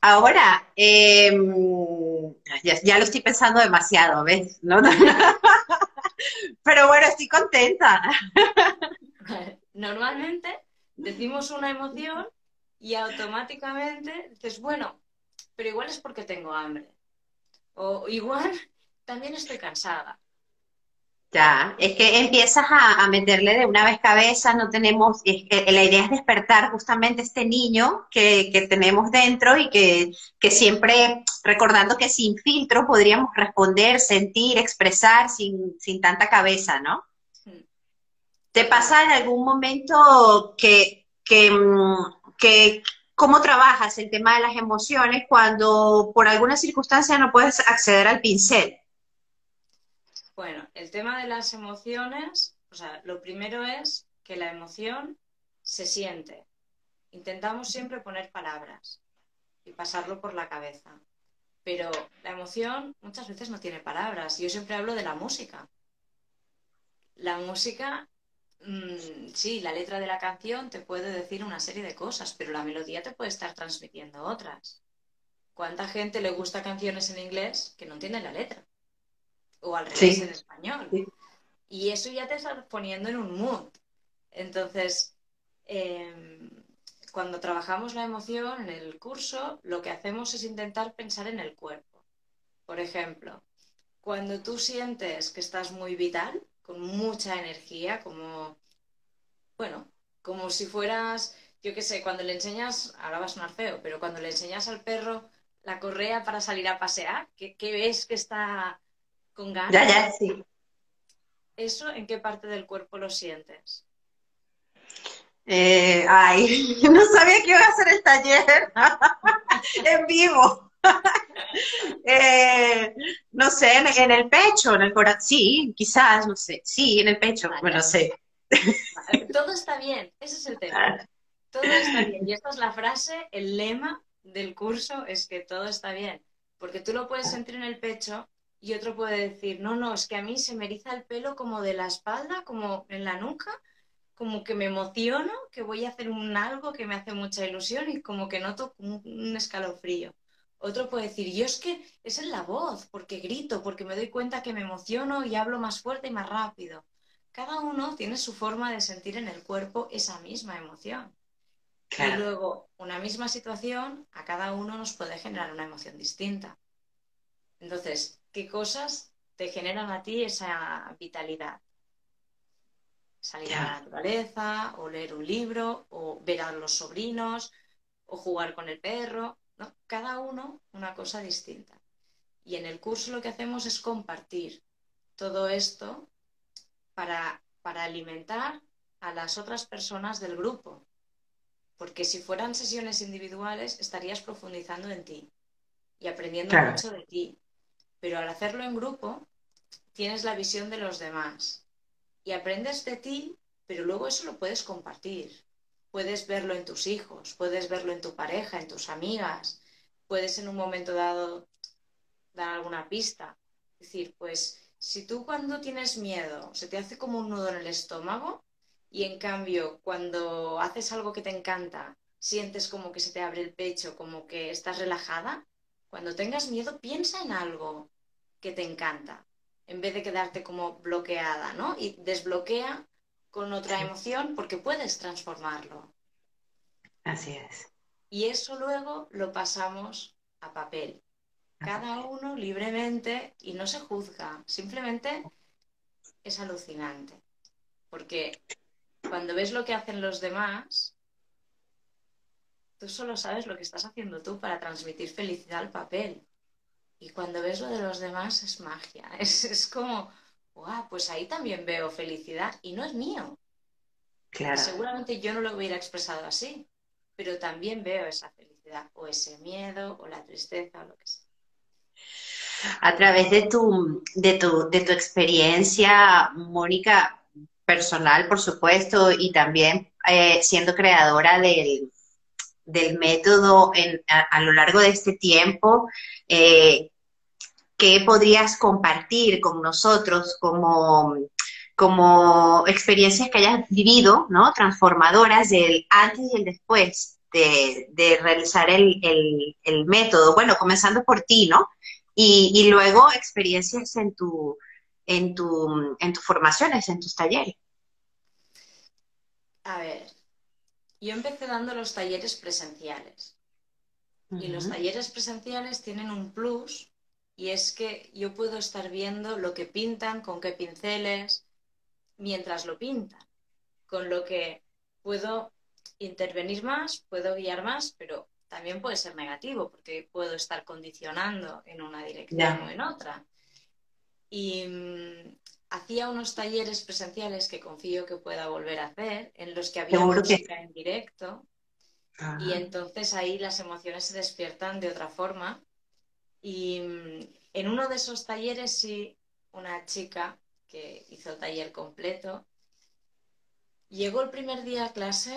Ahora, 0.00 0.72
em, 0.76 2.34
ya, 2.82 2.98
lo 2.98 3.04
estoy 3.04 3.20
pensando 3.20 3.60
demasiado, 3.60 4.24
¿ves? 4.24 4.58
Pero 6.62 6.88
bueno, 6.88 7.06
estoy 7.06 7.28
contenta. 7.28 8.02
Normalmente 9.74 10.58
decimos 11.00 11.50
una 11.50 11.70
emoción 11.70 12.26
y 12.78 12.94
automáticamente 12.94 14.28
dices, 14.30 14.60
bueno, 14.60 14.98
pero 15.56 15.68
igual 15.68 15.88
es 15.88 15.98
porque 15.98 16.24
tengo 16.24 16.52
hambre. 16.52 16.88
O 17.74 18.08
igual 18.08 18.52
también 19.04 19.34
estoy 19.34 19.58
cansada. 19.58 20.18
Ya, 21.32 21.76
es 21.78 21.96
que 21.96 22.18
empiezas 22.18 22.66
a, 22.68 23.06
meterle 23.06 23.56
de 23.56 23.64
una 23.64 23.84
vez 23.84 24.00
cabeza, 24.00 24.52
no 24.54 24.68
tenemos, 24.68 25.20
es 25.24 25.44
que 25.48 25.70
la 25.70 25.84
idea 25.84 26.02
es 26.02 26.10
despertar 26.10 26.72
justamente 26.72 27.22
este 27.22 27.44
niño 27.44 28.08
que, 28.10 28.50
que 28.52 28.62
tenemos 28.62 29.12
dentro 29.12 29.56
y 29.56 29.70
que, 29.70 30.10
que, 30.40 30.50
siempre, 30.50 31.22
recordando 31.44 31.96
que 31.96 32.08
sin 32.08 32.36
filtro 32.36 32.84
podríamos 32.84 33.30
responder, 33.36 34.00
sentir, 34.00 34.58
expresar 34.58 35.28
sin, 35.28 35.76
sin 35.78 36.00
tanta 36.00 36.28
cabeza, 36.28 36.80
¿no? 36.80 37.04
¿Te 38.52 38.64
pasa 38.64 39.04
en 39.04 39.12
algún 39.12 39.44
momento 39.44 40.54
que, 40.58 41.06
mm, 41.30 42.34
que, 42.36 42.82
cómo 43.14 43.40
trabajas 43.40 43.98
el 43.98 44.10
tema 44.10 44.34
de 44.36 44.40
las 44.40 44.56
emociones 44.56 45.24
cuando 45.28 46.10
por 46.14 46.26
alguna 46.26 46.56
circunstancia 46.56 47.18
no 47.18 47.30
puedes 47.30 47.60
acceder 47.60 48.08
al 48.08 48.20
pincel? 48.20 48.78
Bueno, 50.34 50.66
el 50.74 50.90
tema 50.90 51.20
de 51.20 51.28
las 51.28 51.52
emociones, 51.54 52.56
o 52.70 52.74
sea, 52.74 53.00
lo 53.04 53.20
primero 53.20 53.64
es 53.64 54.06
que 54.24 54.36
la 54.36 54.50
emoción 54.50 55.18
se 55.62 55.86
siente. 55.86 56.44
Intentamos 57.12 57.68
siempre 57.68 58.00
poner 58.00 58.30
palabras 58.32 59.00
y 59.64 59.72
pasarlo 59.72 60.20
por 60.20 60.34
la 60.34 60.48
cabeza. 60.48 60.98
Pero 61.62 61.90
la 62.22 62.30
emoción 62.30 62.96
muchas 63.02 63.28
veces 63.28 63.50
no 63.50 63.60
tiene 63.60 63.80
palabras. 63.80 64.38
Yo 64.38 64.48
siempre 64.48 64.74
hablo 64.74 64.94
de 64.94 65.02
la 65.02 65.14
música. 65.14 65.68
La 67.16 67.36
música 67.38 68.08
Mm, 68.66 69.28
sí, 69.34 69.60
la 69.60 69.72
letra 69.72 70.00
de 70.00 70.06
la 70.06 70.18
canción 70.18 70.68
te 70.68 70.80
puede 70.80 71.10
decir 71.10 71.44
una 71.44 71.60
serie 71.60 71.82
de 71.82 71.94
cosas, 71.94 72.34
pero 72.34 72.52
la 72.52 72.62
melodía 72.62 73.02
te 73.02 73.12
puede 73.12 73.28
estar 73.28 73.54
transmitiendo 73.54 74.22
otras. 74.22 74.82
¿Cuánta 75.54 75.88
gente 75.88 76.20
le 76.20 76.30
gusta 76.30 76.62
canciones 76.62 77.10
en 77.10 77.18
inglés 77.18 77.74
que 77.78 77.86
no 77.86 77.94
entiende 77.94 78.20
la 78.20 78.32
letra? 78.32 78.64
O 79.60 79.76
al 79.76 79.86
revés 79.86 80.20
en 80.20 80.28
español. 80.28 80.88
Y 81.68 81.90
eso 81.90 82.10
ya 82.10 82.26
te 82.26 82.34
está 82.34 82.66
poniendo 82.66 83.08
en 83.08 83.16
un 83.16 83.38
mood. 83.38 83.68
Entonces, 84.30 85.14
em, 85.66 86.50
cuando 87.12 87.40
trabajamos 87.40 87.94
la 87.94 88.04
emoción 88.04 88.62
en 88.62 88.70
el 88.70 88.98
curso, 88.98 89.60
lo 89.62 89.82
que 89.82 89.90
hacemos 89.90 90.34
es 90.34 90.44
intentar 90.44 90.94
pensar 90.94 91.26
en 91.26 91.40
el 91.40 91.54
cuerpo. 91.54 92.04
Por 92.66 92.80
ejemplo, 92.80 93.42
cuando 94.00 94.42
tú 94.42 94.58
sientes 94.58 95.30
que 95.30 95.40
estás 95.40 95.72
muy 95.72 95.94
vital, 95.96 96.42
con 96.70 96.82
mucha 96.82 97.34
energía, 97.34 97.98
como, 97.98 98.56
bueno, 99.56 99.88
como 100.22 100.50
si 100.50 100.66
fueras, 100.66 101.36
yo 101.64 101.74
qué 101.74 101.82
sé, 101.82 102.00
cuando 102.00 102.22
le 102.22 102.32
enseñas, 102.32 102.94
ahora 103.00 103.18
va 103.18 103.24
a 103.24 103.28
sonar 103.28 103.50
feo, 103.50 103.80
pero 103.82 103.98
cuando 103.98 104.20
le 104.20 104.28
enseñas 104.28 104.68
al 104.68 104.80
perro 104.80 105.28
la 105.64 105.80
correa 105.80 106.22
para 106.22 106.40
salir 106.40 106.68
a 106.68 106.78
pasear, 106.78 107.28
que, 107.36 107.56
ves 107.60 108.06
que 108.06 108.14
está 108.14 108.80
con 109.32 109.52
ganas. 109.52 109.72
Ya, 109.72 109.84
ya, 109.84 110.12
sí. 110.12 110.44
¿Eso 111.56 111.90
en 111.90 112.06
qué 112.06 112.18
parte 112.18 112.46
del 112.46 112.66
cuerpo 112.66 112.98
lo 112.98 113.10
sientes? 113.10 113.84
Eh, 115.46 116.06
ay, 116.08 116.78
no 116.88 117.04
sabía 117.06 117.42
que 117.42 117.50
iba 117.50 117.58
a 117.58 117.68
hacer 117.68 117.88
el 117.88 118.02
taller 118.04 118.72
en 119.86 120.06
vivo. 120.06 120.69
Eh, 122.04 122.94
no 123.32 123.50
sé, 123.50 123.72
en, 123.76 124.10
el 124.10 124.28
pecho, 124.28 124.74
en 124.74 124.82
el 124.82 124.94
corazón, 124.94 125.20
sí, 125.20 125.74
quizás, 125.76 126.26
no 126.26 126.36
sé, 126.36 126.60
sí, 126.64 127.00
en 127.00 127.08
el 127.08 127.18
pecho, 127.18 127.50
bueno, 127.60 127.82
sé. 127.82 128.12
Todo 129.32 129.52
está 129.52 129.78
bien, 129.78 130.12
ese 130.20 130.36
es 130.36 130.46
el 130.46 130.58
tema. 130.58 131.08
Todo 131.50 131.64
está 131.64 132.04
bien. 132.04 132.28
Y 132.28 132.32
esta 132.32 132.50
es 132.50 132.58
la 132.58 132.72
frase, 132.72 133.28
el 133.32 133.56
lema 133.56 134.00
del 134.22 134.54
curso 134.54 135.04
es 135.06 135.26
que 135.26 135.40
todo 135.40 135.64
está 135.64 135.92
bien. 135.92 136.22
Porque 136.58 136.80
tú 136.80 136.92
lo 136.92 137.08
puedes 137.08 137.30
sentir 137.30 137.56
en 137.56 137.64
el 137.64 137.78
pecho 137.78 138.28
y 138.60 138.74
otro 138.74 138.94
puede 138.94 139.28
decir, 139.28 139.60
no, 139.60 139.74
no, 139.74 139.94
es 139.94 140.06
que 140.06 140.16
a 140.16 140.22
mí 140.22 140.38
se 140.38 140.54
me 140.54 140.66
eriza 140.66 140.92
el 140.92 141.04
pelo 141.04 141.34
como 141.34 141.62
de 141.62 141.74
la 141.74 141.86
espalda, 141.86 142.44
como 142.44 142.86
en 142.88 143.04
la 143.04 143.18
nuca, 143.18 143.50
como 144.14 144.44
que 144.44 144.54
me 144.54 144.66
emociono, 144.66 145.32
que 145.50 145.62
voy 145.62 145.86
a 145.86 145.88
hacer 145.88 146.10
un 146.10 146.36
algo 146.36 146.74
que 146.74 146.86
me 146.86 146.94
hace 146.94 147.14
mucha 147.14 147.46
ilusión 147.46 147.88
y 147.88 148.02
como 148.02 148.28
que 148.28 148.40
noto 148.40 148.74
un, 148.76 149.34
escalofrío. 149.34 150.14
Otro 150.62 150.90
puede 150.90 151.08
decir, 151.08 151.34
yo 151.34 151.46
es 151.46 151.58
que 151.58 151.84
es 152.04 152.18
en 152.18 152.30
la 152.30 152.42
voz, 152.42 152.86
porque 152.86 153.18
grito, 153.20 153.62
porque 153.62 153.84
me 153.84 153.96
doy 153.96 154.10
cuenta 154.10 154.42
que 154.42 154.52
me 154.52 154.60
emociono 154.60 155.24
y 155.24 155.34
hablo 155.34 155.58
más 155.58 155.80
fuerte 155.80 156.08
y 156.08 156.10
más 156.10 156.28
rápido. 156.28 156.84
Cada 157.32 157.60
uno 157.60 157.96
tiene 157.96 158.18
su 158.18 158.34
forma 158.34 158.70
de 158.70 158.82
sentir 158.82 159.16
en 159.16 159.28
el 159.28 159.42
cuerpo 159.42 159.88
esa 159.90 160.20
misma 160.20 160.58
emoción. 160.58 161.16
Y 161.98 162.12
luego, 162.12 162.68
una 162.76 162.98
misma 162.98 163.28
situación 163.28 164.06
a 164.12 164.24
cada 164.24 164.52
uno 164.52 164.76
nos 164.76 164.92
puede 164.92 165.18
generar 165.18 165.52
una 165.52 165.64
emoción 165.64 165.96
distinta. 165.96 166.58
Entonces, 167.58 168.20
¿qué 168.30 168.46
cosas 168.46 169.12
te 169.36 169.48
generan 169.48 169.90
a 169.90 170.02
ti 170.02 170.22
esa 170.22 170.94
vitalidad? 171.00 171.60
Salir 173.18 173.54
a 173.54 173.62
la 173.62 173.80
naturaleza, 173.80 174.74
o 174.76 174.88
leer 174.90 175.14
un 175.14 175.26
libro, 175.26 175.86
o 175.88 176.22
ver 176.22 176.42
a 176.42 176.52
los 176.52 176.74
sobrinos, 176.74 177.50
o 178.06 178.18
jugar 178.18 178.54
con 178.54 178.68
el 178.68 178.78
perro. 178.78 179.39
¿No? 179.60 179.72
Cada 179.86 180.18
uno 180.18 180.60
una 180.72 180.94
cosa 180.94 181.20
distinta. 181.20 181.78
Y 182.44 182.56
en 182.56 182.66
el 182.66 182.80
curso 182.80 183.12
lo 183.12 183.20
que 183.20 183.28
hacemos 183.28 183.66
es 183.66 183.80
compartir 183.80 184.64
todo 185.14 185.48
esto 185.48 186.08
para, 186.94 187.42
para 187.62 187.84
alimentar 187.84 188.60
a 189.00 189.12
las 189.12 189.36
otras 189.38 189.66
personas 189.66 190.18
del 190.18 190.36
grupo. 190.36 190.84
Porque 191.76 192.04
si 192.04 192.20
fueran 192.20 192.54
sesiones 192.54 193.02
individuales, 193.02 193.78
estarías 193.80 194.22
profundizando 194.22 194.90
en 194.90 195.04
ti 195.04 195.30
y 195.98 196.08
aprendiendo 196.08 196.56
mucho 196.56 196.90
de 196.90 197.04
ti. 197.04 197.38
Pero 198.00 198.18
al 198.18 198.28
hacerlo 198.28 198.64
en 198.64 198.74
grupo, 198.74 199.28
tienes 199.92 200.24
la 200.24 200.34
visión 200.34 200.70
de 200.70 200.78
los 200.78 200.98
demás 200.98 201.66
y 202.24 202.32
aprendes 202.32 202.84
de 202.86 202.96
ti, 202.96 203.36
pero 203.66 203.84
luego 203.84 204.08
eso 204.08 204.24
lo 204.24 204.38
puedes 204.38 204.62
compartir. 204.62 205.44
Puedes 205.90 206.26
verlo 206.26 206.54
en 206.54 206.64
tus 206.64 206.86
hijos, 206.86 207.34
puedes 207.34 207.68
verlo 207.68 207.92
en 207.92 208.00
tu 208.00 208.14
pareja, 208.14 208.60
en 208.60 208.68
tus 208.68 208.88
amigas, 208.88 209.62
puedes 210.06 210.38
en 210.38 210.48
un 210.48 210.56
momento 210.56 210.94
dado 210.94 211.48
dar 212.32 212.50
alguna 212.50 212.88
pista. 212.88 213.36
Es 213.78 213.88
decir, 213.88 214.14
pues 214.18 214.70
si 214.78 215.06
tú 215.06 215.24
cuando 215.26 215.60
tienes 215.60 215.98
miedo 215.98 216.54
se 216.54 216.68
te 216.68 216.78
hace 216.78 216.96
como 216.96 217.18
un 217.18 217.30
nudo 217.30 217.48
en 217.48 217.56
el 217.56 217.66
estómago 217.66 218.44
y 218.90 219.04
en 219.04 219.18
cambio 219.18 219.80
cuando 219.82 220.60
haces 220.60 220.92
algo 220.92 221.12
que 221.12 221.22
te 221.22 221.30
encanta 221.30 221.96
sientes 222.18 222.68
como 222.68 222.92
que 222.92 223.00
se 223.00 223.12
te 223.12 223.20
abre 223.22 223.42
el 223.42 223.54
pecho, 223.54 223.96
como 223.96 224.26
que 224.26 224.50
estás 224.50 224.78
relajada, 224.78 225.46
cuando 225.88 226.14
tengas 226.14 226.50
miedo 226.50 226.80
piensa 226.80 227.22
en 227.22 227.32
algo 227.32 227.90
que 228.40 228.52
te 228.52 228.62
encanta 228.62 229.26
en 229.66 229.80
vez 229.80 229.94
de 229.94 230.02
quedarte 230.02 230.42
como 230.42 230.78
bloqueada, 230.80 231.52
¿no? 231.54 231.76
Y 231.78 231.96
desbloquea 231.98 232.86
con 233.30 233.52
otra 233.52 233.80
emoción 233.80 234.34
porque 234.34 234.56
puedes 234.56 234.98
transformarlo. 234.98 235.92
Así 237.04 237.36
es. 237.36 237.72
Y 238.08 238.24
eso 238.24 238.58
luego 238.58 239.08
lo 239.12 239.32
pasamos 239.32 240.16
a 240.40 240.52
papel. 240.52 241.02
Cada 241.58 242.00
uno 242.06 242.36
libremente 242.36 243.34
y 243.40 243.52
no 243.52 243.66
se 243.66 243.80
juzga, 243.80 244.42
simplemente 244.46 245.24
es 246.24 246.40
alucinante. 246.40 247.20
Porque 247.90 248.42
cuando 249.08 249.34
ves 249.34 249.52
lo 249.52 249.64
que 249.64 249.74
hacen 249.74 250.00
los 250.00 250.20
demás, 250.20 250.96
tú 252.78 252.88
solo 252.88 253.16
sabes 253.16 253.46
lo 253.46 253.56
que 253.56 253.62
estás 253.62 253.84
haciendo 253.84 254.22
tú 254.22 254.40
para 254.40 254.58
transmitir 254.58 255.10
felicidad 255.10 255.60
al 255.60 255.70
papel. 255.70 256.26
Y 256.98 257.10
cuando 257.10 257.42
ves 257.42 257.60
lo 257.60 257.68
de 257.68 257.82
los 257.82 258.00
demás 258.00 258.42
es 258.42 258.60
magia. 258.60 259.08
Es, 259.18 259.68
como, 259.68 260.10
pues 260.88 261.10
ahí 261.10 261.26
también 261.26 261.64
veo 261.64 261.90
felicidad 261.90 262.54
y 262.62 262.72
no 262.72 262.84
es 262.84 262.94
mío. 262.94 263.38
Claro. 264.30 264.56
Seguramente 264.56 265.20
yo 265.20 265.34
no 265.34 265.40
lo 265.40 265.56
hubiera 265.56 265.76
expresado 265.76 266.24
así, 266.26 266.66
pero 267.16 267.38
también 267.38 267.82
veo 267.82 268.06
esa 268.06 268.30
felicidad 268.30 268.88
o 268.94 269.06
ese 269.06 269.38
miedo 269.38 269.98
o 270.00 270.06
la 270.06 270.24
tristeza 270.24 270.82
o 270.82 270.84
lo 270.84 270.96
que 270.96 271.06
sea. 271.06 271.24
A 272.80 272.94
través 272.96 273.30
de 273.30 273.42
tu, 273.42 274.02
de 274.14 274.34
tu, 274.34 274.68
de 274.70 274.80
tu 274.82 274.92
experiencia, 274.92 276.30
Mónica, 276.34 277.22
personal, 277.64 278.28
por 278.28 278.40
supuesto, 278.40 279.10
y 279.12 279.32
también 279.32 279.90
eh, 280.06 280.40
siendo 280.42 280.74
creadora 280.74 281.40
del, 281.40 281.90
del 282.64 282.98
método 282.98 283.72
a, 284.08 284.40
lo 284.40 284.52
largo 284.52 284.80
de 284.80 284.88
este 284.88 285.12
tiempo, 285.14 285.88
eh, 286.28 286.90
¿qué 287.80 288.02
podrías 288.04 288.58
compartir 288.58 289.40
con 289.40 289.62
nosotros 289.62 290.36
como, 290.38 291.16
como 291.74 292.64
experiencias 292.68 293.30
que 293.30 293.38
hayas 293.38 293.66
vivido, 293.70 294.26
¿no? 294.28 294.52
Transformadoras 294.52 295.48
del 295.48 295.86
antes 295.88 296.20
y 296.20 296.36
el 296.36 296.44
después 296.44 297.18
de, 297.32 298.18
realizar 298.20 298.68
el, 298.68 299.56
método. 299.86 300.34
Bueno, 300.34 300.56
comenzando 300.58 301.02
por 301.04 301.22
ti, 301.22 301.48
¿no? 301.48 301.68
Y, 302.14 302.52
y 302.54 302.68
luego 302.68 303.10
experiencias 303.12 303.96
en 303.96 304.14
tu, 304.14 304.58
en 305.06 305.34
tu, 305.34 305.96
en 305.98 306.12
tus 306.12 306.22
formaciones, 306.22 306.86
en 306.90 307.00
tus 307.00 307.14
talleres. 307.14 307.54
A 309.64 309.78
ver, 309.78 310.06
yo 311.00 311.14
empecé 311.14 311.46
dando 311.46 311.74
los 311.74 311.94
talleres 311.94 312.34
presenciales. 312.34 313.36
Y 314.32 314.48
los 314.48 314.68
talleres 314.68 315.08
presenciales 315.08 315.82
tienen 315.82 316.10
un 316.12 316.30
plus 316.30 316.89
y 317.40 317.48
es 317.48 317.72
que 317.72 318.10
yo 318.12 318.34
puedo 318.34 318.58
estar 318.58 318.90
viendo 318.90 319.38
lo 319.38 319.54
que 319.54 319.64
pintan, 319.64 320.20
con 320.20 320.42
qué 320.42 320.52
pinceles, 320.52 321.46
mientras 322.18 322.66
lo 322.66 322.76
pintan. 322.78 323.26
Con 323.86 324.10
lo 324.10 324.26
que 324.26 324.62
puedo 325.00 325.50
intervenir 325.98 326.62
más, 326.62 327.06
puedo 327.08 327.34
guiar 327.36 327.64
más, 327.64 327.94
pero 327.96 328.28
también 328.46 328.82
puede 328.82 328.96
ser 328.96 329.16
negativo 329.16 329.70
porque 329.70 330.06
puedo 330.12 330.34
estar 330.34 330.64
condicionando 330.64 331.62
en 331.64 331.80
una 331.80 332.04
dirección 332.04 332.60
o 332.60 332.68
en 332.68 332.82
otra. 332.82 333.24
Y 334.28 334.66
mm, 334.68 335.38
hacía 335.70 336.10
unos 336.10 336.34
talleres 336.34 336.82
presenciales 336.82 337.48
que 337.48 337.58
confío 337.58 338.04
que 338.04 338.16
pueda 338.16 338.48
volver 338.48 338.80
a 338.80 338.88
hacer, 338.88 339.32
en 339.34 339.54
los 339.54 339.70
que 339.70 339.80
había 339.80 340.00
música 340.00 340.60
en 340.60 340.74
directo. 340.74 341.46
Y 342.40 342.52
entonces 342.52 343.14
ahí 343.14 343.38
las 343.38 343.60
emociones 343.60 344.04
se 344.04 344.18
despiertan 344.18 344.78
de 344.78 344.88
otra 344.88 345.08
forma. 345.08 345.64
Y 346.42 346.80
mm, 346.80 347.20
en 347.54 347.68
uno 347.68 347.88
de 347.88 347.96
esos 347.96 348.26
talleres 348.26 348.78
sí, 348.78 349.16
una 349.52 349.84
chica 349.86 350.38
que 350.68 351.04
hizo 351.10 351.32
el 351.32 351.38
taller 351.38 351.72
completo, 351.72 352.46
llegó 353.88 354.22
el 354.22 354.30
primer 354.30 354.62
día 354.62 354.86
a 354.86 354.92
clase 354.92 355.34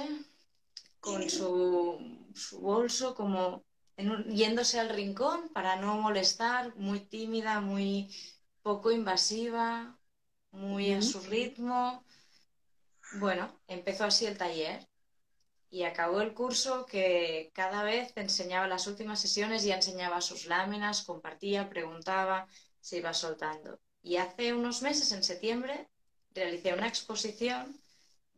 con 0.99 1.29
su, 1.29 1.99
bolso 2.59 3.15
como 3.15 3.63
yéndose 4.27 4.79
al 4.79 4.89
rincón 4.89 5.49
para 5.49 5.75
no 5.75 5.97
molestar, 5.97 6.75
muy 6.75 6.99
tímida, 6.99 7.59
muy 7.59 8.09
poco 8.61 8.91
invasiva, 8.91 9.97
muy 10.51 10.93
a 10.93 11.01
su 11.01 11.19
ritmo. 11.21 12.03
Bueno, 13.19 13.59
empezó 13.67 14.05
así 14.05 14.25
el 14.25 14.37
taller 14.37 14.87
y 15.73 15.85
acabó 15.85 16.21
el 16.21 16.35
curso 16.35 16.85
que 16.85 17.49
cada 17.51 17.81
vez 17.81 18.13
enseñaba 18.15 18.67
las 18.67 18.85
últimas 18.85 19.19
sesiones, 19.19 19.65
y 19.65 19.71
enseñaba 19.71 20.21
sus 20.21 20.45
láminas, 20.45 21.03
compartía, 21.03 21.67
preguntaba, 21.67 22.47
se 22.79 22.97
iba 22.97 23.11
soltando. 23.11 23.79
Y 24.03 24.17
hace 24.17 24.53
unos 24.53 24.83
meses, 24.83 25.11
en 25.13 25.23
septiembre, 25.23 25.89
realicé 26.29 26.75
una 26.75 26.87
exposición 26.87 27.75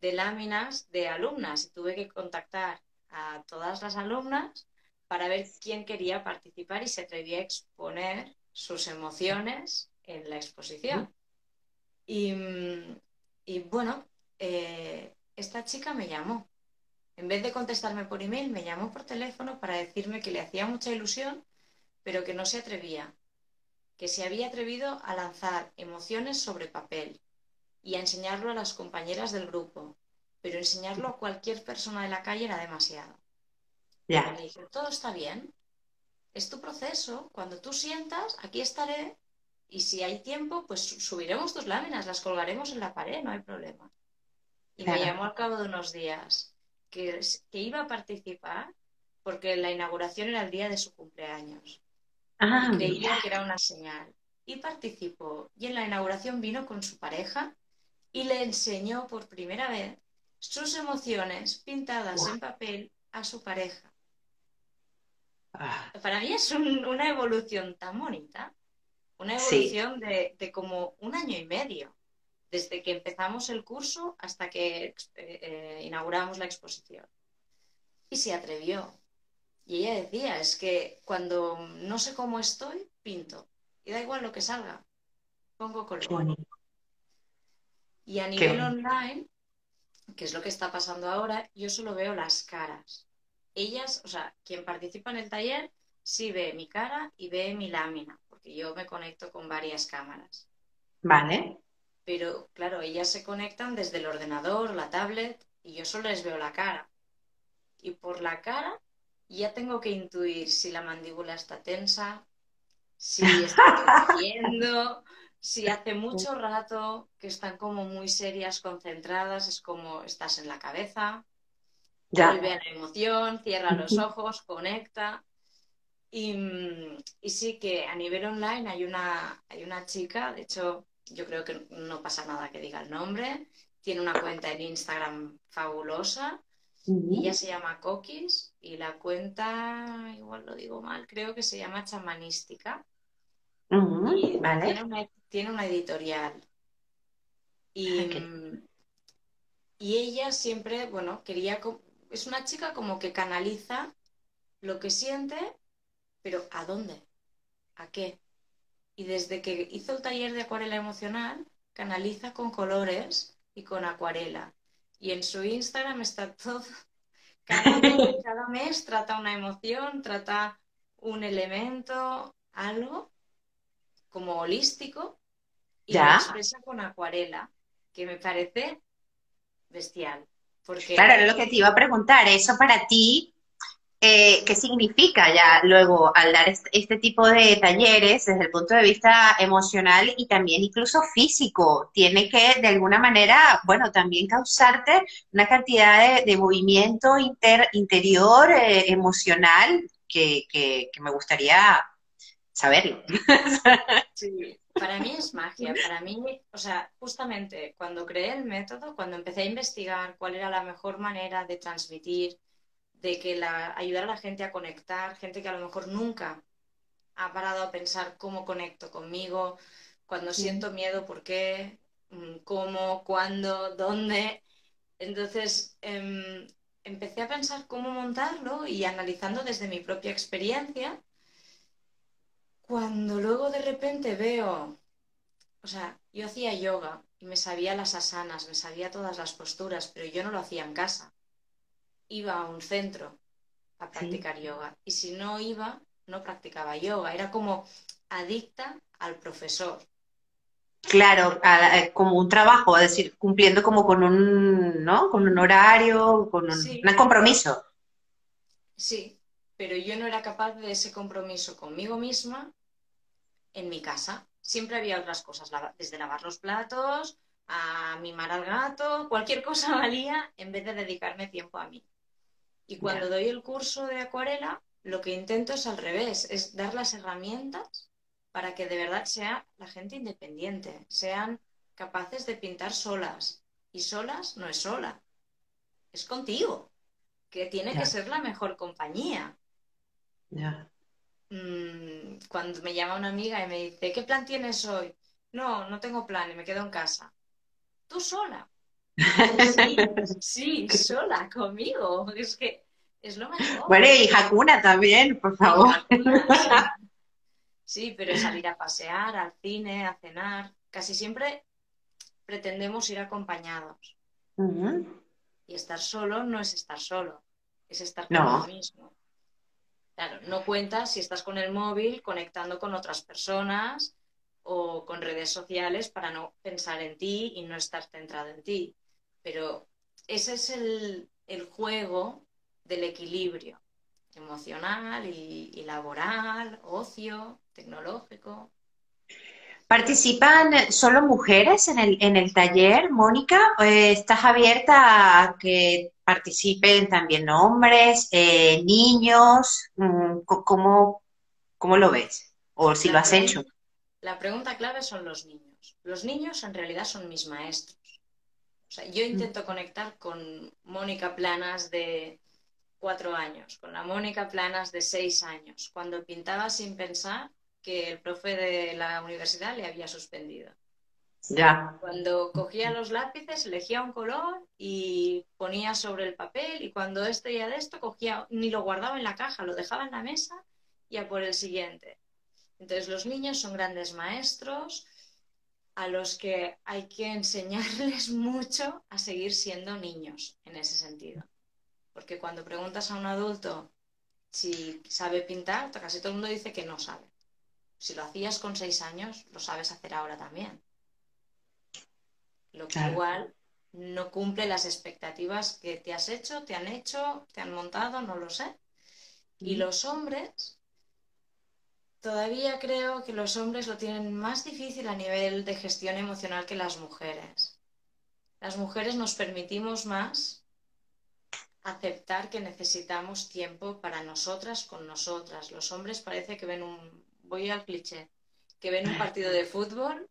de 0.00 0.14
láminas 0.14 0.88
de 0.88 1.08
alumnas 1.08 1.66
y 1.66 1.70
tuve 1.72 1.94
que 1.94 2.08
contactar 2.08 2.80
a 3.10 3.42
todas 3.46 3.82
las 3.82 3.96
alumnas 3.96 4.66
para 5.06 5.28
ver 5.28 5.46
quién 5.60 5.84
quería 5.84 6.24
participar 6.24 6.84
y 6.84 6.88
se 6.88 7.02
atrevía 7.02 7.40
a 7.40 7.42
exponer 7.42 8.34
sus 8.50 8.88
emociones 8.88 9.90
en 10.04 10.30
la 10.30 10.36
exposición. 10.36 11.14
Y, 12.06 12.32
bueno, 13.68 14.06
eh, 14.38 15.12
esta 15.36 15.66
chica 15.66 15.92
me 15.92 16.08
llamó. 16.08 16.48
En 17.16 17.28
vez 17.28 17.42
de 17.42 17.52
contestarme 17.52 18.04
por 18.04 18.22
email, 18.22 18.50
me 18.50 18.62
llamó 18.62 18.92
por 18.92 19.04
teléfono 19.04 19.58
para 19.58 19.76
decirme 19.76 20.20
que 20.20 20.30
le 20.30 20.40
hacía 20.40 20.66
mucha 20.66 20.90
ilusión, 20.90 21.44
pero 22.02 22.24
que 22.24 22.34
no 22.34 22.44
se 22.44 22.58
atrevía, 22.58 23.14
que 23.96 24.06
se 24.06 24.24
había 24.24 24.48
atrevido 24.48 25.00
a 25.02 25.14
lanzar 25.14 25.72
emociones 25.76 26.40
sobre 26.40 26.68
papel 26.68 27.20
y 27.82 27.94
a 27.94 28.00
enseñarlo 28.00 28.50
a 28.50 28.54
las 28.54 28.74
compañeras 28.74 29.32
del 29.32 29.46
grupo, 29.46 29.96
pero 30.42 30.58
enseñarlo 30.58 31.08
a 31.08 31.16
cualquier 31.16 31.64
persona 31.64 32.02
de 32.02 32.10
la 32.10 32.22
calle 32.22 32.44
era 32.44 32.58
demasiado. 32.58 33.18
Ya. 34.08 34.32
le 34.32 34.42
dije, 34.42 34.66
todo 34.70 34.88
está 34.88 35.10
bien, 35.12 35.52
es 36.34 36.50
tu 36.50 36.60
proceso, 36.60 37.30
cuando 37.32 37.60
tú 37.60 37.72
sientas, 37.72 38.36
aquí 38.42 38.60
estaré 38.60 39.16
y 39.68 39.80
si 39.80 40.02
hay 40.02 40.22
tiempo, 40.22 40.66
pues 40.66 40.82
subiremos 40.82 41.54
tus 41.54 41.66
láminas, 41.66 42.06
las 42.06 42.20
colgaremos 42.20 42.72
en 42.72 42.80
la 42.80 42.92
pared, 42.92 43.24
no 43.24 43.30
hay 43.30 43.40
problema. 43.40 43.90
Y 44.76 44.84
me 44.84 44.98
llamó 44.98 45.24
al 45.24 45.34
cabo 45.34 45.56
de 45.56 45.64
unos 45.64 45.92
días 45.92 46.55
que, 46.90 47.20
que, 47.50 47.58
iba 47.58 47.80
a 47.80 47.86
participar 47.86 48.72
porque 49.22 49.56
la 49.56 49.70
inauguración 49.70 50.28
era 50.28 50.42
el 50.42 50.50
día 50.50 50.68
de 50.68 50.76
su 50.76 50.94
cumpleaños. 50.94 51.82
Ah, 52.38 52.70
y 52.72 52.76
creía 52.76 53.18
que 53.20 53.28
era 53.28 53.42
una 53.42 53.58
señal. 53.58 54.14
Y 54.44 54.56
participó. 54.56 55.50
Y 55.58 55.66
en 55.66 55.74
la 55.74 55.86
inauguración 55.86 56.40
vino 56.40 56.66
con 56.66 56.82
su 56.82 56.98
pareja 56.98 57.54
y 58.12 58.24
le 58.24 58.42
enseñó 58.42 59.06
por 59.08 59.28
primera 59.28 59.68
vez 59.68 59.98
sus 60.38 60.76
emociones 60.76 61.62
pintadas 61.64 62.26
en 62.28 62.38
papel 62.38 62.92
a 63.12 63.24
su 63.24 63.42
pareja. 63.42 63.92
Ah. 65.54 65.90
Para 66.02 66.20
mí 66.20 66.32
es 66.32 66.50
una 66.52 67.08
evolución 67.08 67.74
tan 67.76 67.98
bonita, 67.98 68.52
una 69.18 69.36
evolución 69.36 69.98
de, 70.00 70.52
como 70.52 70.94
un 71.00 71.14
año 71.14 71.36
y 71.38 71.46
medio, 71.46 71.95
desde 72.50 72.82
que 72.82 72.92
empezamos 72.92 73.50
el 73.50 73.64
curso 73.64 74.16
hasta 74.18 74.48
que 74.50 74.84
eh, 74.86 74.94
eh, 75.14 75.80
inauguramos 75.84 76.38
la 76.38 76.44
exposición. 76.44 77.06
Y 78.10 78.16
se 78.16 78.34
atrevió. 78.34 78.92
Y 79.64 79.78
ella 79.78 80.02
decía, 80.02 80.40
es 80.40 80.56
que 80.56 81.00
cuando 81.04 81.58
no 81.58 81.98
sé 81.98 82.14
cómo 82.14 82.38
estoy, 82.38 82.88
pinto. 83.02 83.48
Y 83.84 83.90
da 83.90 84.00
igual 84.00 84.22
lo 84.22 84.32
que 84.32 84.40
salga, 84.40 84.84
pongo 85.56 85.86
color. 85.86 86.36
Y 88.04 88.20
a 88.20 88.28
nivel 88.28 88.60
online, 88.60 89.26
que 90.14 90.24
es 90.24 90.32
lo 90.32 90.40
que 90.40 90.48
está 90.48 90.70
pasando 90.70 91.10
ahora, 91.10 91.50
yo 91.54 91.68
solo 91.68 91.94
veo 91.94 92.14
las 92.14 92.44
caras 92.44 93.06
ellas, 93.56 94.02
o 94.04 94.08
sea, 94.08 94.32
quien 94.44 94.64
participa 94.64 95.10
en 95.10 95.16
el 95.16 95.30
taller 95.30 95.72
sí 96.02 96.30
ve 96.30 96.52
mi 96.52 96.68
cara 96.68 97.10
y 97.16 97.30
ve 97.30 97.54
mi 97.54 97.68
lámina, 97.68 98.20
porque 98.28 98.54
yo 98.54 98.74
me 98.76 98.86
conecto 98.86 99.32
con 99.32 99.48
varias 99.48 99.86
cámaras. 99.86 100.46
Vale. 101.02 101.58
Pero 102.06 102.48
claro, 102.54 102.80
ellas 102.80 103.10
se 103.10 103.24
conectan 103.24 103.74
desde 103.74 103.98
el 103.98 104.06
ordenador, 104.06 104.70
la 104.74 104.88
tablet, 104.90 105.44
y 105.64 105.74
yo 105.74 105.84
solo 105.84 106.08
les 106.08 106.22
veo 106.22 106.38
la 106.38 106.52
cara. 106.52 106.88
Y 107.82 107.90
por 107.90 108.22
la 108.22 108.40
cara 108.40 108.80
ya 109.28 109.52
tengo 109.52 109.80
que 109.80 109.90
intuir 109.90 110.48
si 110.48 110.70
la 110.70 110.82
mandíbula 110.82 111.34
está 111.34 111.60
tensa, 111.62 112.24
si 112.96 113.24
está 113.42 114.06
creciendo, 114.06 115.02
si 115.40 115.66
hace 115.66 115.94
mucho 115.94 116.36
rato 116.36 117.08
que 117.18 117.26
están 117.26 117.56
como 117.58 117.84
muy 117.84 118.08
serias, 118.08 118.60
concentradas, 118.60 119.48
es 119.48 119.60
como 119.60 120.04
estás 120.04 120.38
en 120.38 120.46
la 120.46 120.60
cabeza. 120.60 121.24
Ya. 122.10 122.30
Vuelve 122.30 122.52
a 122.52 122.62
la 122.64 122.70
emoción, 122.70 123.42
cierra 123.42 123.72
los 123.72 123.98
ojos, 123.98 124.42
conecta. 124.42 125.24
Y, 126.08 126.36
sí 127.28 127.58
que 127.58 127.84
a 127.84 127.96
nivel 127.96 128.24
online 128.26 128.70
hay 128.70 128.84
una, 128.84 129.42
hay 129.48 129.64
una 129.64 129.84
chica, 129.86 130.32
de 130.32 130.42
hecho, 130.42 130.86
yo 131.06 131.26
creo 131.26 131.44
que 131.44 131.66
no 131.70 132.02
pasa 132.02 132.26
nada 132.26 132.50
que 132.50 132.60
diga 132.60 132.82
el 132.82 132.90
nombre, 132.90 133.48
tiene 133.80 134.00
una 134.00 134.20
cuenta 134.20 134.50
en 134.52 134.62
Instagram 134.62 135.38
fabulosa. 135.48 136.42
y 136.86 137.20
ella 137.20 137.34
se 137.34 137.48
llama 137.48 137.80
Coquis 137.80 138.54
y 138.60 138.76
la 138.76 138.98
cuenta, 138.98 140.14
igual 140.16 140.46
lo 140.46 140.54
digo 140.54 140.82
mal, 140.82 141.06
creo 141.06 141.34
que 141.34 141.42
se 141.42 141.58
llama 141.58 141.84
Chamanística. 141.84 142.84
y 143.70 144.40
tiene, 145.30 145.50
una, 145.50 145.66
editorial. 145.66 146.32
Y, 147.74 148.12
ah, 148.12 148.58
y 149.78 149.96
ella 149.96 150.32
siempre, 150.32 150.86
bueno, 150.86 151.22
quería 151.24 151.60
es 152.10 152.26
una 152.26 152.44
chica 152.44 152.72
como 152.72 152.98
que 152.98 153.12
canaliza 153.12 153.94
lo 154.60 154.78
que 154.80 154.90
siente, 154.90 155.36
pero 156.22 156.46
¿a 156.50 156.64
dónde? 156.64 157.02
¿A 157.76 157.88
qué? 157.88 158.18
Y 158.96 159.04
desde 159.04 159.42
que 159.42 159.68
hizo 159.70 159.92
el 159.94 160.02
taller 160.02 160.32
de 160.32 160.42
acuarela 160.42 160.76
emocional, 160.76 161.46
canaliza 161.74 162.32
con 162.34 162.50
colores 162.50 163.38
y 163.54 163.62
con 163.64 163.84
acuarela. 163.84 164.54
Y 164.98 165.12
en 165.12 165.22
su 165.22 165.44
Instagram 165.44 166.00
está 166.00 166.34
todo. 166.34 166.64
Cada 168.24 168.48
mes, 168.48 168.84
trata 168.84 169.18
una 169.20 169.34
emoción, 169.34 170.02
trata 170.02 170.60
un 170.98 171.22
elemento, 171.24 172.34
algo 172.52 173.12
como 174.08 174.36
holístico 174.40 175.20
y 175.86 176.00
lo 176.00 176.12
expresa 176.12 176.58
con 176.64 176.80
acuarela, 176.80 177.50
que 177.92 178.06
me 178.06 178.16
parece 178.18 178.82
bestial. 179.68 180.26
Claro, 180.94 181.14
era 181.14 181.26
lo 181.26 181.36
que 181.36 181.46
te 181.46 181.56
iba 181.56 181.68
a 181.68 181.74
preguntar, 181.74 182.26
eso 182.28 182.56
para 182.58 182.86
ti, 182.86 183.35
eh, 184.06 184.44
¿qué 184.46 184.54
significa 184.54 185.34
ya 185.34 185.60
luego 185.64 186.12
al 186.14 186.32
dar 186.32 186.48
este, 186.48 186.98
tipo 186.98 187.26
de 187.26 187.56
talleres 187.56 188.26
desde 188.26 188.44
el 188.44 188.50
punto 188.50 188.74
de 188.74 188.82
vista 188.82 189.34
emocional 189.38 190.14
y 190.16 190.26
también 190.26 190.62
incluso 190.62 191.00
físico? 191.12 191.90
Tiene 191.92 192.28
que 192.28 192.60
de 192.60 192.68
alguna 192.68 193.00
manera, 193.00 193.60
bueno, 193.64 193.90
también 193.90 194.28
causarte 194.28 195.02
una 195.32 195.48
cantidad 195.48 196.24
de, 196.24 196.36
movimiento 196.36 197.16
interior, 197.72 198.50
eh, 198.52 198.92
emocional, 198.92 199.90
que, 200.08 200.44
que, 200.50 200.88
me 201.00 201.10
gustaría 201.10 201.84
saberlo. 202.52 203.02
Para 204.74 205.00
mí 205.00 205.16
es 205.18 205.32
magia, 205.32 205.74
para 205.82 206.02
mí, 206.02 206.22
o 206.52 206.58
sea, 206.58 206.90
justamente 206.98 207.74
cuando 207.78 208.04
creé 208.04 208.34
el 208.34 208.44
método, 208.44 208.94
cuando 208.94 209.16
empecé 209.16 209.40
a 209.40 209.46
investigar 209.46 210.16
cuál 210.18 210.34
era 210.34 210.50
la 210.50 210.64
mejor 210.64 210.98
manera 210.98 211.46
de 211.46 211.56
transmitir, 211.56 212.38
de 213.00 213.18
que 213.20 213.36
la, 213.36 213.76
ayudar 213.76 214.04
a 214.04 214.06
la 214.08 214.16
gente 214.16 214.44
a 214.44 214.52
conectar, 214.52 215.16
gente 215.16 215.42
que 215.42 215.48
a 215.48 215.58
lo 215.58 215.66
mejor 215.66 215.88
nunca 215.88 216.42
ha 217.16 217.32
parado 217.32 217.62
a 217.64 217.70
pensar 217.72 218.16
cómo 218.18 218.44
conecto 218.44 218.90
conmigo, 218.90 219.58
cuando 220.06 220.32
siento 220.32 220.72
miedo, 220.72 221.06
por 221.06 221.22
qué, 221.22 221.80
mm, 222.10 222.38
cómo, 222.44 223.04
cuándo, 223.04 223.74
dónde. 223.76 224.42
Entonces, 224.98 225.76
em, 225.82 226.46
empecé 226.84 227.22
a 227.22 227.28
pensar 227.28 227.66
cómo 227.66 227.90
montarlo 227.90 228.66
y 228.66 228.84
analizando 228.84 229.42
desde 229.44 229.68
mi 229.68 229.80
propia 229.80 230.12
experiencia 230.12 231.02
cuando 232.62 233.20
luego 233.20 233.50
de 233.50 233.62
repente 233.62 234.14
veo, 234.14 234.78
o 235.62 235.66
sea, 235.68 236.00
yo 236.12 236.26
hacía 236.26 236.54
yoga 236.54 237.02
y 237.18 237.26
me 237.26 237.36
sabía 237.36 237.74
las 237.76 237.94
asanas, 237.94 238.48
me 238.48 238.54
sabía 238.54 238.90
todas 238.90 239.18
las 239.18 239.32
posturas, 239.34 239.88
pero 239.94 240.06
yo 240.06 240.24
no 240.24 240.32
lo 240.32 240.40
hacía 240.40 240.64
en 240.64 240.74
casa. 240.74 241.15
Iba 242.08 242.40
a 242.40 242.44
un 242.46 242.60
centro 242.60 243.18
a 243.78 243.90
practicar 243.90 244.38
yoga 244.40 244.76
y 244.84 244.90
si 244.92 245.12
no 245.12 245.40
iba, 245.40 245.80
no 246.06 246.22
practicaba 246.22 246.76
yoga. 246.76 247.14
Era 247.14 247.30
como 247.30 247.64
adicta 248.08 248.78
al 248.98 249.16
profesor. 249.16 249.78
Claro, 250.82 251.40
como 251.92 252.16
un 252.16 252.28
trabajo, 252.28 252.76
es 252.76 252.90
decir, 252.90 253.16
cumpliendo 253.18 253.62
como 253.62 253.84
con 253.84 254.04
un, 254.04 254.84
¿no? 254.84 255.10
Con 255.10 255.26
un 255.26 255.38
horario, 255.38 256.28
con 256.30 256.48
un 256.48 256.94
compromiso. 256.96 257.64
Sí, 258.76 259.18
pero 259.56 259.74
yo 259.76 259.96
no 259.96 260.06
era 260.06 260.22
capaz 260.22 260.52
de 260.52 260.70
ese 260.70 260.92
compromiso 260.92 261.56
conmigo 261.56 261.96
misma 261.96 262.52
en 263.52 263.68
mi 263.68 263.80
casa. 263.80 264.28
Siempre 264.40 264.76
había 264.76 265.00
otras 265.00 265.22
cosas, 265.22 265.50
desde 265.76 265.98
lavar 265.98 266.22
los 266.22 266.38
platos 266.38 267.18
a 267.48 267.96
mimar 268.00 268.30
al 268.30 268.44
gato, 268.44 269.08
cualquier 269.08 269.42
cosa 269.42 269.74
valía 269.76 270.32
en 270.36 270.52
vez 270.52 270.64
de 270.64 270.74
dedicarme 270.74 271.26
tiempo 271.26 271.58
a 271.58 271.68
mí. 271.68 271.82
Y 272.66 272.78
cuando 272.78 273.08
doy 273.08 273.28
el 273.28 273.42
curso 273.42 273.86
de 273.86 274.00
acuarela, 274.00 274.62
lo 274.82 275.00
que 275.00 275.14
intento 275.14 275.54
es 275.54 275.66
al 275.66 275.78
revés, 275.78 276.26
es 276.30 276.54
dar 276.54 276.74
las 276.74 276.94
herramientas 276.94 277.90
para 278.32 278.54
que 278.54 278.66
de 278.68 278.76
verdad 278.76 279.04
sea 279.04 279.46
la 279.58 279.66
gente 279.66 279.96
independiente, 279.96 280.84
sean 280.88 281.40
capaces 281.74 282.26
de 282.26 282.36
pintar 282.36 282.72
solas. 282.72 283.42
Y 283.72 283.80
solas 283.80 284.36
no 284.36 284.48
es 284.48 284.58
sola, 284.58 285.02
es 285.92 286.04
contigo, 286.06 286.72
que 287.30 287.46
tiene 287.46 287.76
que 287.76 287.86
ser 287.86 288.08
la 288.08 288.20
mejor 288.20 288.56
compañía. 288.56 289.36
Mm, 291.30 292.18
cuando 292.28 292.62
me 292.62 292.74
llama 292.74 292.96
una 292.96 293.08
amiga 293.08 293.44
y 293.44 293.48
me 293.48 293.58
dice, 293.64 293.92
¿qué 293.92 294.02
plan 294.02 294.24
tienes 294.24 294.64
hoy? 294.64 294.94
No, 295.32 295.68
no 295.68 295.80
tengo 295.80 296.06
plan 296.06 296.30
y 296.30 296.34
me 296.34 296.44
quedo 296.44 296.62
en 296.62 296.70
casa. 296.70 297.12
tú 297.88 298.00
sola. 298.00 298.48
Sí, 298.96 299.76
sí, 300.20 300.68
sola, 300.68 301.28
conmigo. 301.32 302.06
Es 302.16 302.36
que 302.36 302.64
es 303.02 303.16
lo 303.18 303.28
mejor. 303.28 303.68
Bueno, 303.68 303.86
y 303.86 304.08
Hakuna 304.08 304.62
también, 304.62 305.20
por 305.20 305.36
favor. 305.36 305.74
sí. 307.64 307.94
pero 307.96 308.16
salir 308.16 308.46
a 308.48 308.56
pasear, 308.56 309.16
al 309.16 309.32
cine, 309.42 309.86
a 309.86 309.94
cenar. 309.94 310.52
Casi 310.70 310.94
siempre 310.94 311.44
pretendemos 312.24 312.88
ir 312.90 312.98
acompañados. 312.98 313.96
Y 315.46 315.54
estar 315.54 315.78
solo 315.78 316.24
no 316.24 316.40
es 316.40 316.52
estar 316.52 316.78
solo, 316.78 317.22
es 317.68 317.80
estar 317.80 318.08
con 318.08 318.46
mismo. 318.46 318.92
Claro, 319.94 320.20
no 320.26 320.44
cuentas 320.44 320.92
si 320.92 321.00
estás 321.00 321.22
con 321.22 321.38
el 321.38 321.52
móvil 321.52 322.02
conectando 322.02 322.58
con 322.58 322.74
otras 322.74 323.00
personas 323.00 323.96
o 324.42 324.84
con 324.84 325.00
redes 325.00 325.30
sociales 325.30 325.88
para 325.88 326.10
no 326.10 326.34
pensar 326.42 326.82
en 326.82 326.98
ti 326.98 327.32
y 327.36 327.44
no 327.44 327.56
estar 327.56 327.82
centrado 327.84 328.28
en 328.28 328.42
ti. 328.42 328.76
Pero 329.26 329.66
ese 330.06 330.34
es 330.34 330.50
el, 330.50 331.08
juego 331.50 332.22
del 332.62 332.84
equilibrio 332.84 333.60
emocional 334.14 335.04
y, 335.04 335.64
laboral, 335.66 336.60
ocio, 336.62 337.40
tecnológico. 337.52 338.52
¿Participan 339.66 340.70
solo 340.70 341.02
mujeres 341.02 341.66
en 341.66 341.80
el, 341.80 341.98
en 342.00 342.16
el 342.16 342.32
taller, 342.32 342.92
Mónica? 342.92 343.40
Eh, 343.58 343.90
¿Estás 343.90 344.24
abierta 344.24 345.24
a 345.24 345.36
que 345.36 345.90
participen 346.04 346.88
también 346.88 347.28
hombres, 347.28 348.08
eh, 348.12 348.62
niños? 348.62 349.70
Mm, 349.74 350.20
¿Cómo, 350.24 351.02
¿Cómo, 351.58 351.76
lo 351.76 351.90
ves? 351.90 352.32
¿O 352.54 352.76
si 352.76 352.90
lo 352.90 352.98
has 352.98 353.12
hecho? 353.12 353.44
La 354.02 354.20
pregunta 354.20 354.56
clave 354.56 354.82
son 354.82 355.04
los 355.04 355.26
niños. 355.26 355.76
Los 355.82 356.04
niños 356.04 356.44
en 356.44 356.54
realidad 356.54 356.84
son 356.84 357.08
mis 357.08 357.26
maestros. 357.26 357.75
O 358.68 358.72
sea, 358.72 358.84
yo 358.86 359.04
mm. 359.04 359.10
intento 359.10 359.44
conectar 359.44 359.96
con 359.98 360.52
Mónica 360.64 361.14
Planas 361.14 361.70
de 361.70 362.20
cuatro 362.78 363.14
años, 363.14 363.58
con 363.58 363.72
la 363.72 363.82
Mónica 363.82 364.28
Planas 364.28 364.72
de 364.72 364.80
seis 364.80 365.22
años, 365.22 365.70
cuando 365.72 366.04
pintaba 366.04 366.50
sin 366.50 366.76
pensar 366.76 367.30
que 367.62 367.90
el 367.90 368.00
profe 368.00 368.36
de 368.36 368.74
la 368.74 369.02
universidad 369.02 369.56
le 369.56 369.66
había 369.66 369.88
suspendido. 369.88 370.52
Ya. 371.28 371.76
Cuando 371.80 372.30
cogía 372.30 372.70
los 372.70 372.92
lápices, 372.92 373.46
elegía 373.46 373.82
un 373.82 373.92
color 373.92 374.46
y 374.56 375.26
ponía 375.36 375.74
sobre 375.74 376.06
el 376.06 376.14
papel 376.14 376.62
y 376.62 376.72
cuando 376.72 377.04
esto 377.04 377.28
ya 377.28 377.48
de 377.48 377.56
esto, 377.56 377.80
cogía, 377.80 378.26
ni 378.30 378.50
lo 378.50 378.62
guardaba 378.62 378.96
en 378.96 379.04
la 379.04 379.16
caja, 379.16 379.42
lo 379.42 379.56
dejaba 379.56 379.84
en 379.84 379.90
la 379.90 380.02
mesa 380.02 380.36
y 380.88 380.98
a 380.98 381.08
por 381.08 381.22
el 381.22 381.34
siguiente. 381.34 381.98
Entonces 382.58 382.88
los 382.88 383.06
niños 383.06 383.40
son 383.40 383.54
grandes 383.54 383.92
maestros 383.92 384.86
a 385.76 385.88
los 385.88 386.16
que 386.18 386.58
hay 386.64 386.88
que 386.88 387.06
enseñarles 387.06 388.08
mucho 388.10 388.84
a 388.88 388.98
seguir 388.98 389.32
siendo 389.32 389.76
niños 389.76 390.38
en 390.44 390.56
ese 390.56 390.74
sentido. 390.74 391.22
Porque 391.92 392.18
cuando 392.18 392.44
preguntas 392.44 392.90
a 392.90 392.96
un 392.96 393.06
adulto 393.06 393.72
si 394.30 394.82
sabe 394.88 395.22
pintar, 395.22 395.70
casi 395.70 395.98
todo 395.98 396.08
el 396.08 396.14
mundo 396.14 396.28
dice 396.28 396.52
que 396.52 396.66
no 396.66 396.78
sabe. 396.78 397.06
Si 397.78 397.94
lo 397.94 398.02
hacías 398.04 398.38
con 398.38 398.56
seis 398.56 398.82
años, 398.82 399.26
lo 399.30 399.40
sabes 399.40 399.70
hacer 399.70 399.94
ahora 399.94 400.16
también. 400.16 400.60
Lo 402.52 402.68
que 402.68 402.80
igual 402.80 403.34
no 403.72 404.10
cumple 404.10 404.46
las 404.46 404.64
expectativas 404.64 405.58
que 405.58 405.76
te 405.76 405.92
has 405.92 406.08
hecho, 406.08 406.42
te 406.44 406.54
han 406.54 406.68
hecho, 406.68 407.26
te 407.32 407.42
han 407.42 407.52
montado, 407.52 408.00
no 408.00 408.16
lo 408.16 408.30
sé. 408.30 408.56
Y 409.38 409.56
los 409.56 409.84
hombres 409.84 410.55
Todavía 412.06 412.60
creo 412.60 413.02
que 413.02 413.12
los 413.12 413.36
hombres 413.36 413.66
lo 413.66 413.78
tienen 413.78 414.14
más 414.14 414.44
difícil 414.44 414.86
a 414.86 414.94
nivel 414.94 415.44
de 415.44 415.56
gestión 415.56 415.96
emocional 415.96 416.46
que 416.46 416.54
las 416.54 416.78
mujeres. 416.78 417.58
Las 418.38 418.56
mujeres 418.56 418.94
nos 418.94 419.16
permitimos 419.16 419.86
más 419.86 420.44
aceptar 421.64 422.30
que 422.30 422.38
necesitamos 422.38 423.28
tiempo 423.28 423.80
para 423.80 424.04
nosotras 424.04 424.62
con 424.66 424.86
nosotras. 424.86 425.50
Los 425.50 425.72
hombres 425.72 426.00
parece 426.00 426.36
que 426.36 426.46
ven 426.46 426.62
un, 426.62 426.78
voy 427.24 427.50
al 427.50 427.64
cliché, 427.64 428.08
que 428.60 428.70
ven 428.70 428.88
un 428.88 428.98
partido 429.04 429.32
de 429.32 429.44
fútbol 429.44 430.08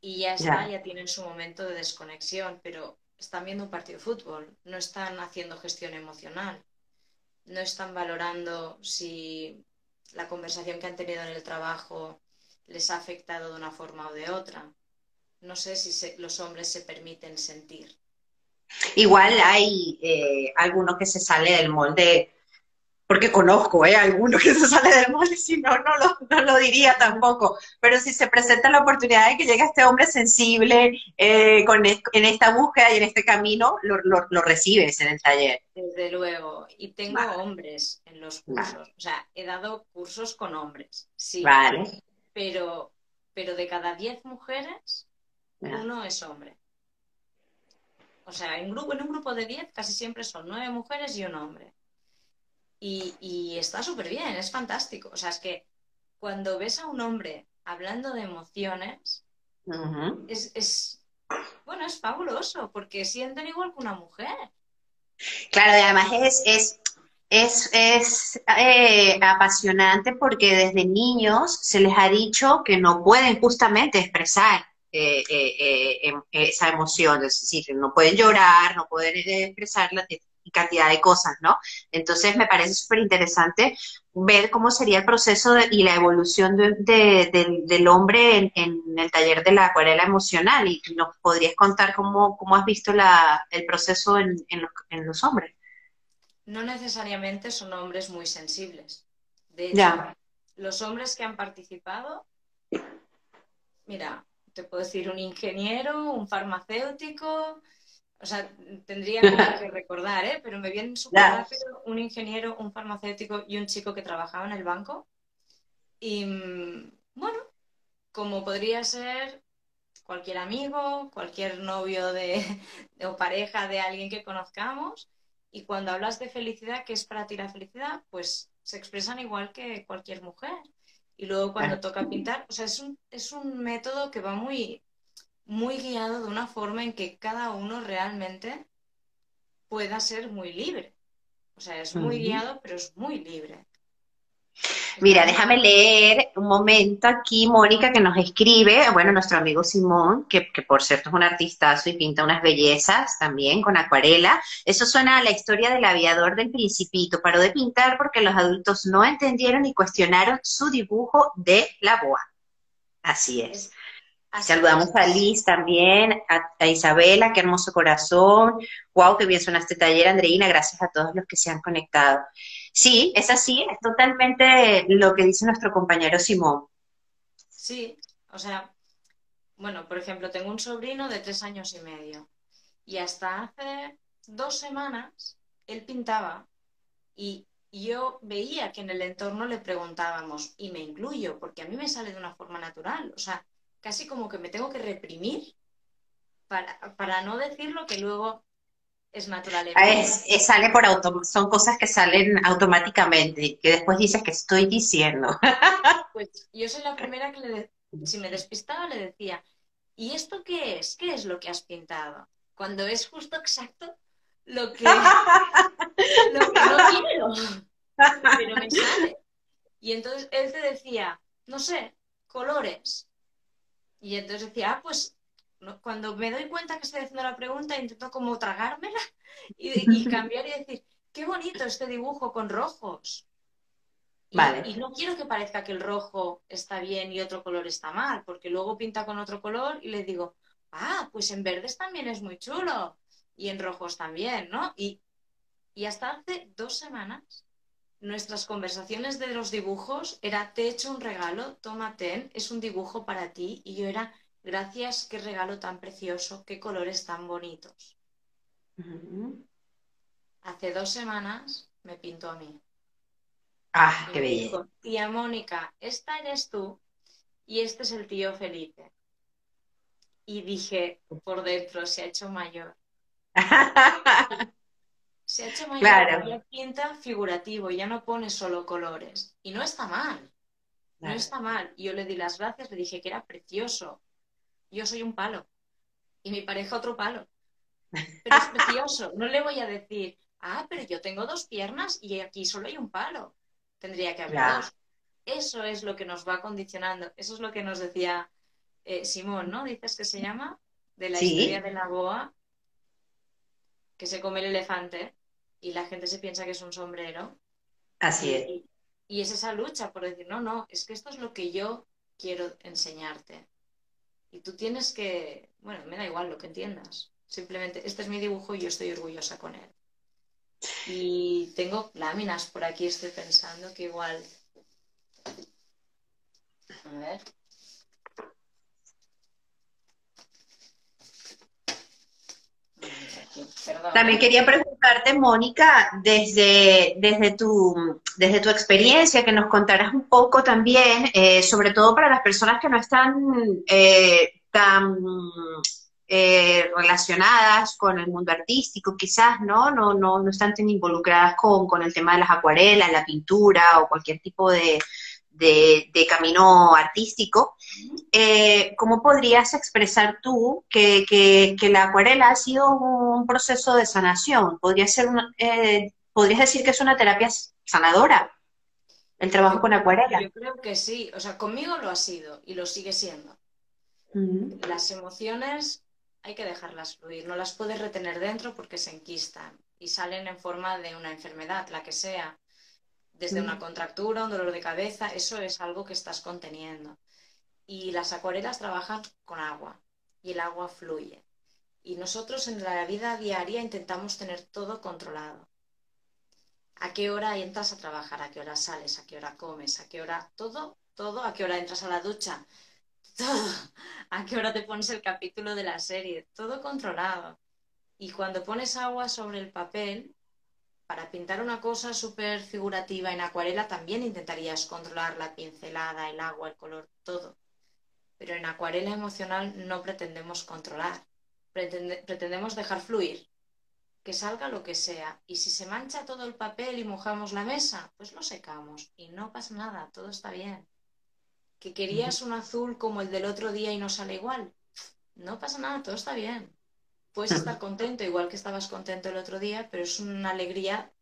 y 0.00 0.20
ya 0.20 0.34
está, 0.34 0.68
ya 0.68 0.84
tienen 0.84 1.08
su 1.08 1.24
momento 1.24 1.64
de 1.64 1.74
desconexión, 1.74 2.60
pero 2.62 2.96
están 3.18 3.44
viendo 3.44 3.64
un 3.64 3.70
partido 3.70 3.98
de 3.98 4.04
fútbol, 4.04 4.56
no 4.62 4.76
están 4.76 5.18
haciendo 5.18 5.58
gestión 5.58 5.94
emocional, 5.94 6.62
no 7.46 7.58
están 7.58 7.92
valorando 7.92 8.78
si 8.84 9.64
la 10.14 10.28
conversación 10.28 10.78
que 10.78 10.86
han 10.86 10.96
tenido 10.96 11.22
en 11.22 11.28
el 11.28 11.42
trabajo 11.42 12.20
les 12.66 12.90
ha 12.90 12.96
afectado 12.96 13.50
de 13.50 13.56
una 13.56 13.70
forma 13.70 14.08
o 14.08 14.12
de 14.12 14.30
otra. 14.30 14.70
No 15.40 15.56
sé 15.56 15.76
si 15.76 16.16
los 16.18 16.40
hombres 16.40 16.70
se 16.70 16.82
permiten 16.82 17.36
sentir. 17.38 17.96
Igual 18.96 19.38
hay 19.44 19.98
eh, 20.02 20.52
alguno 20.56 20.96
que 20.96 21.06
se 21.06 21.20
sale 21.20 21.52
del 21.52 21.68
molde 21.68 22.32
porque 23.12 23.30
conozco 23.30 23.84
¿eh? 23.84 23.94
alguno 23.94 24.38
que 24.38 24.54
se 24.54 24.66
sale 24.66 24.88
del 24.88 25.12
molde, 25.12 25.36
si 25.36 25.58
no, 25.58 25.68
no 25.76 25.98
lo, 25.98 26.16
no 26.30 26.42
lo 26.44 26.56
diría 26.56 26.96
tampoco. 26.98 27.58
Pero 27.78 28.00
si 28.00 28.10
se 28.10 28.26
presenta 28.28 28.70
la 28.70 28.80
oportunidad 28.80 29.28
de 29.28 29.36
que 29.36 29.44
llegue 29.44 29.64
este 29.64 29.84
hombre 29.84 30.06
sensible 30.06 30.98
eh, 31.18 31.62
con, 31.66 31.84
en 31.84 32.24
esta 32.24 32.56
búsqueda 32.56 32.90
y 32.90 32.96
en 32.96 33.02
este 33.02 33.22
camino, 33.22 33.76
lo, 33.82 33.98
lo, 34.02 34.40
recibes 34.40 34.98
en 35.02 35.08
el 35.08 35.20
taller. 35.20 35.60
Desde 35.74 36.10
luego. 36.10 36.66
Y 36.78 36.92
tengo 36.92 37.20
hombres 37.32 38.00
en 38.06 38.18
los 38.18 38.40
cursos. 38.40 38.88
O 38.96 39.00
sea, 39.00 39.28
he 39.34 39.44
dado 39.44 39.84
cursos 39.92 40.34
con 40.34 40.54
hombres, 40.54 41.10
sí. 41.14 41.42
Vale. 41.42 42.02
Pero, 42.32 42.92
pero 43.34 43.54
de 43.56 43.66
cada 43.66 43.94
diez 43.94 44.24
mujeres, 44.24 45.06
uno 45.60 46.02
es 46.02 46.22
hombre. 46.22 46.56
O 48.24 48.32
sea, 48.32 48.58
en, 48.58 48.70
grupo, 48.70 48.94
en 48.94 49.02
un 49.02 49.08
grupo 49.08 49.34
de 49.34 49.44
diez 49.44 49.70
casi 49.74 49.92
siempre 49.92 50.24
son 50.24 50.48
nueve 50.48 50.70
mujeres 50.70 51.14
y 51.18 51.26
un 51.26 51.34
hombre. 51.34 51.74
Y, 52.84 53.56
está 53.58 53.80
súper 53.80 54.08
bien, 54.08 54.34
es 54.34 54.50
fantástico. 54.50 55.08
O 55.12 55.16
sea, 55.16 55.28
es 55.28 55.38
que 55.38 55.64
cuando 56.18 56.58
ves 56.58 56.80
a 56.80 56.86
un 56.86 57.00
hombre 57.00 57.46
hablando 57.64 58.12
de 58.12 58.22
emociones, 58.22 59.24
es, 60.26 61.00
bueno, 61.64 61.86
es 61.86 62.00
fabuloso, 62.00 62.72
porque 62.72 63.04
sienten 63.04 63.46
igual 63.46 63.72
que 63.72 63.82
una 63.82 63.94
mujer. 63.94 64.34
Claro, 65.52 65.70
además 65.84 66.08
es, 66.44 66.80
es, 67.30 67.70
es, 67.72 68.40
eh, 68.58 69.16
apasionante 69.22 70.16
porque 70.16 70.56
desde 70.56 70.84
niños 70.84 71.60
se 71.62 71.78
les 71.78 71.92
ha 71.96 72.08
dicho 72.08 72.62
que 72.64 72.78
no 72.78 73.04
pueden 73.04 73.40
justamente 73.40 74.00
expresar 74.00 74.66
eh, 74.90 75.22
eh, 75.30 76.00
em, 76.02 76.20
esa 76.32 76.70
emoción, 76.70 77.24
es 77.24 77.40
decir, 77.42 77.64
no 77.76 77.94
pueden 77.94 78.16
llorar, 78.16 78.74
no 78.74 78.88
pueden 78.88 79.14
expresarla, 79.16 80.04
y 80.08 80.18
cantidad 80.52 80.88
de 80.88 81.00
cosas, 81.00 81.36
¿no? 81.40 81.58
Entonces 81.90 82.36
me 82.36 82.46
parece 82.46 82.74
súper 82.74 83.00
interesante 83.00 83.76
ver 84.14 84.50
cómo 84.50 84.70
sería 84.70 84.98
el 84.98 85.04
proceso 85.04 85.56
y 85.70 85.82
la 85.82 85.94
evolución 85.94 86.56
del 86.56 87.88
hombre 87.88 88.52
en, 88.54 88.82
el 88.96 89.10
taller 89.10 89.42
de 89.42 89.52
la 89.52 89.66
acuarela 89.66 90.04
emocional 90.04 90.68
y 90.68 90.80
nos 90.94 91.16
podrías 91.18 91.54
contar 91.54 91.94
cómo, 91.94 92.36
cómo 92.36 92.56
has 92.56 92.64
visto 92.64 92.92
la, 92.92 93.44
el 93.50 93.64
proceso 93.64 94.18
en, 94.18 94.36
los, 95.04 95.24
hombres. 95.24 95.54
No 96.44 96.62
necesariamente 96.62 97.50
son 97.50 97.72
hombres 97.72 98.10
muy 98.10 98.26
sensibles. 98.26 99.06
De 99.50 99.68
hecho, 99.68 100.04
los 100.56 100.82
hombres 100.82 101.16
que 101.16 101.24
han 101.24 101.36
participado, 101.36 102.26
mira, 103.86 104.24
te 104.52 104.64
puedo 104.64 104.82
decir 104.82 105.10
un 105.10 105.18
ingeniero, 105.18 106.12
un 106.12 106.28
farmacéutico, 106.28 107.60
o 108.22 108.26
sea, 108.26 108.48
tendría 108.86 109.20
que 109.60 109.70
recordar, 109.70 110.24
¿eh? 110.24 110.40
Pero 110.42 110.60
me 110.60 110.70
viene 110.70 110.96
súper 110.96 111.22
rápido 111.22 111.82
un 111.86 111.98
ingeniero, 111.98 112.56
un 112.56 112.72
farmacéutico 112.72 113.44
y 113.48 113.56
un 113.56 113.66
chico 113.66 113.92
que 113.94 114.02
trabajaba 114.02 114.46
en 114.46 114.52
el 114.52 114.64
banco. 114.64 115.08
Y 115.98 116.24
mm, 116.24 116.92
bueno, 117.14 117.38
como 118.12 118.44
podría 118.44 118.84
ser 118.84 119.42
cualquier 120.04 120.38
amigo, 120.38 121.10
cualquier 121.12 121.60
novio 121.60 122.12
de, 122.12 122.44
o 123.04 123.16
pareja 123.16 123.68
de 123.68 123.80
alguien 123.80 124.08
que 124.08 124.24
conozcamos. 124.24 125.08
Y 125.50 125.64
cuando 125.64 125.90
hablas 125.90 126.18
de 126.18 126.28
felicidad, 126.28 126.84
¿qué 126.86 126.94
es 126.94 127.04
para 127.04 127.26
ti 127.26 127.36
la 127.36 127.48
felicidad? 127.48 128.02
Pues 128.08 128.50
se 128.62 128.78
expresan 128.78 129.18
igual 129.18 129.52
que 129.52 129.84
cualquier 129.84 130.22
mujer. 130.22 130.54
Y 131.16 131.26
luego 131.26 131.52
cuando 131.52 131.78
toca 131.78 132.08
pintar, 132.08 132.46
o 132.48 132.52
sea, 132.52 132.64
es 132.64 132.80
un, 132.80 132.98
es 133.10 133.32
un 133.32 133.58
método 133.58 134.10
que 134.10 134.20
va 134.20 134.34
muy, 134.34 134.82
muy 135.52 135.76
guiado 135.76 136.22
de 136.22 136.28
una 136.28 136.46
forma 136.46 136.82
en 136.82 136.94
que 136.94 137.18
cada 137.18 137.50
uno 137.50 137.82
realmente 137.82 138.66
pueda 139.68 140.00
ser 140.00 140.30
muy 140.30 140.50
libre. 140.50 140.94
O 141.56 141.60
sea, 141.60 141.78
es 141.82 141.94
muy 141.94 142.20
guiado, 142.20 142.58
pero 142.62 142.76
es 142.76 142.96
muy 142.96 143.18
libre. 143.18 143.66
Mira, 145.00 145.26
déjame 145.26 145.58
leer 145.58 146.30
un 146.36 146.46
momento 146.46 147.06
aquí, 147.06 147.46
Mónica, 147.46 147.92
que 147.92 148.00
nos 148.00 148.16
escribe, 148.16 148.88
bueno, 148.94 149.12
nuestro 149.12 149.36
amigo 149.36 149.62
Simón, 149.62 150.26
que, 150.26 150.48
por 150.66 150.82
cierto 150.82 151.10
es 151.10 151.14
un 151.14 151.22
artistazo 151.22 151.90
y 151.90 151.98
pinta 151.98 152.24
unas 152.24 152.42
bellezas 152.42 153.18
también 153.18 153.60
con 153.60 153.76
acuarela. 153.76 154.42
Eso 154.64 154.86
suena 154.86 155.18
a 155.18 155.22
la 155.22 155.32
historia 155.32 155.68
del 155.68 155.84
aviador 155.84 156.34
del 156.34 156.50
principito. 156.50 157.20
Paró 157.20 157.40
de 157.40 157.50
pintar 157.50 157.98
porque 157.98 158.22
los 158.22 158.34
adultos 158.34 158.86
no 158.86 159.04
entendieron 159.04 159.66
y 159.66 159.74
cuestionaron 159.74 160.40
su 160.42 160.70
dibujo 160.70 161.32
de 161.36 161.68
la 161.80 162.00
boa. 162.02 162.20
Así 163.02 163.42
es. 163.42 163.70
Saludamos 164.40 164.88
a 164.94 165.06
Liz 165.06 165.44
también, 165.44 166.22
a, 166.28 166.66
Isabela, 166.66 167.32
qué 167.32 167.40
hermoso 167.40 167.70
corazón. 167.72 168.54
Wow, 168.94 169.18
qué 169.18 169.26
bien 169.26 169.40
suena 169.40 169.58
este 169.58 169.76
taller, 169.76 170.08
Andreina. 170.08 170.48
Gracias 170.48 170.80
a 170.80 170.88
todos 170.88 171.10
los 171.14 171.26
que 171.26 171.36
se 171.36 171.50
han 171.50 171.60
conectado. 171.60 172.20
Sí, 172.72 173.12
es 173.14 173.28
así, 173.28 173.64
es 173.70 173.78
totalmente 173.80 174.86
lo 174.88 175.14
que 175.14 175.24
dice 175.24 175.44
nuestro 175.44 175.70
compañero 175.70 176.18
Simón. 176.18 176.66
Sí, 177.48 177.98
o 178.30 178.38
sea, 178.38 178.72
bueno, 179.56 179.86
por 179.86 179.98
ejemplo, 179.98 180.30
tengo 180.30 180.50
un 180.50 180.58
sobrino 180.58 181.08
de 181.08 181.18
tres 181.18 181.42
años 181.42 181.74
y 181.74 181.80
medio 181.80 182.28
y 182.86 182.96
hasta 182.98 183.42
hace 183.42 183.98
dos 184.26 184.58
semanas 184.58 185.36
él 185.66 185.84
pintaba 185.84 186.46
y 187.14 187.46
yo 187.70 188.18
veía 188.22 188.72
que 188.72 188.80
en 188.80 188.90
el 188.90 189.00
entorno 189.02 189.46
le 189.46 189.58
preguntábamos, 189.58 190.54
y 190.58 190.70
me 190.70 190.80
incluyo, 190.80 191.38
porque 191.38 191.62
a 191.62 191.66
mí 191.66 191.76
me 191.76 191.88
sale 191.88 192.12
de 192.12 192.18
una 192.18 192.34
forma 192.34 192.58
natural, 192.58 193.12
o 193.16 193.18
sea, 193.18 193.44
casi 193.82 194.06
como 194.06 194.28
que 194.28 194.38
me 194.38 194.48
tengo 194.48 194.70
que 194.70 194.78
reprimir 194.78 195.54
para, 196.48 197.22
no 197.22 197.36
decir 197.36 197.70
lo 197.70 197.86
que 197.86 197.98
luego 197.98 198.44
es 199.12 199.28
natural. 199.28 199.68
Ah, 199.74 199.90
es, 199.90 200.24
sale 200.46 200.70
por 200.70 200.86
auto, 200.86 201.24
son 201.24 201.50
cosas 201.50 201.76
que 201.78 201.86
salen 201.86 202.44
automáticamente, 202.46 203.58
que 203.58 203.72
después 203.72 203.98
dices 203.98 204.22
que 204.22 204.30
estoy 204.30 204.66
diciendo. 204.66 205.38
Pues 206.12 206.50
yo 206.52 206.68
soy 206.68 206.82
la 206.82 206.94
primera 206.94 207.32
que 207.32 207.40
le, 207.40 207.72
si 208.04 208.18
me 208.18 208.28
despistaba 208.28 208.86
le 208.86 208.98
decía, 208.98 209.42
¿y 209.96 210.12
esto 210.12 210.44
qué 210.44 210.78
es? 210.78 210.94
¿Qué 210.94 211.14
es 211.14 211.24
lo 211.24 211.40
que 211.40 211.48
has 211.48 211.62
pintado? 211.62 212.28
Cuando 212.54 212.86
es 212.86 213.08
justo 213.08 213.36
exacto 213.36 213.96
lo 214.44 214.74
que, 214.74 214.84
lo 214.84 216.52
que 216.52 216.60
no 216.60 216.76
quiero, 216.90 217.32
pero 218.36 218.56
me 218.56 218.70
sale. 218.70 219.18
Y 219.80 219.92
entonces 219.92 220.28
él 220.32 220.52
te 220.52 220.60
decía, 220.60 221.18
no 221.46 221.58
sé, 221.58 221.94
colores. 222.26 223.08
Y 224.02 224.16
entonces 224.16 224.48
decía, 224.48 224.72
ah, 224.72 224.80
pues 224.82 225.16
cuando 225.80 226.16
me 226.16 226.32
doy 226.32 226.48
cuenta 226.48 226.76
que 226.76 226.86
estoy 226.86 227.02
haciendo 227.02 227.22
la 227.22 227.36
pregunta, 227.36 227.80
intento 227.80 228.10
como 228.10 228.36
tragármela 228.36 228.98
y, 229.56 229.70
cambiar 230.10 230.44
y 230.44 230.50
decir, 230.50 230.84
qué 231.12 231.24
bonito 231.24 231.62
este 231.62 231.86
dibujo 231.86 232.32
con 232.32 232.48
rojos. 232.48 233.28
Vale. 234.32 234.68
Y, 234.68 234.74
no 234.74 234.90
quiero 234.90 235.16
que 235.16 235.24
parezca 235.24 235.62
que 235.62 235.70
el 235.70 235.80
rojo 235.80 236.42
está 236.48 236.80
bien 236.80 237.12
y 237.12 237.20
otro 237.20 237.44
color 237.44 237.68
está 237.68 237.92
mal, 237.92 238.24
porque 238.24 238.50
luego 238.50 238.76
pinta 238.76 239.06
con 239.06 239.18
otro 239.18 239.40
color 239.40 239.78
y 239.82 239.90
le 239.90 240.02
digo, 240.02 240.34
ah, 240.72 241.08
pues 241.12 241.30
en 241.30 241.44
verdes 241.44 241.78
también 241.78 242.08
es 242.08 242.22
muy 242.22 242.38
chulo 242.38 242.96
y 243.36 243.50
en 243.50 243.60
rojos 243.60 243.96
también, 243.96 244.50
¿no? 244.50 244.72
Y, 244.76 245.00
y 245.74 245.84
hasta 245.84 246.10
hace 246.10 246.50
dos 246.56 246.76
semanas 246.76 247.46
nuestras 248.02 248.46
conversaciones 248.46 249.18
de 249.18 249.28
los 249.28 249.50
dibujos 249.50 250.18
era, 250.22 250.52
te 250.52 250.64
he 250.64 250.68
hecho 250.68 250.90
un 250.90 251.00
regalo, 251.00 251.56
tómate, 251.56 252.30
es 252.34 252.50
un 252.50 252.60
dibujo 252.60 253.06
para 253.06 253.32
ti. 253.32 253.62
Y 253.64 253.76
yo 253.76 253.86
era, 253.86 254.12
gracias, 254.42 255.06
qué 255.08 255.18
regalo 255.18 255.58
tan 255.60 255.78
precioso, 255.78 256.44
qué 256.44 256.58
colores 256.58 257.06
tan 257.06 257.26
bonitos. 257.28 257.96
Hace 260.42 260.72
dos 260.74 260.90
semanas 260.90 261.70
me 261.84 261.96
pintó 261.96 262.30
a 262.30 262.36
mí. 262.36 262.60
Ah, 263.72 264.10
qué 264.12 264.20
bello. 264.20 264.68
Tía 264.80 265.08
Mónica, 265.08 265.72
esta 265.80 266.18
eres 266.18 266.50
tú 266.50 266.80
y 267.46 267.60
este 267.60 267.84
es 267.84 267.92
el 267.92 268.06
tío 268.08 268.34
Felipe. 268.34 268.92
Y 270.26 270.42
dije, 270.42 271.00
por 271.24 271.42
dentro, 271.42 271.86
se 271.86 272.02
ha 272.02 272.06
hecho 272.06 272.28
mayor. 272.28 272.76
Se 275.32 275.44
ha 275.44 275.48
hecho 275.48 275.66
mayor, 275.66 275.80
claro. 275.80 276.28
ya 276.28 276.40
pinta 276.40 276.94
figurativo, 276.94 277.70
ya 277.70 277.86
no 277.86 278.04
pone 278.04 278.28
solo 278.28 278.66
colores. 278.66 279.34
Y 279.42 279.52
no 279.52 279.62
está 279.62 279.86
mal. 279.86 280.30
No 281.00 281.10
está 281.10 281.40
mal. 281.40 281.72
Y 281.74 281.84
yo 281.84 281.94
le 281.94 282.04
di 282.04 282.16
las 282.16 282.36
gracias, 282.36 282.70
le 282.70 282.76
dije 282.76 283.00
que 283.00 283.08
era 283.08 283.24
precioso. 283.24 284.02
Yo 284.70 284.84
soy 284.84 285.00
un 285.00 285.14
palo. 285.14 285.46
Y 286.22 286.32
mi 286.32 286.42
pareja 286.42 286.76
otro 286.76 286.98
palo. 286.98 287.26
Pero 287.90 288.36
es 288.36 288.44
precioso. 288.52 289.12
No 289.16 289.26
le 289.26 289.42
voy 289.42 289.58
a 289.58 289.64
decir, 289.64 290.18
ah, 290.40 290.66
pero 290.68 290.82
yo 290.82 291.00
tengo 291.00 291.24
dos 291.24 291.46
piernas 291.46 291.98
y 292.02 292.20
aquí 292.20 292.44
solo 292.44 292.68
hay 292.68 292.76
un 292.76 292.90
palo. 292.90 293.34
Tendría 293.78 294.14
que 294.14 294.24
haber 294.24 294.38
dos. 294.56 294.74
Eso 295.24 295.64
es 295.64 295.82
lo 295.82 295.96
que 295.96 296.04
nos 296.04 296.28
va 296.28 296.42
condicionando. 296.42 297.10
Eso 297.16 297.32
es 297.32 297.40
lo 297.40 297.52
que 297.52 297.62
nos 297.62 297.78
decía 297.78 298.30
eh, 298.84 299.06
Simón, 299.06 299.50
¿no? 299.50 299.64
Dices 299.64 299.96
que 299.96 300.04
se 300.04 300.20
llama, 300.20 300.60
de 300.96 301.08
la 301.08 301.22
historia 301.22 301.62
de 301.62 301.72
la 301.72 301.88
boa 301.88 302.34
que 303.96 304.04
se 304.04 304.20
come 304.20 304.40
el 304.40 304.46
elefante 304.54 305.14
y 305.62 305.72
la 305.72 305.86
gente 305.86 306.06
se 306.06 306.18
piensa 306.18 306.44
que 306.44 306.50
es 306.50 306.60
un 306.60 306.72
sombrero. 306.72 307.38
Así 308.00 308.34
es. 308.34 308.48
Y, 309.08 309.20
es 309.20 309.30
esa 309.30 309.52
lucha 309.52 309.92
por 309.92 310.02
decir, 310.02 310.26
no, 310.26 310.40
no, 310.40 310.66
es 310.68 310.84
que 310.84 310.92
esto 310.92 311.10
es 311.10 311.18
lo 311.18 311.32
que 311.32 311.52
yo 311.52 311.86
quiero 312.18 312.56
enseñarte. 312.60 313.46
Y 314.30 314.40
tú 314.40 314.56
tienes 314.56 314.92
que, 314.92 315.50
bueno, 315.60 315.84
me 315.86 315.96
da 315.96 316.06
igual 316.06 316.28
lo 316.28 316.38
que 316.38 316.48
entiendas. 316.48 317.12
Simplemente, 317.26 317.86
este 317.86 318.02
es 318.02 318.08
mi 318.08 318.20
dibujo 318.20 318.54
y 318.54 318.60
yo 318.60 318.68
estoy 318.68 318.90
orgullosa 318.90 319.38
con 319.38 319.54
él. 319.54 319.70
Y 320.86 321.52
tengo 321.54 321.90
láminas 321.94 322.46
por 322.46 322.64
aquí, 322.64 322.86
estoy 322.86 323.10
pensando 323.10 323.72
que 323.74 323.84
igual. 323.84 324.22
A 326.84 326.98
ver. 326.98 327.20
También 333.94 334.18
quería 334.18 334.44
preguntarte, 334.44 335.14
Mónica, 335.14 335.90
desde, 336.02 336.94
desde, 336.98 337.36
tu, 337.36 338.00
desde 338.16 338.40
tu 338.40 338.50
experiencia, 338.50 339.24
que 339.24 339.32
nos 339.32 339.46
contaras 339.46 339.94
un 339.94 340.08
poco 340.08 340.42
también, 340.42 341.10
eh, 341.14 341.42
sobre 341.42 341.72
todo 341.72 341.94
para 341.94 342.10
las 342.10 342.20
personas 342.20 342.60
que 342.60 342.68
no 342.68 342.78
están 342.78 343.14
eh, 343.66 344.40
tan 344.50 344.96
eh, 346.08 346.70
relacionadas 346.76 347.76
con 347.78 347.98
el 347.98 348.08
mundo 348.08 348.32
artístico, 348.32 348.96
quizás, 348.96 349.40
¿no? 349.40 349.70
No, 349.70 349.94
no, 349.94 350.22
no 350.22 350.30
están 350.30 350.52
tan 350.52 350.68
involucradas 350.68 351.34
con, 351.36 351.66
con 351.66 351.82
el 351.82 351.94
tema 351.94 352.12
de 352.12 352.20
las 352.20 352.30
acuarelas, 352.30 352.92
la 352.92 353.04
pintura 353.04 353.80
o 353.80 353.88
cualquier 353.88 354.20
tipo 354.20 354.50
de, 354.50 354.78
de, 355.32 356.06
camino 356.08 356.74
artístico, 356.74 357.56
eh, 358.10 358.74
¿cómo 358.76 359.02
podrías 359.02 359.54
expresar 359.54 360.18
tú 360.22 360.64
que, 360.68 361.56
la 361.70 361.84
acuarela 361.84 362.28
ha 362.28 362.36
sido 362.36 362.68
un 362.70 363.26
proceso 363.26 363.74
de 363.74 363.86
sanación? 363.86 364.58
¿Podría 364.58 364.86
ser 364.86 365.08
eh, 365.38 365.92
¿Podrías 366.12 366.40
decir 366.40 366.62
que 366.62 366.70
es 366.70 366.80
una 366.80 366.96
terapia 366.96 367.28
sanadora 367.64 368.30
el 369.18 369.30
trabajo 369.30 369.60
con 369.60 369.72
acuarela? 369.72 370.20
Yo 370.20 370.30
creo 370.30 370.56
que 370.56 370.76
sí, 370.76 371.10
o 371.14 371.20
sea, 371.20 371.38
conmigo 371.38 371.78
lo 371.78 371.88
ha 371.88 371.96
sido 371.96 372.42
y 372.44 372.54
lo 372.54 372.66
sigue 372.66 372.92
siendo. 372.92 373.36
Las 374.68 374.90
emociones 374.90 375.84
hay 376.22 376.34
que 376.34 376.44
dejarlas 376.44 376.96
fluir, 376.96 377.26
no 377.26 377.34
las 377.34 377.54
puedes 377.54 377.80
retener 377.80 378.20
dentro 378.20 378.54
porque 378.54 378.76
se 378.76 378.90
enquistan 378.90 379.58
y 379.78 379.88
salen 379.88 380.28
en 380.28 380.38
forma 380.38 380.78
de 380.78 380.94
una 380.94 381.10
enfermedad, 381.10 381.68
la 381.70 381.82
que 381.82 381.92
sea 381.92 382.38
desde 383.22 383.40
una 383.40 383.60
contractura, 383.60 384.24
un 384.24 384.30
dolor 384.32 384.50
de 384.50 384.58
cabeza, 384.58 385.06
eso 385.06 385.38
es 385.40 385.60
algo 385.60 385.84
que 385.84 385.92
estás 385.92 386.20
conteniendo. 386.20 386.98
Y 387.68 387.92
las 387.92 388.12
acuarelas 388.12 388.58
trabajan 388.58 389.02
con 389.24 389.38
agua 389.38 389.80
y 390.22 390.32
el 390.32 390.40
agua 390.40 390.68
fluye. 390.68 391.24
Y 391.84 391.94
nosotros 391.94 392.48
en 392.48 392.60
la 392.64 392.84
vida 392.84 393.16
diaria 393.18 393.60
intentamos 393.60 394.18
tener 394.18 394.42
todo 394.42 394.80
controlado. 394.80 395.48
¿A 396.80 396.92
qué 396.92 397.12
hora 397.12 397.38
entras 397.38 397.72
a 397.72 397.76
trabajar? 397.76 398.20
¿A 398.22 398.32
qué 398.32 398.40
hora 398.40 398.56
sales? 398.56 398.98
¿A 398.98 399.06
qué 399.06 399.18
hora 399.18 399.36
comes? 399.36 399.78
¿A 399.78 399.88
qué 399.88 400.02
hora 400.02 400.28
todo? 400.34 400.76
Todo. 400.96 401.22
¿A 401.22 401.32
qué 401.32 401.44
hora 401.44 401.58
entras 401.58 401.84
a 401.84 401.88
la 401.88 402.00
ducha? 402.00 402.44
Todo. 403.16 403.52
¿A 404.10 404.24
qué 404.24 404.36
hora 404.36 404.52
te 404.52 404.62
pones 404.62 404.90
el 404.90 405.00
capítulo 405.00 405.54
de 405.54 405.62
la 405.62 405.78
serie? 405.78 406.28
Todo 406.34 406.60
controlado. 406.60 407.38
Y 407.98 408.10
cuando 408.10 408.42
pones 408.42 408.76
agua 408.76 409.08
sobre 409.08 409.38
el 409.38 409.52
papel, 409.52 410.16
para 410.86 411.10
pintar 411.10 411.40
una 411.40 411.60
cosa 411.60 411.94
súper 411.94 412.40
figurativa 412.40 413.12
en 413.12 413.20
acuarela 413.20 413.68
también 413.68 414.02
intentarías 414.02 414.66
controlar 414.66 415.16
la 415.16 415.34
pincelada, 415.34 416.10
el 416.10 416.20
agua, 416.20 416.48
el 416.48 416.56
color, 416.56 416.88
todo. 417.02 417.36
Pero 418.18 418.34
en 418.34 418.44
acuarela 418.46 418.92
emocional 418.92 419.66
no 419.68 419.82
pretendemos 419.82 420.44
controlar, 420.44 421.04
pretendemos 421.52 422.54
dejar 422.54 422.80
fluir, 422.80 423.26
que 424.02 424.12
salga 424.12 424.48
lo 424.48 424.62
que 424.62 424.74
sea. 424.74 425.20
Y 425.26 425.36
si 425.36 425.50
se 425.50 425.66
mancha 425.66 426.04
todo 426.04 426.24
el 426.24 426.34
papel 426.34 426.78
y 426.78 426.84
mojamos 426.84 427.32
la 427.32 427.44
mesa, 427.44 427.92
pues 427.96 428.12
lo 428.12 428.22
secamos 428.22 428.92
y 428.96 429.08
no 429.08 429.32
pasa 429.32 429.54
nada, 429.54 429.90
todo 429.92 430.10
está 430.10 430.30
bien. 430.30 430.66
Que 431.58 431.72
querías 431.72 432.22
un 432.22 432.32
azul 432.32 432.78
como 432.78 433.00
el 433.00 433.10
del 433.10 433.24
otro 433.24 433.52
día 433.52 433.72
y 433.72 433.78
no 433.78 433.88
sale 433.88 434.14
igual, 434.14 434.52
no 435.14 435.38
pasa 435.38 435.58
nada, 435.58 435.82
todo 435.82 435.94
está 435.94 436.14
bien 436.14 436.52
puedes 437.12 437.32
estar 437.32 437.58
contento 437.58 438.04
igual 438.04 438.28
que 438.28 438.36
estabas 438.36 438.68
contento 438.68 439.08
el 439.08 439.16
otro 439.16 439.38
día, 439.38 439.68
pero 439.70 439.82
es 439.82 440.00
una 440.00 440.30
alegría 440.30 440.92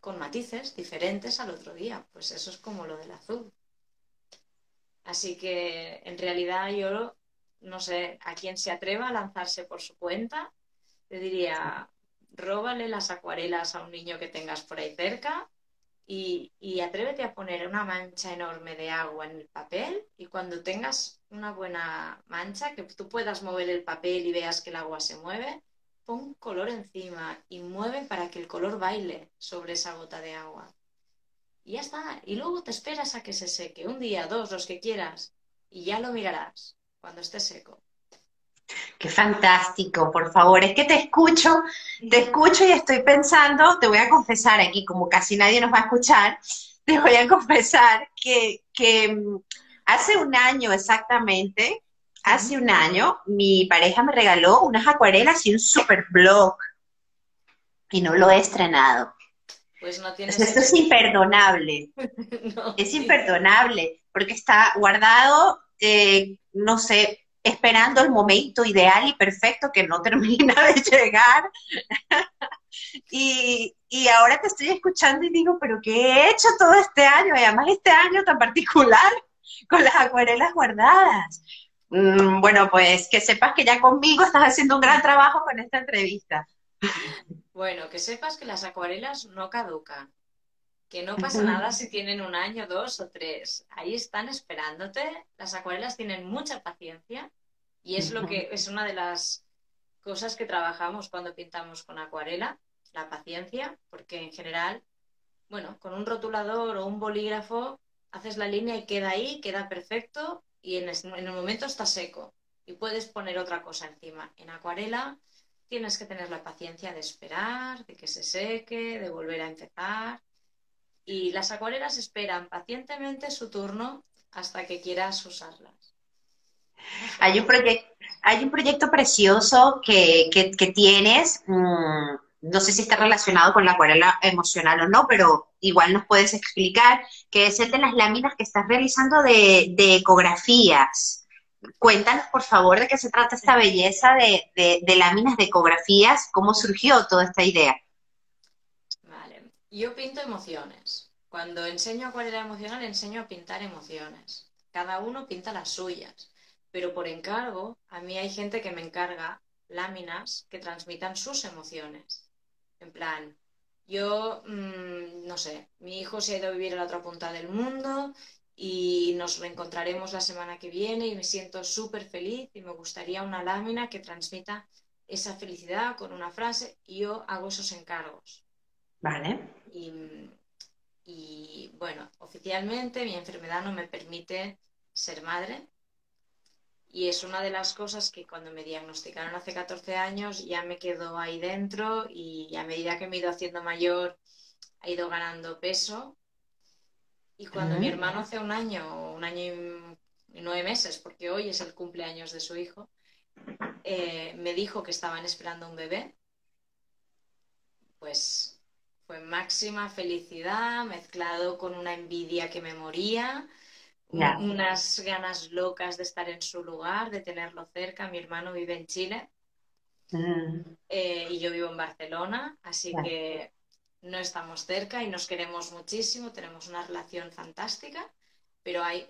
con 0.00 0.18
matices 0.18 0.76
diferentes 0.76 1.40
al 1.40 1.50
otro 1.50 1.74
día. 1.74 2.06
Pues 2.12 2.30
eso 2.30 2.50
es 2.50 2.58
como 2.58 2.86
lo 2.86 2.96
del 2.96 3.10
azul. 3.10 3.52
Así 5.04 5.36
que 5.36 6.00
en 6.04 6.18
realidad 6.18 6.70
yo 6.70 7.16
no 7.60 7.80
sé, 7.80 8.18
a 8.24 8.34
quien 8.34 8.56
se 8.56 8.70
atreva 8.70 9.08
a 9.08 9.12
lanzarse 9.12 9.64
por 9.64 9.80
su 9.80 9.96
cuenta, 9.96 10.52
le 11.08 11.18
diría, 11.18 11.90
róbale 12.32 12.88
las 12.88 13.10
acuarelas 13.10 13.74
a 13.74 13.82
un 13.82 13.90
niño 13.90 14.18
que 14.18 14.28
tengas 14.28 14.62
por 14.62 14.78
ahí 14.78 14.94
cerca 14.94 15.48
y, 16.10 16.80
atrévete 16.80 17.22
a 17.22 17.34
poner 17.34 17.68
una 17.68 17.84
mancha 17.84 18.32
enorme 18.32 18.74
de 18.76 18.88
agua 18.90 19.26
en 19.26 19.32
el 19.36 19.48
papel 19.48 20.06
y 20.16 20.26
cuando 20.26 20.62
tengas 20.62 21.20
una 21.28 21.52
buena 21.52 22.22
mancha, 22.26 22.74
que 22.74 22.82
tú 22.84 23.08
puedas 23.08 23.42
mover 23.42 23.68
el 23.68 23.84
papel 23.84 24.26
y 24.26 24.32
veas 24.32 24.62
que 24.62 24.70
el 24.70 24.76
agua 24.76 25.00
se 25.00 25.16
mueve, 25.18 25.62
pon 26.04 26.34
color 26.34 26.70
encima 26.70 27.38
y 27.50 27.60
mueve 27.60 28.06
para 28.06 28.30
que 28.30 28.38
el 28.38 28.48
color 28.48 28.78
baile 28.78 29.30
sobre 29.36 29.74
esa 29.74 29.94
gota 29.96 30.20
de 30.22 30.34
agua. 30.34 30.74
Y 31.64 31.72
ya 31.72 31.82
está. 31.82 32.22
Y 32.24 32.36
luego 32.36 32.62
te 32.62 32.70
esperas 32.70 33.14
a 33.14 33.22
que 33.22 33.34
se 33.34 33.46
seque, 33.48 33.86
un 33.86 33.98
día, 34.00 34.26
dos, 34.26 34.50
los 34.50 34.66
que 34.66 34.80
quieras, 34.80 35.34
y 35.68 35.84
ya 35.84 36.00
lo 36.00 36.12
mirarás 36.12 36.76
cuando 37.00 37.20
esté 37.20 37.40
seco. 37.40 37.82
Qué 38.98 39.08
fantástico, 39.08 40.10
por 40.10 40.32
favor. 40.32 40.62
Es 40.64 40.74
que 40.74 40.84
te 40.84 40.94
escucho, 40.94 41.62
te 42.10 42.18
escucho 42.18 42.64
y 42.64 42.72
estoy 42.72 43.02
pensando, 43.02 43.78
te 43.78 43.86
voy 43.86 43.98
a 43.98 44.08
confesar 44.08 44.60
aquí, 44.60 44.84
como 44.84 45.08
casi 45.08 45.36
nadie 45.36 45.60
nos 45.60 45.72
va 45.72 45.78
a 45.78 45.82
escuchar, 45.82 46.38
te 46.84 46.98
voy 46.98 47.14
a 47.14 47.28
confesar 47.28 48.08
que, 48.20 48.64
que 48.72 49.14
mm, 49.14 49.38
hace 49.86 50.16
un 50.16 50.34
año 50.34 50.72
exactamente, 50.72 51.82
hace 52.24 52.56
un 52.56 52.70
año, 52.70 53.18
mi 53.26 53.66
pareja 53.66 54.02
me 54.02 54.12
regaló 54.12 54.62
unas 54.62 54.86
acuarelas 54.86 55.46
y 55.46 55.52
un 55.52 55.60
super 55.60 56.04
blog. 56.10 56.56
Y 57.90 58.02
no 58.02 58.14
lo 58.14 58.28
he 58.30 58.38
estrenado. 58.38 59.14
Pues 59.80 60.00
no 60.00 60.12
tienes. 60.12 60.38
Esto 60.38 60.60
es 60.60 60.74
imperdonable. 60.74 61.90
es 62.76 62.94
imperdonable, 62.94 64.02
porque 64.12 64.34
está 64.34 64.72
guardado, 64.76 65.60
eh, 65.80 66.38
no 66.52 66.78
sé, 66.78 67.27
esperando 67.42 68.00
el 68.00 68.10
momento 68.10 68.64
ideal 68.64 69.08
y 69.08 69.14
perfecto 69.14 69.70
que 69.72 69.86
no 69.86 70.02
termina 70.02 70.54
de 70.66 70.74
llegar. 70.74 71.50
y, 73.10 73.74
y, 73.88 74.08
ahora 74.08 74.40
te 74.40 74.48
estoy 74.48 74.68
escuchando 74.68 75.24
y 75.24 75.30
digo, 75.30 75.58
pero 75.60 75.78
¿qué 75.82 76.12
he 76.12 76.30
hecho 76.30 76.48
todo 76.58 76.74
este 76.74 77.04
año? 77.04 77.34
Y 77.36 77.44
además 77.44 77.66
este 77.68 77.90
año 77.90 78.24
tan 78.24 78.38
particular 78.38 79.12
con 79.68 79.84
las 79.84 79.96
acuarelas 79.96 80.52
guardadas. 80.54 81.42
Mm, 81.90 82.40
bueno, 82.40 82.68
pues 82.70 83.08
que 83.10 83.20
sepas 83.20 83.54
que 83.54 83.64
ya 83.64 83.80
conmigo 83.80 84.24
estás 84.24 84.42
haciendo 84.42 84.74
un 84.74 84.82
gran 84.82 85.00
trabajo 85.00 85.42
con 85.44 85.58
esta 85.58 85.78
entrevista. 85.78 86.46
Bueno, 87.52 87.88
que 87.88 87.98
sepas 87.98 88.36
que 88.36 88.44
las 88.44 88.64
acuarelas 88.64 89.26
no 89.26 89.50
caducan, 89.50 90.12
que 90.88 91.02
no 91.02 91.16
pasa 91.16 91.42
nada 91.42 91.70
si 91.72 91.90
tienen 91.90 92.20
un 92.20 92.34
año, 92.34 92.66
dos 92.66 93.00
o 93.00 93.08
tres. 93.08 93.66
Ahí 93.70 93.94
están 93.94 94.28
esperándote. 94.28 95.02
Las 95.36 95.54
acuarelas 95.54 95.96
tienen 95.96 96.26
mucha 96.26 96.62
paciencia 96.62 97.30
y 97.82 97.96
es 97.96 98.10
lo 98.10 98.26
que 98.26 98.48
es 98.52 98.68
una 98.68 98.84
de 98.84 98.94
las 98.94 99.44
cosas 100.00 100.36
que 100.36 100.46
trabajamos 100.46 101.08
cuando 101.08 101.34
pintamos 101.34 101.82
con 101.82 101.98
acuarela, 101.98 102.58
la 102.94 103.10
paciencia, 103.10 103.78
porque 103.90 104.22
en 104.22 104.32
general, 104.32 104.82
bueno, 105.50 105.78
con 105.78 105.92
un 105.92 106.06
rotulador 106.06 106.78
o 106.78 106.86
un 106.86 106.98
bolígrafo 106.98 107.78
haces 108.10 108.38
la 108.38 108.48
línea 108.48 108.76
y 108.76 108.86
queda 108.86 109.10
ahí, 109.10 109.40
queda 109.40 109.68
perfecto 109.68 110.42
y 110.62 110.76
en, 110.76 110.88
el 110.88 111.32
momento 111.32 111.66
está 111.66 111.86
seco 111.86 112.34
y 112.64 112.74
puedes 112.74 113.06
poner 113.06 113.38
otra 113.38 113.62
cosa 113.62 113.86
encima. 113.86 114.32
En 114.36 114.50
acuarela 114.50 115.18
tienes 115.68 115.98
que 115.98 116.06
tener 116.06 116.30
la 116.30 116.42
paciencia 116.42 116.92
de 116.94 117.00
esperar, 117.00 117.84
de 117.84 117.94
que 117.94 118.06
se 118.06 118.22
seque, 118.22 118.98
de 118.98 119.10
volver 119.10 119.42
a 119.42 119.48
empezar. 119.48 120.20
Y 121.08 121.32
las 121.32 121.50
acuarelas 121.52 121.96
esperan 121.96 122.50
pacientemente 122.50 123.30
su 123.30 123.48
turno 123.48 124.04
hasta 124.32 124.66
que 124.66 124.82
quieras 124.82 125.24
usarlas. 125.24 125.72
Hay 127.18 127.40
un, 127.40 127.46
hay 128.20 128.44
un 128.44 128.50
proyecto 128.50 128.90
precioso 128.90 129.80
que, 129.82 130.28
tienes, 130.74 131.42
mm, 131.46 132.14
no 132.42 132.60
sé 132.60 132.72
si 132.72 132.82
está 132.82 132.96
relacionado 132.96 133.54
con 133.54 133.64
la 133.64 133.72
acuarela 133.72 134.18
emocional 134.20 134.82
o 134.82 134.88
no, 134.90 135.06
pero 135.08 135.54
igual 135.60 135.94
nos 135.94 136.04
puedes 136.04 136.34
explicar, 136.34 137.00
que 137.30 137.46
es 137.46 137.58
el 137.58 137.70
de 137.70 137.78
las 137.78 137.94
láminas 137.94 138.34
que 138.36 138.44
estás 138.44 138.68
realizando 138.68 139.22
de, 139.22 139.74
ecografías. 139.78 141.26
Cuéntanos, 141.78 142.26
por 142.30 142.42
favor, 142.42 142.80
de 142.80 142.86
qué 142.86 142.98
se 142.98 143.08
trata 143.08 143.34
esta 143.34 143.56
belleza 143.56 144.12
de, 144.12 144.82
de, 144.84 144.96
láminas 144.96 145.38
de 145.38 145.44
ecografías, 145.44 146.28
cómo 146.32 146.52
surgió 146.52 147.06
toda 147.06 147.24
esta 147.24 147.42
idea. 147.42 147.74
Yo 149.70 149.94
pinto 149.94 150.20
emociones. 150.20 151.12
Cuando 151.28 151.64
enseño 151.66 152.08
acuarela 152.08 152.40
emocional, 152.40 152.82
enseño 152.84 153.22
a 153.22 153.28
pintar 153.28 153.62
emociones. 153.62 154.50
Cada 154.72 154.98
uno 155.00 155.26
pinta 155.26 155.52
las 155.52 155.70
suyas 155.70 156.30
pero 156.70 156.94
por 156.94 157.08
encargo, 157.08 157.78
a 157.88 158.00
mí 158.00 158.18
hay 158.18 158.30
gente 158.30 158.60
que 158.60 158.72
me 158.72 158.82
encarga 158.82 159.42
láminas 159.68 160.46
que 160.50 160.58
transmitan 160.58 161.16
sus 161.16 161.44
emociones. 161.44 162.30
En 162.80 162.92
plan, 162.92 163.36
yo, 163.86 164.42
mm, 164.46 165.26
no 165.26 165.38
sé, 165.38 165.68
mi 165.80 166.00
hijo 166.00 166.20
se 166.20 166.34
ha 166.34 166.38
ido 166.38 166.48
a 166.48 166.52
vivir 166.52 166.74
a 166.74 166.76
la 166.76 166.84
otra 166.84 167.02
punta 167.02 167.32
del 167.32 167.48
mundo 167.48 168.14
y 168.54 169.14
nos 169.16 169.38
reencontraremos 169.38 170.12
la 170.12 170.20
semana 170.20 170.58
que 170.58 170.70
viene 170.70 171.06
y 171.06 171.14
me 171.14 171.24
siento 171.24 171.64
súper 171.64 172.04
feliz 172.04 172.50
y 172.54 172.60
me 172.62 172.72
gustaría 172.72 173.22
una 173.22 173.42
lámina 173.42 173.88
que 173.88 174.00
transmita 174.00 174.68
esa 175.06 175.36
felicidad 175.36 175.96
con 175.96 176.12
una 176.12 176.30
frase 176.30 176.78
y 176.84 176.98
yo 177.00 177.24
hago 177.28 177.48
esos 177.48 177.72
encargos. 177.72 178.44
Vale. 179.00 179.38
Y, 179.72 179.92
y 181.04 181.70
bueno, 181.78 182.10
oficialmente 182.18 183.04
mi 183.04 183.14
enfermedad 183.14 183.64
no 183.64 183.72
me 183.72 183.86
permite 183.88 184.58
ser 184.92 185.22
madre, 185.22 185.68
y 186.90 187.08
es 187.08 187.22
una 187.22 187.42
de 187.42 187.50
las 187.50 187.74
cosas 187.74 188.10
que 188.10 188.26
cuando 188.26 188.50
me 188.50 188.64
diagnosticaron 188.64 189.34
hace 189.34 189.52
14 189.52 189.96
años 189.96 190.44
ya 190.44 190.62
me 190.62 190.78
quedó 190.78 191.18
ahí 191.18 191.38
dentro 191.38 192.06
y 192.08 192.54
a 192.56 192.64
medida 192.64 192.98
que 192.98 193.06
me 193.06 193.16
he 193.16 193.20
ido 193.20 193.30
haciendo 193.30 193.62
mayor 193.62 194.18
ha 194.80 194.88
ido 194.90 195.08
ganando 195.08 195.60
peso. 195.60 196.16
Y 197.36 197.46
cuando 197.46 197.78
mi 197.78 197.88
hermano 197.88 198.20
hace 198.20 198.38
un 198.38 198.50
año, 198.50 199.12
un 199.14 199.22
año 199.22 199.96
y 200.32 200.40
nueve 200.40 200.62
meses, 200.64 200.98
porque 200.98 201.30
hoy 201.30 201.48
es 201.48 201.60
el 201.60 201.74
cumpleaños 201.74 202.32
de 202.32 202.40
su 202.40 202.56
hijo, 202.56 202.90
eh, 203.84 204.34
me 204.38 204.54
dijo 204.54 204.82
que 204.82 204.90
estaban 204.90 205.24
esperando 205.24 205.68
un 205.68 205.76
bebé, 205.76 206.16
pues 207.98 208.57
fue 209.08 209.20
máxima 209.20 209.88
felicidad 209.88 210.84
mezclado 210.84 211.56
con 211.56 211.74
una 211.74 211.94
envidia 211.94 212.50
que 212.50 212.60
me 212.60 212.74
moría 212.74 213.48
unas 214.10 215.00
ganas 215.00 215.50
locas 215.50 215.96
de 215.96 216.02
estar 216.02 216.28
en 216.28 216.42
su 216.42 216.62
lugar, 216.62 217.10
de 217.10 217.22
tenerlo 217.22 217.64
cerca. 217.72 218.10
Mi 218.10 218.18
hermano 218.18 218.52
vive 218.52 218.76
en 218.76 218.86
Chile 218.86 219.30
mm. 220.12 220.60
eh, 220.90 221.26
y 221.30 221.38
yo 221.38 221.50
vivo 221.50 221.70
en 221.70 221.78
Barcelona, 221.78 222.58
así 222.62 222.92
que 223.02 223.50
no 224.02 224.18
estamos 224.18 224.66
cerca 224.66 225.02
y 225.02 225.08
nos 225.08 225.26
queremos 225.26 225.72
muchísimo, 225.72 226.30
tenemos 226.30 226.68
una 226.68 226.86
relación 226.86 227.32
fantástica, 227.32 228.12
pero 228.62 228.84
hay 228.84 229.08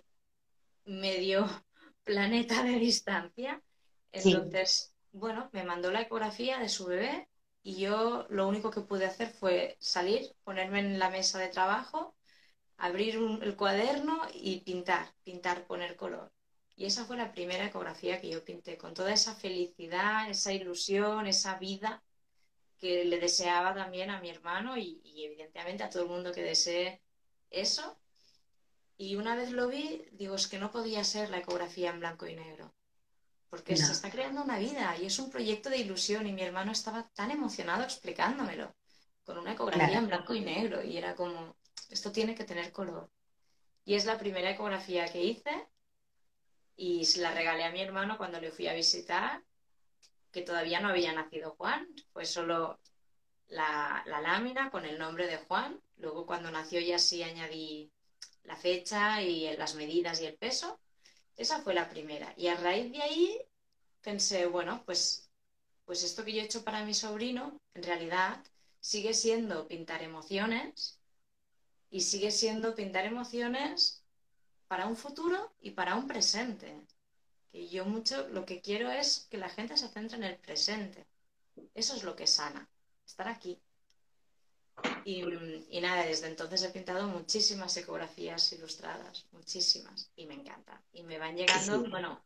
medio 0.85 1.45
planeta 2.05 2.63
de 2.63 2.79
distancia. 2.79 3.61
Entonces, 4.13 4.95
bueno, 5.11 5.51
me 5.53 5.65
mandó 5.65 5.91
la 5.91 6.03
ecografía 6.03 6.61
de 6.61 6.69
su 6.69 6.87
bebé 6.87 7.27
y 7.69 7.77
yo 7.77 8.27
lo 8.31 8.49
único 8.49 8.71
que 8.71 8.81
pude 8.81 9.05
hacer 9.05 9.29
fue 9.29 9.77
salir, 9.79 10.35
ponerme 10.43 10.79
en 10.79 10.99
la 10.99 11.11
mesa 11.11 11.39
de 11.39 11.49
trabajo 11.49 12.17
abrir 12.79 13.17
el 13.43 13.57
cuaderno 13.57 14.23
y 14.33 14.61
pintar, 14.61 15.13
pintar, 15.23 15.67
poner 15.67 15.95
color. 15.97 16.33
Y 16.77 16.87
esa 16.87 17.05
fue 17.05 17.19
la 17.19 17.33
primera 17.33 17.67
ecografía 17.67 18.23
que 18.23 18.31
yo 18.31 18.43
pinté, 18.43 18.79
con 18.79 18.95
toda 18.95 19.13
esa 19.13 19.35
felicidad, 19.35 20.31
esa 20.31 20.53
ilusión, 20.55 21.27
esa 21.27 21.59
vida 21.59 22.03
que 22.79 23.05
le 23.05 23.19
deseaba 23.19 23.75
también 23.75 24.09
a 24.09 24.21
mi 24.21 24.31
hermano 24.31 24.79
y, 24.79 25.03
evidentemente 25.05 25.85
a 25.85 25.91
todo 25.91 26.05
el 26.05 26.09
mundo 26.09 26.33
que 26.33 26.43
desee 26.43 27.03
eso. 27.51 27.99
Y 28.97 29.17
una 29.17 29.37
vez 29.37 29.51
lo 29.51 29.69
vi, 29.69 30.07
digo, 30.13 30.37
es 30.37 30.47
que 30.47 30.59
no 30.59 30.71
podía 30.71 31.05
ser 31.05 31.29
la 31.29 31.39
ecografía 31.39 31.91
en 31.91 32.01
blanco 32.01 32.27
y 32.27 32.35
negro, 32.35 32.73
porque 33.51 33.77
se 33.77 33.93
está 33.93 34.11
creando 34.11 34.43
una 34.43 34.59
vida 34.59 34.97
y 34.99 35.07
es 35.07 35.19
un 35.19 35.31
proyecto 35.31 35.71
de 35.71 35.79
ilusión 35.79 36.27
y 36.27 36.33
mi 36.33 36.43
hermano 36.43 36.73
estaba 36.73 37.09
tan 37.15 37.31
emocionado 37.31 37.85
explicándomelo, 37.85 38.75
con 39.25 39.39
una 39.39 39.53
ecografía 39.53 39.99
en 39.99 40.07
blanco 40.07 40.35
y 40.35 40.41
negro 40.41 40.83
y 40.83 40.97
era 40.97 41.15
como, 41.15 41.57
esto 41.89 42.13
tiene 42.13 42.35
que 42.35 42.45
tener 42.45 42.73
color. 42.73 43.11
Y 43.85 43.95
es 43.95 44.05
la 44.05 44.19
primera 44.19 44.51
ecografía 44.51 45.07
que 45.11 45.23
hice 45.23 45.69
y 46.77 47.05
se 47.05 47.21
la 47.21 47.33
regalé 47.33 47.65
a 47.65 47.73
mi 47.73 47.81
hermano 47.81 48.17
cuando 48.19 48.41
le 48.41 48.53
fui 48.53 48.69
a 48.69 48.75
visitar, 48.75 49.43
que 50.31 50.43
todavía 50.43 50.81
no 50.81 50.89
había 50.89 51.13
nacido 51.13 51.55
Juan, 51.57 51.89
fue 52.13 52.25
solo 52.25 52.79
la, 53.49 54.05
lámina 54.07 54.71
con 54.71 54.85
el 54.85 54.99
nombre 54.99 55.27
de 55.27 55.39
Juan. 55.39 55.81
Luego 55.97 56.27
cuando 56.27 56.51
nació 56.51 56.81
ya 56.81 56.99
sí 56.99 57.23
añadí 57.23 57.91
la 58.45 58.57
fecha 58.57 59.23
y 59.23 59.57
las 59.57 59.75
medidas 59.75 60.21
y 60.21 60.27
el 60.27 60.37
peso. 60.37 60.79
Esa 61.39 61.63
fue 61.63 61.73
la 61.73 61.89
primera. 61.89 62.35
Y 62.37 62.49
a 62.49 62.57
raíz 62.57 62.93
de 62.93 63.01
ahí 63.01 63.41
pensé, 64.03 64.47
bueno, 64.47 64.83
pues, 64.85 65.31
pues 65.87 66.03
esto 66.03 66.25
que 66.25 66.33
yo 66.35 66.43
he 66.43 66.45
hecho 66.45 66.65
para 66.65 66.85
mi 66.85 66.93
sobrino, 66.93 67.59
en 67.75 67.83
realidad 67.85 68.45
sigue 68.81 69.15
siendo 69.15 69.67
pintar 69.69 70.03
emociones 70.03 71.01
y 71.91 72.01
sigue 72.03 72.31
siendo 72.31 72.75
pintar 72.75 73.07
emociones 73.07 74.03
para 74.67 74.87
un 74.87 74.97
futuro 74.97 75.53
y 75.61 75.71
para 75.71 75.95
un 75.95 76.09
presente. 76.09 76.87
Que 77.51 77.69
yo 77.69 77.85
mucho 77.87 78.29
lo 78.29 78.45
que 78.45 78.61
quiero 78.61 78.91
es 78.91 79.27
que 79.31 79.39
la 79.39 79.49
gente 79.49 79.77
se 79.77 79.89
centre 79.89 80.19
en 80.19 80.25
el 80.25 80.37
presente. 80.39 81.07
Eso 81.73 81.95
es 81.95 82.03
lo 82.03 82.17
que 82.17 82.27
sana, 82.27 82.69
estar 83.07 83.29
aquí. 83.29 83.61
Y, 85.05 85.25
y, 85.71 85.81
nada, 85.81 86.05
desde 86.05 86.27
entonces 86.27 86.63
he 86.63 86.71
pintado 86.71 87.09
muchísimas 87.09 87.77
ecografías 87.77 88.53
ilustradas, 88.53 89.27
muchísimas, 89.33 90.11
y 90.17 90.27
me 90.27 90.35
encanta. 90.35 90.83
Y 90.93 91.03
me 91.03 91.19
van 91.19 91.37
llegando, 91.37 91.89
bueno, 91.89 92.23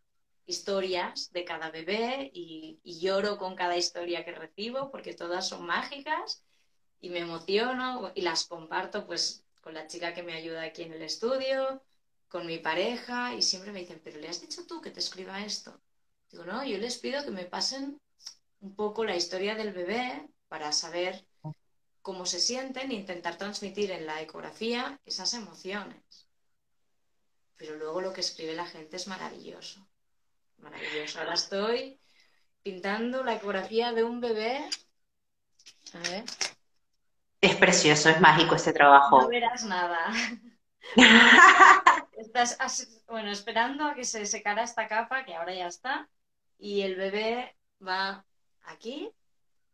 historias 0.46 1.32
de 1.32 1.44
cada 1.44 1.70
bebé 1.70 2.30
y, 2.32 2.80
lloro 2.84 3.38
con 3.38 3.54
cada 3.54 3.76
historia 3.76 4.24
que 4.24 4.32
recibo 4.32 4.90
porque 4.90 5.14
todas 5.14 5.48
son 5.48 5.66
mágicas 5.66 6.44
y 7.00 7.10
me 7.10 7.20
emociono 7.20 8.12
y 8.14 8.22
las 8.22 8.46
comparto 8.46 9.06
pues 9.06 9.44
con 9.60 9.74
la 9.74 9.86
chica 9.86 10.14
que 10.14 10.22
me 10.22 10.34
ayuda 10.34 10.62
aquí 10.62 10.82
en 10.82 10.92
el 10.92 11.02
estudio, 11.02 11.82
con 12.28 12.46
mi 12.46 12.58
pareja 12.58 13.34
y 13.34 13.42
siempre 13.42 13.72
me 13.72 13.80
dicen, 13.80 14.00
pero 14.02 14.18
¿le 14.18 14.28
has 14.28 14.40
dicho 14.40 14.66
tú 14.66 14.80
que 14.80 14.90
te 14.90 15.00
escriba 15.00 15.44
esto? 15.44 15.80
Digo, 16.30 16.44
no, 16.44 16.64
yo 16.64 16.78
les 16.78 16.98
pido 16.98 17.24
que 17.24 17.30
me 17.30 17.44
pasen 17.44 18.00
un 18.60 18.74
poco 18.74 19.04
la 19.04 19.16
historia 19.16 19.54
del 19.54 19.72
bebé 19.72 20.28
para 20.48 20.72
saber 20.72 21.26
cómo 22.02 22.26
se 22.26 22.40
sienten 22.40 22.90
e 22.90 22.94
intentar 22.94 23.36
transmitir 23.36 23.90
en 23.90 24.06
la 24.06 24.20
ecografía 24.20 25.00
esas 25.04 25.34
emociones. 25.34 26.28
Pero 27.56 27.76
luego 27.76 28.00
lo 28.00 28.12
que 28.12 28.20
escribe 28.20 28.54
la 28.54 28.66
gente 28.66 28.96
es 28.96 29.06
maravilloso 29.06 29.88
maravilloso. 30.62 31.20
Ahora 31.20 31.34
estoy 31.34 32.00
pintando 32.62 33.22
la 33.22 33.34
ecografía 33.34 33.92
de 33.92 34.04
un 34.04 34.20
bebé. 34.20 34.68
A 35.94 35.98
ver. 36.10 36.24
Es 37.40 37.56
precioso, 37.56 38.08
es 38.08 38.20
mágico 38.20 38.54
este 38.54 38.72
trabajo. 38.72 39.20
No 39.20 39.28
verás 39.28 39.64
nada. 39.64 40.12
Estás, 42.12 42.56
bueno, 43.08 43.30
esperando 43.30 43.84
a 43.84 43.94
que 43.94 44.04
se 44.04 44.26
secara 44.26 44.62
esta 44.62 44.86
capa, 44.86 45.24
que 45.24 45.34
ahora 45.34 45.52
ya 45.52 45.66
está, 45.66 46.08
y 46.56 46.82
el 46.82 46.94
bebé 46.94 47.56
va 47.84 48.24
aquí, 48.62 49.10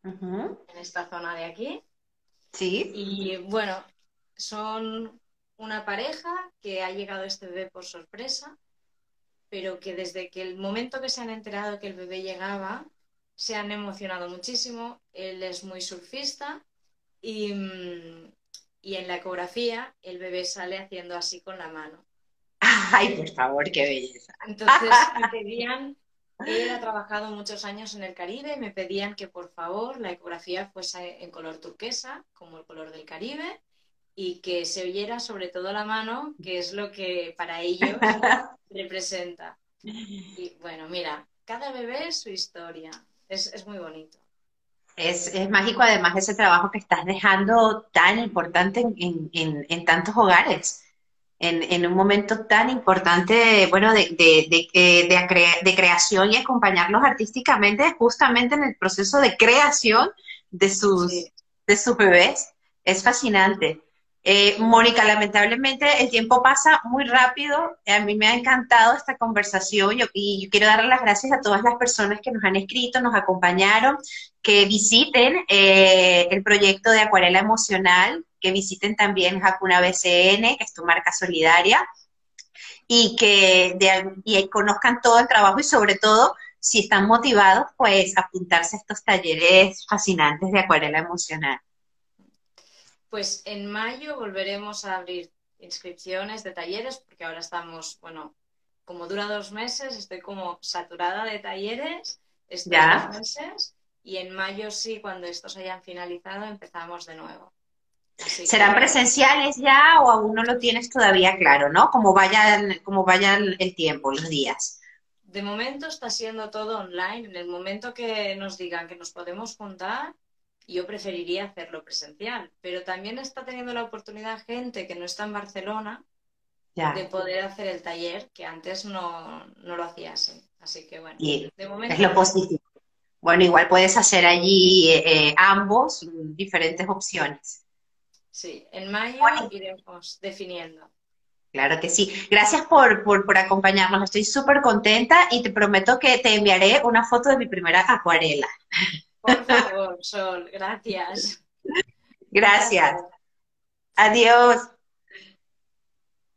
en 0.03 0.79
esta 0.79 1.09
zona 1.09 1.35
de 1.35 1.45
aquí. 1.45 1.85
Sí. 2.53 2.91
Y 2.95 3.37
bueno, 3.37 3.85
son 4.37 5.21
una 5.57 5.85
pareja 5.85 6.53
que 6.61 6.83
ha 6.83 6.91
llegado 6.91 7.25
este 7.25 7.47
bebé 7.47 7.71
por 7.71 7.85
sorpresa 7.85 8.59
pero 9.49 9.81
que 9.81 9.95
desde 9.95 10.31
que 10.31 10.43
el 10.43 10.57
momento 10.57 11.01
que 11.01 11.09
se 11.09 11.21
han 11.21 11.31
enterado 11.31 11.81
que 11.81 11.89
el 11.89 11.95
bebé 11.95 12.23
llegaba, 12.23 12.87
se 13.35 13.55
han 13.55 13.71
emocionado 13.71 14.29
muchísimo. 14.29 15.01
Él 15.13 15.43
es 15.43 15.65
muy 15.65 15.81
surfista 15.81 16.65
y, 17.21 17.53
mm, 17.55 18.33
y 18.83 18.97
en 18.97 19.09
la 19.09 19.17
ecografía 19.17 19.95
el 20.03 20.19
bebé 20.19 20.45
sale 20.45 20.79
haciendo 20.79 21.17
así 21.17 21.41
con 21.41 21.59
la 21.59 21.69
mano. 21.69 22.05
Ay, 22.93 23.17
por 23.17 23.31
favor, 23.31 23.71
qué 23.71 23.83
belleza. 23.83 24.33
Entonces 24.47 24.91
pedían, 25.33 25.97
él 26.47 26.71
ha 26.71 26.81
trabajado 26.81 27.31
muchos 27.31 27.65
años 27.65 27.95
en 27.95 28.05
el 28.05 28.15
Caribe, 28.15 28.57
me 28.57 28.71
pedían 28.71 29.15
que 29.15 29.29
por 29.29 29.51
favor 29.51 30.01
la 30.01 30.13
ecografía 30.13 30.67
fuese 30.67 31.23
en 31.23 31.31
color 31.31 31.59
turquesa, 31.59 32.25
como 32.33 32.59
el 32.59 32.65
color 32.65 32.93
del 32.93 33.05
Caribe, 33.05 33.61
y 34.15 34.41
que 34.41 34.65
se 34.65 34.83
oyera 34.83 35.21
sobre 35.21 35.49
todo 35.49 35.73
la 35.73 35.85
mano, 35.85 36.35
que 36.43 36.59
es 36.59 36.73
lo 36.73 36.91
que 36.91 37.35
para 37.37 37.61
ellos 37.61 37.91
representa. 38.71 39.59
Y 39.83 40.57
bueno, 40.61 40.89
mira, 40.89 41.27
cada 41.45 41.73
bebé 41.73 42.09
es 42.09 42.21
su 42.21 42.31
historia, 42.31 42.91
es, 43.29 43.67
muy 43.67 43.79
bonito. 43.79 44.19
Es, 44.97 45.33
mágico 45.51 45.83
además 45.83 46.17
ese 46.17 46.35
trabajo 46.35 46.71
que 46.71 46.79
estás 46.79 47.05
dejando 47.05 47.83
tan 47.93 48.19
importante 48.19 48.85
en, 48.97 49.85
tantos 49.85 50.17
hogares, 50.17 50.85
en, 51.41 51.87
un 51.87 51.95
momento 51.95 52.47
tan 52.47 52.69
importante, 52.69 53.67
bueno, 53.71 53.93
de, 53.93 54.17
de, 54.19 55.75
creación 55.77 56.33
y 56.33 56.37
acompañarlos 56.37 57.03
artísticamente 57.05 57.95
justamente 57.99 58.57
en 58.57 58.65
el 58.65 58.77
proceso 58.77 59.21
de 59.21 59.37
creación 59.37 60.11
de 60.51 60.69
sus, 60.69 61.13
de 61.67 61.77
sus 61.77 61.97
bebés. 61.97 62.55
Es 62.85 63.05
fascinante. 63.05 63.83
Eh, 64.25 64.57
Mónica, 64.59 65.05
lamentablemente 65.05 65.87
el 66.03 66.11
tiempo 66.11 66.43
pasa 66.43 66.81
muy 66.85 67.05
rápido. 67.05 67.79
A 67.87 68.01
mí 68.01 68.17
me 68.17 68.27
ha 68.27 68.35
encantado 68.35 68.97
esta 68.97 69.17
conversación 69.17 69.97
y 70.13 70.43
yo 70.43 70.51
quiero 70.51 70.67
darle 70.67 70.89
las 70.89 71.01
gracias 71.01 71.33
a 71.33 71.41
todas 71.41 71.63
las 71.63 71.77
personas 71.77 72.21
que 72.21 72.33
nos 72.33 72.43
han 72.43 72.57
escrito, 72.57 73.01
nos 73.01 73.15
acompañaron, 73.15 73.97
que 74.43 74.67
visiten 74.67 75.45
eh, 75.49 76.29
el 76.31 76.43
proyecto 76.43 76.91
de 76.91 77.01
Acuarela 77.01 77.39
Emocional, 77.39 78.25
que 78.41 78.53
visiten 78.53 78.97
también 78.97 79.45
Hakuna 79.45 79.81
BCN, 79.81 80.57
que 80.57 80.65
es 80.65 80.73
tu 80.73 80.85
marca 80.85 81.13
solidaria, 81.13 81.87
y 82.87 83.17
que 83.17 83.77
y 84.25 84.49
conozcan 84.49 85.01
todo 85.03 85.19
el 85.19 85.29
trabajo 85.29 85.61
y 85.61 85.65
sobre 85.65 85.97
todo, 85.97 86.35
si 86.59 86.81
están 86.81 87.07
motivados, 87.07 87.67
pues 87.77 88.17
apuntarse 88.17 88.77
a 88.77 88.79
estos 88.79 89.05
talleres 89.05 89.87
fascinantes 89.89 90.51
de 90.51 90.59
Acuarela 90.59 90.99
Emocional. 90.99 91.61
Pues 93.11 93.43
en 93.45 93.67
mayo 93.67 94.17
volveremos 94.17 94.85
a 94.85 94.97
abrir 94.97 95.31
inscripciones 95.61 96.45
de 96.45 96.53
talleres, 96.53 96.99
porque 96.99 97.25
ahora 97.25 97.41
estamos, 97.41 97.99
bueno, 98.01 98.35
como 98.85 99.07
dura 99.07 99.25
dos 99.25 99.53
meses, 99.53 99.97
estoy 99.97 100.21
como 100.21 100.59
saturada 100.63 101.25
de 101.25 101.39
talleres 101.39 102.21
estos 102.49 102.73
dos 102.73 103.19
meses. 103.19 103.75
Y 104.03 104.17
en 104.17 104.35
mayo 104.35 104.71
sí, 104.71 105.01
cuando 105.01 105.27
estos 105.27 105.57
hayan 105.57 105.83
finalizado, 105.83 106.45
empezamos 106.47 107.05
de 107.05 107.15
nuevo. 107.15 107.53
¿Serán 108.19 108.75
presenciales 108.75 109.57
ya 109.57 110.01
o 110.03 110.11
aún 110.11 110.35
no 110.35 110.43
lo 110.43 110.59
tienes 110.59 110.91
todavía 110.91 111.37
claro, 111.39 111.73
no? 111.73 111.91
Como 111.91 112.13
vaya, 112.13 112.61
como 112.83 113.05
vaya 113.05 113.37
el 113.37 113.75
tiempo, 113.75 114.11
los 114.11 114.29
días. 114.29 114.81
De 115.23 115.43
momento 115.43 115.87
está 115.87 116.11
siendo 116.11 116.51
todo 116.51 116.79
online. 116.79 117.29
En 117.29 117.37
el 117.37 117.47
momento 117.47 117.95
que 117.95 118.35
nos 118.37 118.57
digan 118.57 118.89
que 118.89 118.97
nos 118.97 119.13
podemos 119.13 119.57
juntar, 119.57 120.15
yo 120.67 120.87
preferiría 120.87 121.45
hacerlo 121.45 121.85
presencial, 121.85 122.51
pero 122.61 122.83
también 122.83 123.19
está 123.19 123.45
teniendo 123.45 123.73
la 123.73 123.85
oportunidad 123.85 124.45
gente 124.47 124.87
que 124.87 124.95
no 124.95 125.05
está 125.05 125.25
en 125.25 125.33
Barcelona 125.35 126.05
de 126.75 127.05
poder 127.11 127.45
hacer 127.45 127.67
el 127.67 127.83
taller, 127.83 128.31
que 128.33 128.45
antes 128.45 128.85
no, 128.85 129.45
lo 129.57 129.83
hacía 129.83 130.13
así. 130.13 130.41
Así 130.61 130.87
que 130.87 131.01
bueno, 131.01 131.19
de 131.19 131.69
momento... 131.69 131.95
Es 131.95 132.01
lo 132.01 132.15
positivo. 132.15 132.63
Bueno, 133.21 133.43
igual 133.43 133.69
puedes 133.69 133.97
hacer 133.97 134.25
allí 134.25 134.91
eh, 134.91 135.03
eh, 135.05 135.35
ambos, 135.37 136.09
diferentes 136.37 136.89
opciones. 136.89 137.65
Sí, 138.39 138.69
en 138.71 138.89
mayo 138.93 139.19
iremos 139.51 140.21
definiendo. 140.23 140.89
Claro 141.51 141.81
que 141.81 141.91
sí. 141.91 142.29
Gracias 142.31 142.67
por, 142.67 143.03
por, 143.03 143.27
por 143.27 143.37
acompañarnos. 143.37 144.05
Estoy 144.05 144.23
súper 144.23 144.61
contenta 144.61 145.27
y 145.33 145.43
te 145.43 145.51
prometo 145.51 145.99
que 145.99 146.19
te 146.19 146.37
enviaré 146.37 146.81
una 146.85 147.05
foto 147.05 147.31
de 147.31 147.37
mi 147.37 147.49
primera 147.49 147.85
acuarela. 147.89 148.47
Por 149.21 149.45
favor, 149.45 149.99
Sol, 150.03 150.49
gracias. 150.53 151.43
Gracias. 152.31 153.03
Adiós. 153.97 154.69